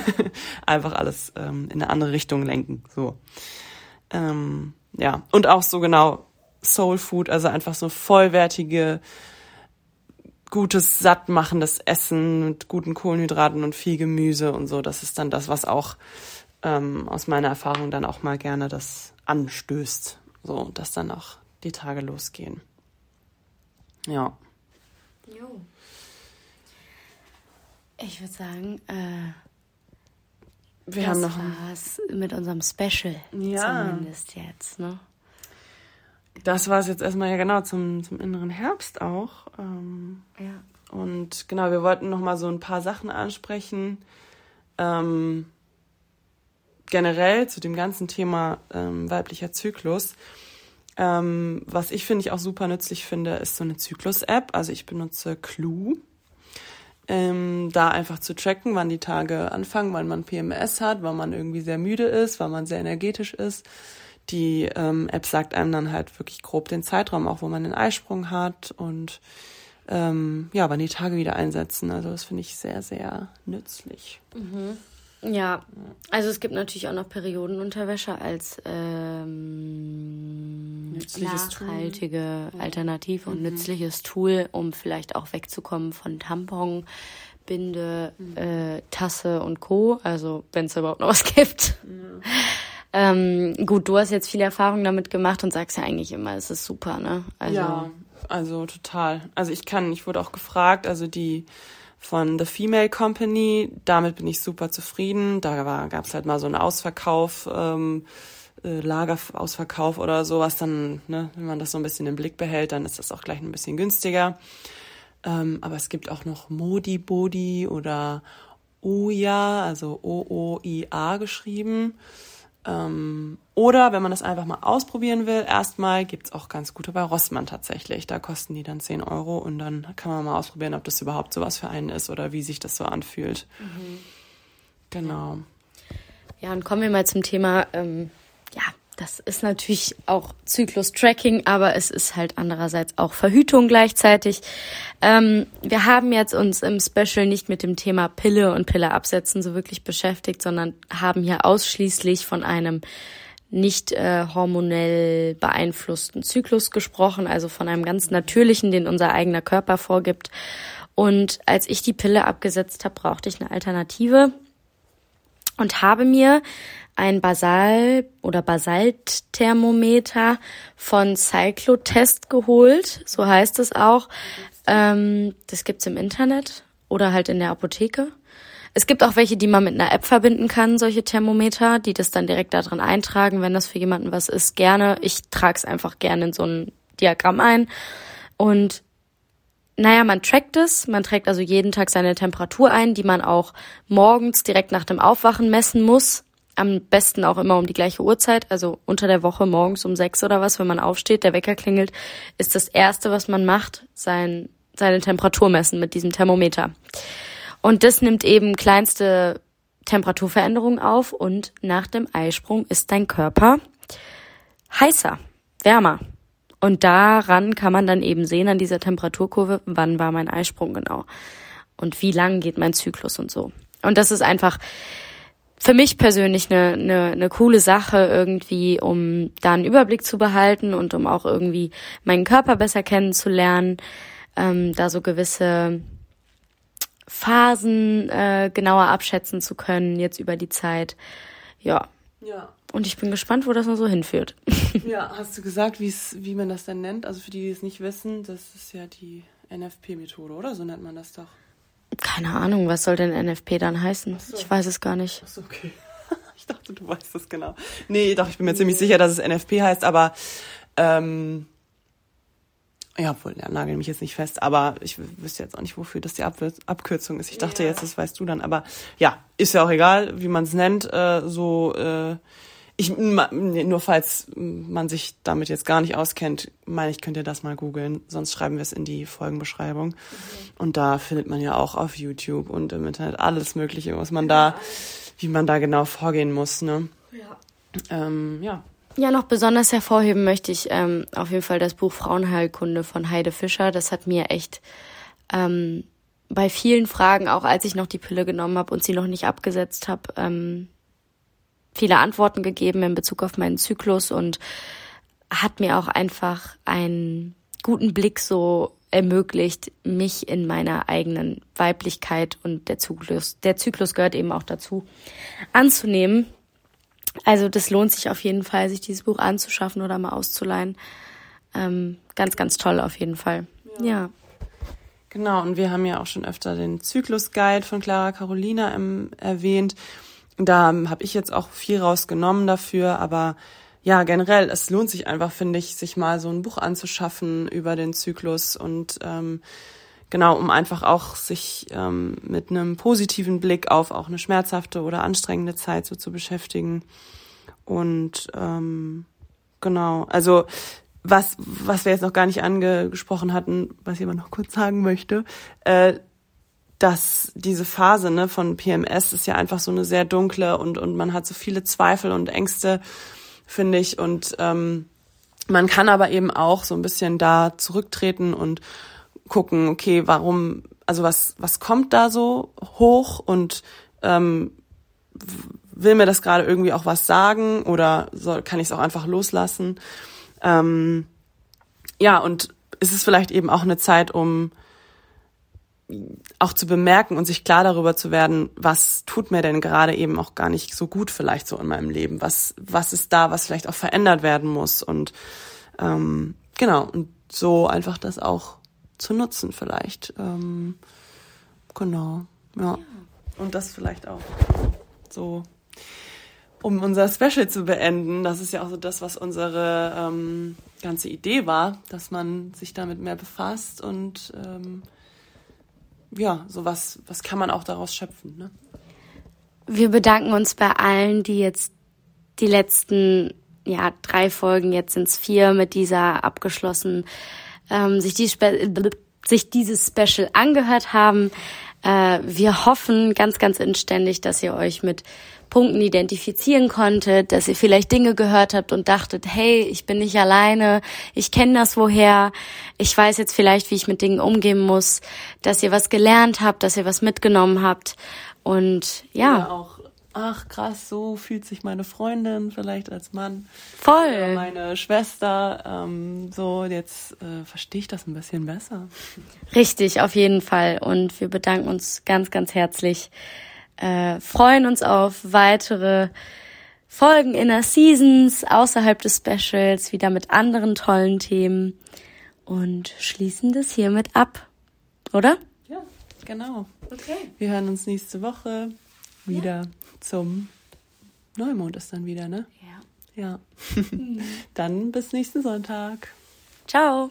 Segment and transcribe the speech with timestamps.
[0.66, 3.18] einfach alles ähm, in eine andere Richtung lenken, so.
[4.08, 6.26] Ähm, ja, und auch so genau
[6.62, 9.00] Soul Food, also einfach so vollwertige,
[10.50, 14.82] gutes, sattmachendes Essen mit guten Kohlenhydraten und viel Gemüse und so.
[14.82, 15.96] Das ist dann das, was auch
[16.62, 20.18] ähm, aus meiner Erfahrung dann auch mal gerne das anstößt.
[20.42, 22.62] So, dass dann auch die Tage losgehen.
[24.06, 24.36] Ja.
[25.26, 25.60] Jo.
[27.98, 29.32] Ich würde sagen, äh,
[30.86, 33.14] wir das haben noch war's mit unserem Special.
[33.32, 33.86] Ja.
[33.86, 34.98] Zumindest jetzt, ne?
[36.44, 39.46] Das war es jetzt erstmal ja genau zum, zum inneren Herbst auch.
[39.58, 40.62] Ähm, ja.
[40.90, 43.98] Und genau, wir wollten noch mal so ein paar Sachen ansprechen.
[44.78, 45.46] Ähm,
[46.86, 50.14] generell zu dem ganzen Thema ähm, weiblicher Zyklus.
[51.00, 54.50] Ähm, was ich finde ich auch super nützlich finde, ist so eine Zyklus-App.
[54.52, 55.96] Also ich benutze Clue
[57.08, 61.32] ähm, da einfach zu tracken, wann die Tage anfangen, wann man PMS hat, wann man
[61.32, 63.66] irgendwie sehr müde ist, wann man sehr energetisch ist.
[64.28, 67.74] Die ähm, App sagt einem dann halt wirklich grob den Zeitraum, auch wo man den
[67.74, 69.22] Eisprung hat und
[69.88, 71.90] ähm, ja, wann die Tage wieder einsetzen.
[71.90, 74.20] Also das finde ich sehr, sehr nützlich.
[74.34, 74.76] Mhm.
[75.22, 75.64] Ja,
[76.10, 79.38] also es gibt natürlich auch noch Periodenunterwäsche als ähm,
[81.18, 82.60] nachhaltige Tool.
[82.60, 83.36] Alternative mhm.
[83.36, 86.86] und nützliches Tool, um vielleicht auch wegzukommen von Tampon,
[87.44, 88.36] Binde, mhm.
[88.36, 90.00] äh, Tasse und Co.
[90.02, 91.76] Also wenn es überhaupt noch was gibt.
[91.84, 92.30] Ja.
[92.92, 96.50] Ähm, gut, du hast jetzt viel Erfahrung damit gemacht und sagst ja eigentlich immer, es
[96.50, 97.22] ist super, ne?
[97.38, 97.90] Also, ja,
[98.28, 99.30] also total.
[99.36, 101.46] Also ich kann, ich wurde auch gefragt, also die
[102.00, 103.70] von The Female Company.
[103.84, 105.40] Damit bin ich super zufrieden.
[105.40, 108.06] Da gab es halt mal so einen Ausverkauf, ähm,
[108.64, 110.56] äh, Lagerausverkauf oder sowas.
[110.56, 113.20] Dann, ne, wenn man das so ein bisschen im Blick behält, dann ist das auch
[113.20, 114.38] gleich ein bisschen günstiger.
[115.22, 118.22] Ähm, aber es gibt auch noch Modi Body oder
[118.80, 121.94] Oya, also O-O-I-A geschrieben.
[122.66, 127.02] Ähm, oder wenn man das einfach mal ausprobieren will, erstmal gibt's auch ganz gute bei
[127.02, 128.06] Rossmann tatsächlich.
[128.06, 131.32] Da kosten die dann 10 Euro und dann kann man mal ausprobieren, ob das überhaupt
[131.32, 133.46] sowas für einen ist oder wie sich das so anfühlt.
[133.58, 133.98] Mhm.
[134.90, 135.38] Genau.
[136.40, 138.10] Ja, und kommen wir mal zum Thema ähm,
[139.00, 144.42] das ist natürlich auch Zyklus-Tracking, aber es ist halt andererseits auch Verhütung gleichzeitig.
[145.00, 149.42] Ähm, wir haben jetzt uns im Special nicht mit dem Thema Pille und Pille absetzen
[149.42, 152.82] so wirklich beschäftigt, sondern haben hier ausschließlich von einem
[153.48, 159.78] nicht äh, hormonell beeinflussten Zyklus gesprochen, also von einem ganz natürlichen, den unser eigener Körper
[159.78, 160.30] vorgibt.
[160.94, 164.30] Und als ich die Pille abgesetzt habe, brauchte ich eine Alternative
[165.60, 166.42] und habe mir
[166.96, 170.38] ein Basal- oder Basaltthermometer
[170.76, 174.08] von Cyclotest geholt, so heißt es auch.
[174.66, 178.12] Ähm, das gibt's im Internet oder halt in der Apotheke.
[178.72, 182.10] Es gibt auch welche, die man mit einer App verbinden kann, solche Thermometer, die das
[182.10, 184.96] dann direkt da drin eintragen, wenn das für jemanden was ist, gerne.
[185.00, 187.68] Ich trage es einfach gerne in so ein Diagramm ein.
[188.36, 188.82] Und
[189.80, 193.54] naja, man trackt es, man trägt also jeden Tag seine Temperatur ein, die man auch
[193.88, 196.24] morgens direkt nach dem Aufwachen messen muss.
[196.54, 200.22] Am besten auch immer um die gleiche Uhrzeit, also unter der Woche morgens um sechs
[200.22, 201.92] oder was, wenn man aufsteht, der Wecker klingelt,
[202.36, 206.72] ist das erste, was man macht, sein, seine Temperatur messen mit diesem Thermometer.
[207.62, 209.40] Und das nimmt eben kleinste
[209.86, 213.60] Temperaturveränderungen auf und nach dem Eisprung ist dein Körper
[214.78, 215.18] heißer,
[215.62, 216.00] wärmer.
[216.60, 221.04] Und daran kann man dann eben sehen, an dieser Temperaturkurve, wann war mein Eisprung genau.
[221.76, 223.52] Und wie lang geht mein Zyklus und so.
[223.82, 224.58] Und das ist einfach
[225.62, 230.74] für mich persönlich eine, eine, eine coole Sache irgendwie, um da einen Überblick zu behalten
[230.74, 231.70] und um auch irgendwie
[232.04, 233.76] meinen Körper besser kennenzulernen,
[234.36, 235.80] ähm, da so gewisse
[237.06, 240.96] Phasen äh, genauer abschätzen zu können, jetzt über die Zeit.
[241.60, 241.88] Ja.
[242.20, 242.52] Ja.
[242.72, 244.34] Und ich bin gespannt, wo das noch so hinführt.
[244.86, 247.04] Ja, hast du gesagt, wie man das denn nennt?
[247.04, 250.54] Also für die, die es nicht wissen, das ist ja die NFP-Methode, oder?
[250.54, 251.26] So nennt man das doch.
[251.98, 254.16] Keine Ahnung, was soll denn NFP dann heißen?
[254.20, 254.36] so.
[254.36, 255.22] Ich weiß es gar nicht.
[255.24, 255.72] Achso, okay.
[256.36, 257.54] Ich dachte, du weißt das genau.
[257.88, 260.14] Nee, doch, ich bin mir ziemlich sicher, dass es NFP heißt, aber
[260.76, 261.46] ähm,
[263.00, 266.00] ja, obwohl, ja, nagel mich jetzt nicht fest, aber ich wüsste jetzt auch nicht, wofür
[266.00, 267.30] das die Abwür Abkürzung ist.
[267.30, 267.70] Ich dachte Ja.
[267.70, 268.64] jetzt, das weißt du dann, aber
[268.98, 270.92] ja, ist ja auch egal, wie man es nennt.
[270.92, 272.16] Äh, so, äh,
[272.76, 277.42] ich, nur falls man sich damit jetzt gar nicht auskennt, meine ich, könnt ihr das
[277.42, 278.00] mal googeln.
[278.08, 279.94] Sonst schreiben wir es in die Folgenbeschreibung.
[280.56, 284.28] Und da findet man ja auch auf YouTube und im Internet alles Mögliche, was man
[284.28, 284.54] da,
[285.18, 286.62] wie man da genau vorgehen muss.
[286.62, 286.88] Ne?
[287.90, 288.64] Ähm, ja.
[288.96, 293.32] Ja, noch besonders hervorheben möchte ich ähm, auf jeden Fall das Buch Frauenheilkunde von Heide
[293.32, 293.70] Fischer.
[293.70, 294.60] Das hat mir echt
[295.32, 295.84] ähm,
[296.28, 299.24] bei vielen Fragen, auch als ich noch die Pille genommen habe und sie noch nicht
[299.24, 300.68] abgesetzt habe, ähm,
[301.74, 304.38] viele Antworten gegeben in Bezug auf meinen Zyklus und
[305.32, 312.68] hat mir auch einfach einen guten Blick so ermöglicht, mich in meiner eigenen Weiblichkeit und
[312.68, 314.84] der Zyklus, der Zyklus gehört eben auch dazu,
[315.52, 316.26] anzunehmen.
[317.24, 320.76] Also das lohnt sich auf jeden Fall, sich dieses Buch anzuschaffen oder mal auszuleihen.
[321.54, 323.46] Ähm, ganz, ganz toll auf jeden Fall.
[323.80, 324.10] Ja.
[325.08, 329.74] Genau, und wir haben ja auch schon öfter den Zyklus-Guide von Clara Carolina ähm, erwähnt.
[330.36, 333.36] Da habe ich jetzt auch viel rausgenommen dafür, aber
[333.82, 337.76] ja, generell, es lohnt sich einfach, finde ich, sich mal so ein Buch anzuschaffen über
[337.76, 339.42] den Zyklus und ähm,
[340.10, 345.02] genau, um einfach auch sich ähm, mit einem positiven Blick auf auch eine schmerzhafte oder
[345.02, 346.82] anstrengende Zeit so zu beschäftigen.
[347.64, 349.06] Und ähm,
[349.60, 350.44] genau, also
[351.02, 354.82] was, was wir jetzt noch gar nicht angesprochen hatten, was ich aber noch kurz sagen
[354.82, 355.24] möchte,
[355.64, 355.94] äh,
[356.78, 360.96] dass diese Phase ne, von PMS ist ja einfach so eine sehr dunkle und, und
[360.96, 362.80] man hat so viele Zweifel und Ängste,
[363.46, 363.98] finde ich.
[363.98, 364.86] Und ähm,
[365.46, 368.60] man kann aber eben auch so ein bisschen da zurücktreten und
[369.30, 373.62] gucken, okay, warum, also was, was kommt da so hoch und
[374.02, 374.52] ähm,
[375.72, 379.06] will mir das gerade irgendwie auch was sagen oder soll, kann ich es auch einfach
[379.06, 379.80] loslassen?
[380.42, 381.06] Ähm,
[381.98, 382.48] ja, und
[382.80, 384.52] ist es vielleicht eben auch eine Zeit, um
[386.38, 390.18] auch zu bemerken und sich klar darüber zu werden, was tut mir denn gerade eben
[390.18, 392.20] auch gar nicht so gut vielleicht so in meinem Leben?
[392.20, 394.82] Was, was ist da, was vielleicht auch verändert werden muss?
[394.82, 395.12] Und
[395.78, 398.59] ähm, genau, und so einfach das auch
[399.00, 400.14] zu nutzen vielleicht.
[400.18, 400.76] Ähm,
[401.74, 402.26] genau,
[402.56, 402.78] ja.
[403.38, 404.20] Und das vielleicht auch
[405.08, 405.42] so,
[406.62, 408.22] um unser Special zu beenden.
[408.22, 412.74] Das ist ja auch so das, was unsere ähm, ganze Idee war, dass man sich
[412.74, 414.82] damit mehr befasst und ähm,
[416.16, 418.50] ja, so was, was kann man auch daraus schöpfen, ne?
[419.66, 421.72] Wir bedanken uns bei allen, die jetzt
[422.40, 423.32] die letzten
[423.64, 427.04] ja, drei Folgen, jetzt sind's vier, mit dieser abgeschlossen,
[427.70, 428.30] ähm, sich, die
[429.26, 431.30] sich dieses Special angehört haben.
[431.82, 435.02] Äh, wir hoffen ganz, ganz inständig, dass ihr euch mit
[435.50, 440.16] Punkten identifizieren konntet, dass ihr vielleicht Dinge gehört habt und dachtet, hey, ich bin nicht
[440.16, 440.80] alleine,
[441.12, 442.30] ich kenne das woher,
[442.78, 445.00] ich weiß jetzt vielleicht, wie ich mit Dingen umgehen muss,
[445.42, 447.96] dass ihr was gelernt habt, dass ihr was mitgenommen habt
[448.44, 449.79] und ja, Oder auch,
[450.12, 453.46] ach krass, so fühlt sich meine Freundin vielleicht als Mann.
[453.76, 454.08] voll.
[454.08, 458.88] Oder meine Schwester, ähm, so, jetzt äh, verstehe ich das ein bisschen besser.
[459.54, 460.78] Richtig, auf jeden Fall.
[460.80, 463.10] Und wir bedanken uns ganz, ganz herzlich.
[463.76, 466.08] Äh, freuen uns auf weitere
[466.88, 471.78] Folgen inner Seasons, außerhalb des Specials, wieder mit anderen tollen Themen
[472.44, 474.48] und schließen das hiermit ab.
[475.12, 475.36] Oder?
[475.68, 475.82] Ja,
[476.24, 476.66] genau.
[476.86, 477.30] Okay.
[477.38, 478.70] Wir hören uns nächste Woche
[479.26, 479.66] wieder
[480.00, 480.48] zum
[481.36, 482.46] Neumond ist dann wieder, ne?
[483.16, 483.22] Ja.
[483.22, 483.38] Ja.
[484.54, 486.08] dann bis nächsten Sonntag.
[486.66, 487.10] Ciao.